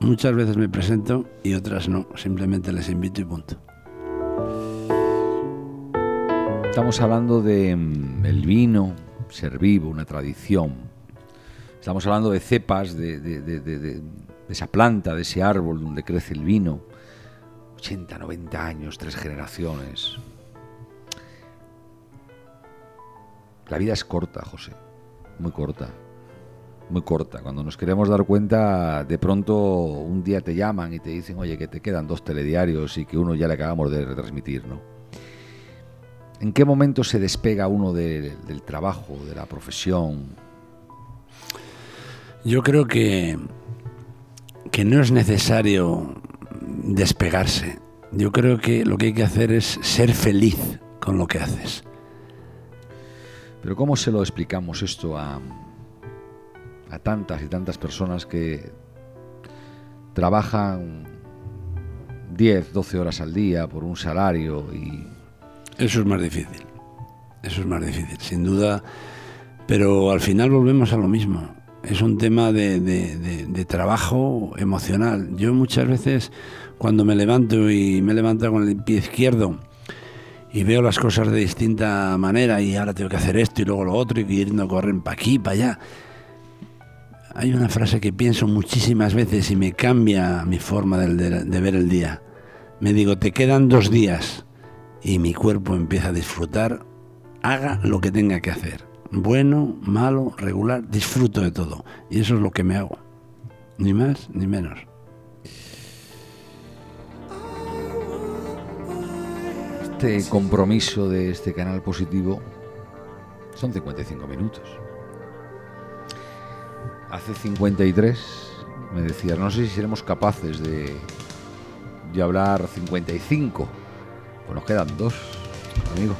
Muchas 0.00 0.34
veces 0.34 0.56
me 0.56 0.70
presento 0.70 1.28
y 1.42 1.52
otras 1.52 1.90
no, 1.90 2.08
simplemente 2.14 2.72
les 2.72 2.88
invito 2.88 3.20
y 3.20 3.24
punto. 3.26 3.56
Estamos 6.64 6.98
hablando 7.02 7.42
de 7.42 7.76
mm, 7.76 8.24
el 8.24 8.46
vino, 8.46 8.94
ser 9.28 9.58
vivo, 9.58 9.90
una 9.90 10.06
tradición. 10.06 10.72
Estamos 11.78 12.06
hablando 12.06 12.30
de 12.30 12.40
cepas, 12.40 12.96
de, 12.96 14.00
esa 14.48 14.68
planta, 14.68 15.14
de 15.14 15.20
ese 15.20 15.42
árbol 15.42 15.84
donde 15.84 16.02
crece 16.02 16.32
el 16.32 16.42
vino. 16.42 16.80
80, 17.76 18.16
90 18.16 18.66
años, 18.66 18.96
tres 18.96 19.16
generaciones. 19.16 20.16
La 23.68 23.78
vida 23.78 23.92
es 23.92 24.04
corta, 24.04 24.42
José. 24.44 24.72
Muy 25.38 25.50
corta. 25.52 25.88
Muy 26.90 27.02
corta. 27.02 27.40
Cuando 27.40 27.62
nos 27.64 27.76
queremos 27.76 28.08
dar 28.08 28.24
cuenta, 28.24 29.04
de 29.04 29.18
pronto 29.18 29.56
un 29.56 30.22
día 30.22 30.40
te 30.42 30.54
llaman 30.54 30.92
y 30.92 30.98
te 31.00 31.10
dicen, 31.10 31.38
oye, 31.38 31.56
que 31.56 31.66
te 31.66 31.80
quedan 31.80 32.06
dos 32.06 32.22
telediarios 32.22 32.98
y 32.98 33.06
que 33.06 33.16
uno 33.16 33.34
ya 33.34 33.48
le 33.48 33.54
acabamos 33.54 33.90
de 33.90 34.04
retransmitir, 34.04 34.66
¿no? 34.66 34.80
¿En 36.40 36.52
qué 36.52 36.64
momento 36.64 37.02
se 37.04 37.18
despega 37.18 37.68
uno 37.68 37.92
de- 37.94 38.36
del 38.46 38.62
trabajo, 38.62 39.16
de 39.26 39.34
la 39.34 39.46
profesión? 39.46 40.26
Yo 42.44 42.62
creo 42.62 42.86
que, 42.86 43.38
que 44.70 44.84
no 44.84 45.00
es 45.00 45.10
necesario 45.10 46.14
despegarse. 46.82 47.78
Yo 48.12 48.30
creo 48.30 48.58
que 48.58 48.84
lo 48.84 48.98
que 48.98 49.06
hay 49.06 49.14
que 49.14 49.22
hacer 49.24 49.52
es 49.52 49.78
ser 49.80 50.12
feliz 50.12 50.78
con 51.00 51.16
lo 51.16 51.26
que 51.26 51.38
haces. 51.38 51.84
Pero 53.64 53.76
¿cómo 53.76 53.96
se 53.96 54.10
lo 54.12 54.20
explicamos 54.20 54.82
esto 54.82 55.16
a, 55.18 55.40
a 56.90 56.98
tantas 56.98 57.42
y 57.42 57.46
tantas 57.46 57.78
personas 57.78 58.26
que 58.26 58.70
trabajan 60.12 61.04
10, 62.36 62.72
12 62.74 62.98
horas 62.98 63.20
al 63.22 63.32
día 63.32 63.66
por 63.66 63.82
un 63.84 63.96
salario 63.96 64.66
y 64.72 65.06
Eso 65.78 66.00
es 66.00 66.06
más 66.06 66.20
difícil. 66.20 66.62
Eso 67.42 67.62
es 67.62 67.66
más 67.66 67.84
difícil, 67.84 68.18
sin 68.20 68.44
duda. 68.44 68.82
Pero 69.66 70.10
al 70.10 70.20
final 70.20 70.50
volvemos 70.50 70.92
a 70.92 70.96
lo 70.98 71.08
mismo. 71.08 71.48
Es 71.82 72.00
un 72.02 72.18
tema 72.18 72.52
de, 72.52 72.80
de- 72.80 73.16
de- 73.16 73.46
de 73.46 73.64
trabajo 73.64 74.52
emocional. 74.58 75.36
Yo 75.36 75.52
muchas 75.54 75.88
veces 75.88 76.32
cuando 76.78 77.04
me 77.04 77.14
levanto 77.14 77.70
y 77.70 78.02
me 78.02 78.12
levanto 78.14 78.50
con 78.52 78.68
el 78.68 78.76
pie 78.76 78.98
izquierdo 78.98 79.58
y 80.54 80.62
veo 80.62 80.80
las 80.80 80.98
cosas 80.98 81.30
de 81.30 81.38
distinta 81.40 82.16
manera 82.16 82.60
y 82.62 82.76
ahora 82.76 82.94
tengo 82.94 83.10
que 83.10 83.16
hacer 83.16 83.36
esto 83.36 83.60
y 83.60 83.64
luego 83.64 83.84
lo 83.84 83.92
otro 83.94 84.20
y 84.20 84.24
ir 84.32 84.54
a 84.58 84.66
correr 84.68 84.94
para 85.00 85.14
aquí, 85.14 85.38
para 85.38 85.52
allá. 85.54 85.78
Hay 87.34 87.52
una 87.52 87.68
frase 87.68 88.00
que 88.00 88.12
pienso 88.12 88.46
muchísimas 88.46 89.12
veces 89.14 89.50
y 89.50 89.56
me 89.56 89.72
cambia 89.72 90.44
mi 90.44 90.58
forma 90.60 90.96
de- 90.98 91.44
de 91.44 91.60
ver 91.60 91.74
el 91.74 91.88
día. 91.88 92.22
Me 92.80 92.92
digo, 92.92 93.18
te 93.18 93.32
quedan 93.32 93.68
dos 93.68 93.90
días 93.90 94.46
y 95.02 95.18
mi 95.18 95.34
cuerpo 95.34 95.74
empieza 95.74 96.08
a 96.08 96.12
disfrutar, 96.12 96.86
haga 97.42 97.80
lo 97.82 98.00
que 98.00 98.12
tenga 98.12 98.38
que 98.40 98.50
hacer. 98.52 98.84
Bueno, 99.10 99.76
malo, 99.82 100.34
regular, 100.38 100.88
disfruto 100.88 101.40
de 101.40 101.50
todo. 101.50 101.84
Y 102.10 102.20
eso 102.20 102.36
es 102.36 102.40
lo 102.40 102.52
que 102.52 102.62
me 102.62 102.76
hago. 102.76 102.98
Ni 103.78 103.92
más 103.92 104.30
ni 104.32 104.46
menos. 104.46 104.78
Este 109.94 110.28
compromiso 110.28 111.08
de 111.08 111.30
este 111.30 111.54
canal 111.54 111.80
positivo 111.80 112.40
son 113.54 113.72
55 113.72 114.26
minutos. 114.26 114.62
Hace 117.10 117.32
53 117.32 118.18
me 118.94 119.02
decías, 119.02 119.38
no 119.38 119.50
sé 119.50 119.64
si 119.64 119.74
seremos 119.74 120.02
capaces 120.02 120.60
de, 120.60 120.96
de 122.12 122.22
hablar 122.22 122.66
55. 122.66 123.68
Pues 124.46 124.54
nos 124.54 124.64
quedan 124.64 124.88
dos, 124.98 125.14
amigo. 125.96 126.14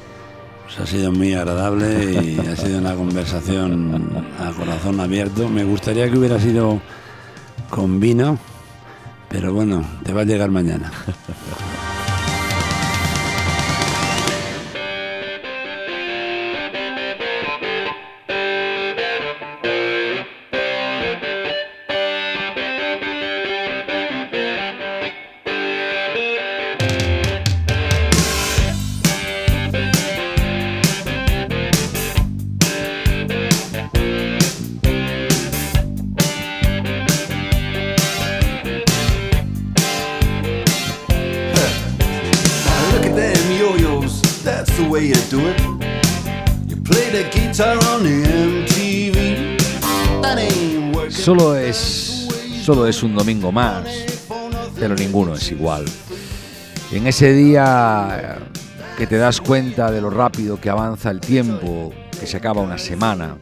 Pues 0.65 0.79
ha 0.79 0.87
sido 0.87 1.11
muy 1.11 1.35
agradable 1.35 2.23
y 2.23 2.39
ha 2.39 2.57
sido 2.57 2.79
una 2.79 2.95
conversación 2.95 4.25
a 4.39 4.53
corazón 4.53 5.01
abierto. 5.01 5.49
Me 5.49 5.65
gustaría 5.65 6.09
que 6.09 6.17
hubiera 6.17 6.39
sido 6.39 6.81
con 7.71 7.99
vino, 7.99 8.39
pero 9.29 9.53
bueno, 9.53 9.85
te 10.05 10.13
va 10.13 10.23
a 10.23 10.25
llegar 10.25 10.51
mañana. 10.51 10.93
Solo 52.65 52.87
es 52.87 53.03
un 53.03 53.15
domingo 53.15 53.53
más, 53.53 53.85
pero 54.81 54.95
ninguno 54.95 55.35
es 55.35 55.51
igual. 55.51 55.85
En 56.93 57.07
ese 57.07 57.35
día 57.35 58.39
que 58.97 59.07
te 59.07 59.19
das 59.19 59.43
cuenta 59.43 59.91
de 59.91 60.01
lo 60.01 60.09
rápido 60.09 60.59
que 60.59 60.71
avanza 60.71 61.11
el 61.11 61.21
tiempo, 61.21 61.93
que 62.19 62.27
se 62.27 62.39
acaba 62.39 62.63
una 62.63 62.79
semana, 62.79 63.37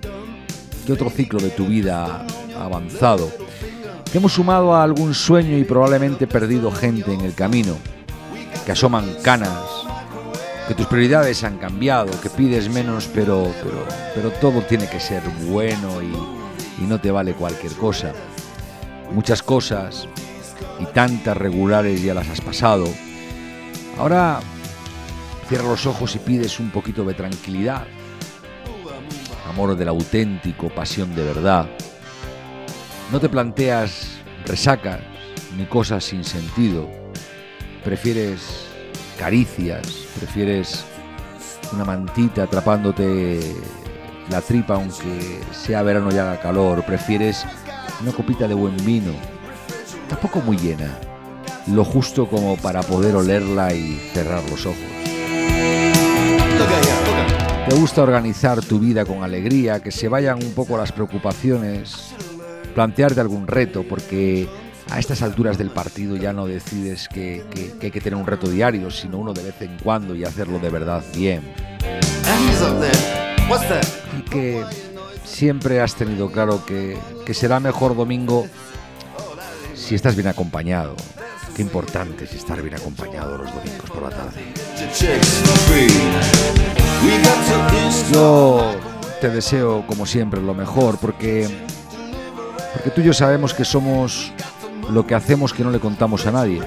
que 0.84 0.92
otro 0.92 1.08
ciclo 1.08 1.38
de 1.38 1.50
tu 1.50 1.66
vida 1.66 2.26
ha 2.58 2.64
avanzado, 2.64 3.30
que 4.10 4.18
hemos 4.18 4.32
sumado 4.32 4.74
a 4.74 4.82
algún 4.82 5.14
sueño 5.14 5.56
y 5.56 5.62
probablemente 5.62 6.26
perdido 6.26 6.72
gente 6.72 7.14
en 7.14 7.20
el 7.20 7.34
camino, 7.34 7.76
que 8.66 8.72
asoman 8.72 9.06
canas, 9.22 9.56
que 10.66 10.74
tus 10.74 10.86
prioridades 10.86 11.44
han 11.44 11.58
cambiado, 11.58 12.10
que 12.20 12.28
pides 12.28 12.68
menos, 12.68 13.08
pero, 13.14 13.52
pero, 13.62 13.86
pero 14.16 14.30
todo 14.40 14.62
tiene 14.62 14.88
que 14.88 14.98
ser 14.98 15.22
bueno 15.46 16.02
y, 16.02 16.82
y 16.82 16.86
no 16.88 17.00
te 17.00 17.12
vale 17.12 17.34
cualquier 17.34 17.72
cosa. 17.74 18.12
Muchas 19.14 19.42
cosas 19.42 20.08
y 20.80 20.86
tantas 20.86 21.36
regulares 21.36 22.02
ya 22.02 22.14
las 22.14 22.28
has 22.28 22.40
pasado. 22.40 22.86
Ahora 23.98 24.40
cierra 25.48 25.68
los 25.68 25.86
ojos 25.86 26.16
y 26.16 26.18
pides 26.18 26.58
un 26.58 26.70
poquito 26.70 27.04
de 27.04 27.14
tranquilidad, 27.14 27.86
amor 29.48 29.76
del 29.76 29.88
auténtico, 29.88 30.70
pasión 30.70 31.14
de 31.14 31.24
verdad. 31.24 31.68
No 33.10 33.20
te 33.20 33.28
planteas 33.28 34.18
resacas 34.46 35.00
ni 35.56 35.66
cosas 35.66 36.04
sin 36.04 36.24
sentido. 36.24 36.88
Prefieres 37.84 38.66
caricias, 39.18 39.86
prefieres 40.18 40.84
una 41.72 41.84
mantita 41.84 42.44
atrapándote 42.44 43.40
la 44.30 44.40
tripa 44.40 44.74
aunque 44.74 45.40
sea 45.52 45.82
verano 45.82 46.08
y 46.12 46.18
haga 46.18 46.40
calor. 46.40 46.84
Prefieres 46.84 47.44
una 48.02 48.12
copita 48.12 48.46
de 48.48 48.54
buen 48.54 48.76
vino, 48.84 49.12
tampoco 50.08 50.40
muy 50.40 50.56
llena, 50.56 50.90
lo 51.68 51.84
justo 51.84 52.26
como 52.28 52.56
para 52.56 52.82
poder 52.82 53.14
olerla 53.16 53.72
y 53.74 53.98
cerrar 54.12 54.42
los 54.50 54.66
ojos. 54.66 54.78
Te 57.68 57.74
gusta 57.76 58.02
organizar 58.02 58.60
tu 58.62 58.78
vida 58.78 59.04
con 59.04 59.22
alegría, 59.22 59.80
que 59.80 59.92
se 59.92 60.08
vayan 60.08 60.42
un 60.42 60.52
poco 60.52 60.76
las 60.76 60.90
preocupaciones, 60.92 62.12
plantearte 62.74 63.20
algún 63.20 63.46
reto, 63.46 63.84
porque 63.88 64.48
a 64.90 64.98
estas 64.98 65.22
alturas 65.22 65.56
del 65.58 65.70
partido 65.70 66.16
ya 66.16 66.32
no 66.32 66.46
decides 66.46 67.08
que, 67.08 67.44
que- 67.54 67.72
que 67.78 67.86
hay 67.86 67.92
que 67.92 68.00
tener 68.00 68.18
un 68.18 68.26
reto 68.26 68.48
diario, 68.48 68.90
sino 68.90 69.18
uno 69.18 69.32
de 69.32 69.42
vez 69.44 69.62
en 69.62 69.78
cuando 69.82 70.14
y 70.14 70.24
hacerlo 70.24 70.58
de 70.58 70.70
verdad 70.70 71.02
bien. 71.16 71.42
Y 74.18 74.22
que 74.30 74.64
siempre 75.32 75.80
has 75.80 75.94
tenido 75.94 76.30
claro 76.30 76.64
que, 76.64 76.98
que 77.24 77.34
será 77.34 77.58
mejor 77.58 77.96
domingo 77.96 78.46
si 79.74 79.94
estás 79.94 80.14
bien 80.14 80.28
acompañado. 80.28 80.94
Qué 81.56 81.62
importante 81.62 82.24
es 82.24 82.34
estar 82.34 82.60
bien 82.62 82.74
acompañado 82.74 83.38
los 83.38 83.52
domingos 83.52 83.90
por 83.90 84.02
la 84.02 84.10
tarde. 84.10 84.40
Yo 88.12 88.74
te 89.20 89.30
deseo, 89.30 89.84
como 89.86 90.06
siempre, 90.06 90.40
lo 90.40 90.54
mejor, 90.54 90.98
porque, 90.98 91.48
porque 92.74 92.90
tú 92.90 93.00
y 93.00 93.04
yo 93.04 93.12
sabemos 93.12 93.54
que 93.54 93.64
somos 93.64 94.32
lo 94.90 95.06
que 95.06 95.14
hacemos 95.14 95.52
que 95.52 95.64
no 95.64 95.70
le 95.70 95.80
contamos 95.80 96.26
a 96.26 96.32
nadie 96.32 96.60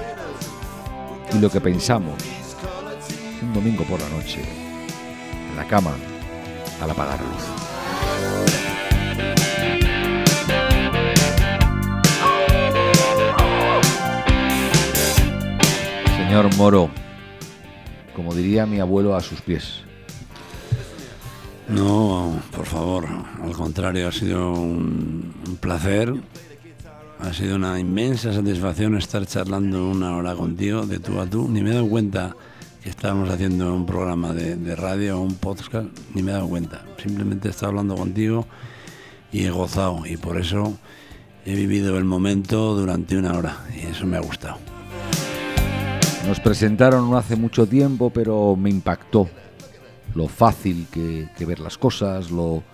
y 1.32 1.38
lo 1.38 1.50
que 1.50 1.60
pensamos 1.60 2.14
un 3.42 3.52
domingo 3.52 3.84
por 3.84 4.00
la 4.00 4.08
noche, 4.08 4.40
en 5.50 5.56
la 5.56 5.66
cama, 5.66 5.92
al 6.80 6.90
apagar 6.90 7.20
la 7.20 7.26
luz. 7.26 7.65
Señor 16.36 16.54
Moro, 16.56 16.90
como 18.14 18.34
diría 18.34 18.66
mi 18.66 18.78
abuelo 18.78 19.16
a 19.16 19.22
sus 19.22 19.40
pies. 19.40 19.80
No, 21.66 22.42
por 22.54 22.66
favor, 22.66 23.06
al 23.42 23.52
contrario, 23.52 24.06
ha 24.06 24.12
sido 24.12 24.52
un, 24.52 25.32
placer. 25.60 26.12
Ha 27.20 27.32
sido 27.32 27.56
una 27.56 27.80
inmensa 27.80 28.34
satisfacción 28.34 28.98
estar 28.98 29.24
charlando 29.24 29.88
una 29.88 30.14
hora 30.14 30.34
contigo, 30.34 30.84
de 30.84 30.98
tú 30.98 31.18
a 31.22 31.26
tú. 31.26 31.48
Ni 31.48 31.62
me 31.62 31.70
he 31.70 31.72
dado 31.72 31.88
cuenta 31.88 32.36
que 32.82 32.90
estábamos 32.90 33.30
haciendo 33.30 33.74
un 33.74 33.86
programa 33.86 34.34
de, 34.34 34.76
radio 34.76 35.18
un 35.18 35.36
podcast, 35.36 35.88
ni 36.12 36.22
me 36.22 36.32
he 36.32 36.34
dado 36.34 36.48
cuenta. 36.48 36.82
Simplemente 37.02 37.48
he 37.48 37.50
estado 37.50 37.68
hablando 37.68 37.94
contigo 37.94 38.46
y 39.32 39.44
he 39.44 39.50
gozado. 39.50 40.04
Y 40.04 40.18
por 40.18 40.38
eso 40.38 40.76
he 41.46 41.54
vivido 41.54 41.96
el 41.96 42.04
momento 42.04 42.74
durante 42.74 43.16
una 43.16 43.32
hora. 43.32 43.56
Y 43.74 43.86
eso 43.86 44.06
me 44.06 44.18
ha 44.18 44.20
gustado. 44.20 44.75
Nos 46.26 46.40
presentaron 46.40 47.08
no 47.08 47.16
hace 47.16 47.36
mucho 47.36 47.68
tiempo, 47.68 48.10
pero 48.10 48.56
me 48.56 48.68
impactó 48.68 49.28
lo 50.12 50.26
fácil 50.26 50.88
que, 50.90 51.28
ver 51.46 51.60
las 51.60 51.78
cosas, 51.78 52.32
lo, 52.32 52.64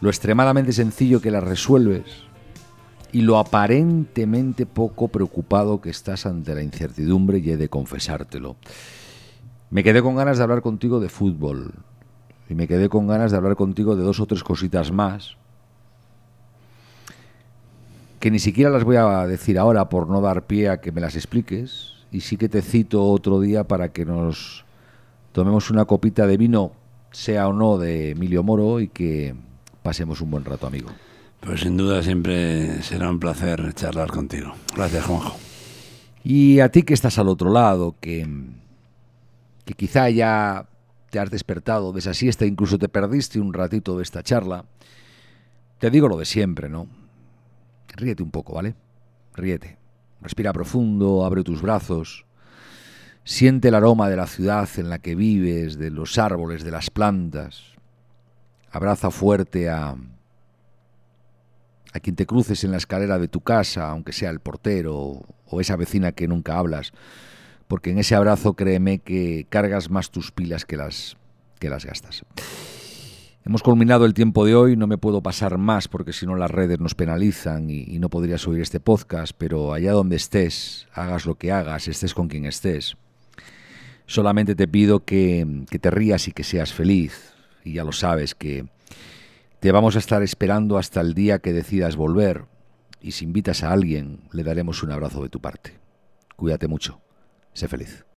lo 0.00 0.08
extremadamente 0.08 0.72
sencillo 0.72 1.20
que 1.20 1.30
las 1.30 1.44
resuelves 1.44 2.02
y 3.12 3.20
lo 3.20 3.38
aparentemente 3.38 4.66
poco 4.66 5.06
preocupado 5.06 5.80
que 5.80 5.90
estás 5.90 6.26
ante 6.26 6.56
la 6.56 6.62
incertidumbre 6.62 7.38
y 7.38 7.52
he 7.52 7.56
de 7.56 7.68
confesártelo. 7.68 8.56
Me 9.70 9.84
quedé 9.84 10.02
con 10.02 10.16
ganas 10.16 10.38
de 10.38 10.42
hablar 10.42 10.60
contigo 10.60 10.98
de 10.98 11.08
fútbol 11.08 11.74
y 12.48 12.54
me 12.54 12.66
quedé 12.66 12.88
con 12.88 13.06
ganas 13.06 13.30
de 13.30 13.36
hablar 13.36 13.54
contigo 13.54 13.94
de 13.94 14.02
dos 14.02 14.18
o 14.18 14.26
tres 14.26 14.42
cositas 14.42 14.90
más 14.90 15.36
que 18.18 18.32
ni 18.32 18.40
siquiera 18.40 18.70
las 18.70 18.82
voy 18.82 18.96
a 18.96 19.24
decir 19.28 19.56
ahora 19.56 19.88
por 19.88 20.08
no 20.08 20.20
dar 20.20 20.46
pie 20.46 20.68
a 20.68 20.80
que 20.80 20.90
me 20.90 21.00
las 21.00 21.14
expliques 21.14 21.97
y 22.10 22.20
sí 22.20 22.36
que 22.36 22.48
te 22.48 22.62
cito 22.62 23.04
otro 23.04 23.40
día 23.40 23.64
para 23.64 23.92
que 23.92 24.04
nos 24.04 24.64
tomemos 25.32 25.70
una 25.70 25.84
copita 25.84 26.26
de 26.26 26.36
vino, 26.36 26.72
sea 27.10 27.48
o 27.48 27.52
no 27.52 27.78
de 27.78 28.10
Emilio 28.10 28.42
Moro, 28.42 28.80
y 28.80 28.88
que 28.88 29.34
pasemos 29.82 30.20
un 30.20 30.30
buen 30.30 30.44
rato, 30.44 30.66
amigo. 30.66 30.90
Pues 31.40 31.60
sin 31.60 31.76
duda 31.76 32.02
siempre 32.02 32.82
será 32.82 33.10
un 33.10 33.20
placer 33.20 33.72
charlar 33.74 34.10
contigo. 34.10 34.54
Gracias, 34.74 35.04
Juanjo. 35.04 35.36
Y 36.24 36.60
a 36.60 36.70
ti 36.70 36.82
que 36.82 36.94
estás 36.94 37.18
al 37.18 37.28
otro 37.28 37.52
lado, 37.52 37.94
que, 38.00 38.26
que 39.64 39.74
quizá 39.74 40.10
ya 40.10 40.66
te 41.10 41.18
has 41.18 41.30
despertado 41.30 41.92
de 41.92 42.00
esa 42.00 42.14
siesta, 42.14 42.44
incluso 42.44 42.78
te 42.78 42.88
perdiste 42.88 43.40
un 43.40 43.54
ratito 43.54 43.96
de 43.96 44.02
esta 44.02 44.22
charla, 44.22 44.64
te 45.78 45.90
digo 45.90 46.08
lo 46.08 46.18
de 46.18 46.24
siempre, 46.24 46.68
¿no? 46.68 46.88
Ríete 47.88 48.22
un 48.22 48.30
poco, 48.30 48.54
¿vale? 48.54 48.74
Ríete. 49.34 49.78
Respira 50.20 50.52
profundo, 50.52 51.24
abre 51.24 51.44
tus 51.44 51.62
brazos. 51.62 52.24
Siente 53.24 53.68
el 53.68 53.74
aroma 53.74 54.08
de 54.08 54.16
la 54.16 54.26
ciudad 54.26 54.68
en 54.76 54.88
la 54.88 54.98
que 54.98 55.14
vives, 55.14 55.78
de 55.78 55.90
los 55.90 56.18
árboles, 56.18 56.64
de 56.64 56.70
las 56.70 56.90
plantas. 56.90 57.74
Abraza 58.70 59.10
fuerte 59.10 59.68
a, 59.68 59.96
a 61.92 62.00
quien 62.00 62.16
te 62.16 62.26
cruces 62.26 62.64
en 62.64 62.70
la 62.70 62.76
escalera 62.78 63.18
de 63.18 63.28
tu 63.28 63.40
casa, 63.40 63.90
aunque 63.90 64.12
sea 64.12 64.30
el 64.30 64.40
portero 64.40 65.22
o 65.46 65.60
esa 65.60 65.76
vecina 65.76 66.12
que 66.12 66.28
nunca 66.28 66.58
hablas, 66.58 66.92
porque 67.66 67.90
en 67.90 67.98
ese 67.98 68.14
abrazo 68.14 68.54
créeme 68.54 68.98
que 68.98 69.46
cargas 69.48 69.90
más 69.90 70.10
tus 70.10 70.32
pilas 70.32 70.64
que 70.64 70.76
las, 70.76 71.16
que 71.58 71.70
las 71.70 71.84
gastas. 71.84 72.24
Hemos 73.48 73.62
culminado 73.62 74.04
el 74.04 74.12
tiempo 74.12 74.44
de 74.44 74.54
hoy, 74.54 74.76
no 74.76 74.86
me 74.86 74.98
puedo 74.98 75.22
pasar 75.22 75.56
más 75.56 75.88
porque 75.88 76.12
si 76.12 76.26
no 76.26 76.36
las 76.36 76.50
redes 76.50 76.80
nos 76.80 76.94
penalizan 76.94 77.70
y, 77.70 77.98
no 77.98 78.10
podrías 78.10 78.46
oír 78.46 78.60
este 78.60 78.78
podcast, 78.78 79.32
pero 79.38 79.72
allá 79.72 79.92
donde 79.92 80.16
estés, 80.16 80.86
hagas 80.92 81.24
lo 81.24 81.36
que 81.36 81.50
hagas, 81.50 81.88
estés 81.88 82.12
con 82.12 82.28
quien 82.28 82.44
estés, 82.44 82.98
solamente 84.04 84.54
te 84.54 84.68
pido 84.68 85.02
que, 85.02 85.64
que 85.70 85.78
te 85.78 85.90
rías 85.90 86.28
y 86.28 86.32
que 86.32 86.44
seas 86.44 86.74
feliz. 86.74 87.32
Y 87.64 87.72
ya 87.72 87.84
lo 87.84 87.92
sabes 87.92 88.34
que 88.34 88.66
te 89.60 89.72
vamos 89.72 89.96
a 89.96 90.00
estar 90.00 90.22
esperando 90.22 90.76
hasta 90.76 91.00
el 91.00 91.14
día 91.14 91.38
que 91.38 91.54
decidas 91.54 91.96
volver. 91.96 92.44
Y 93.00 93.12
si 93.12 93.24
invitas 93.24 93.62
a 93.62 93.72
alguien, 93.72 94.20
le 94.30 94.42
daremos 94.42 94.82
un 94.82 94.92
abrazo 94.92 95.22
de 95.22 95.30
tu 95.30 95.40
parte. 95.40 95.72
Cuídate 96.36 96.68
mucho. 96.68 97.00
Sé 97.54 97.66
feliz. 97.66 98.04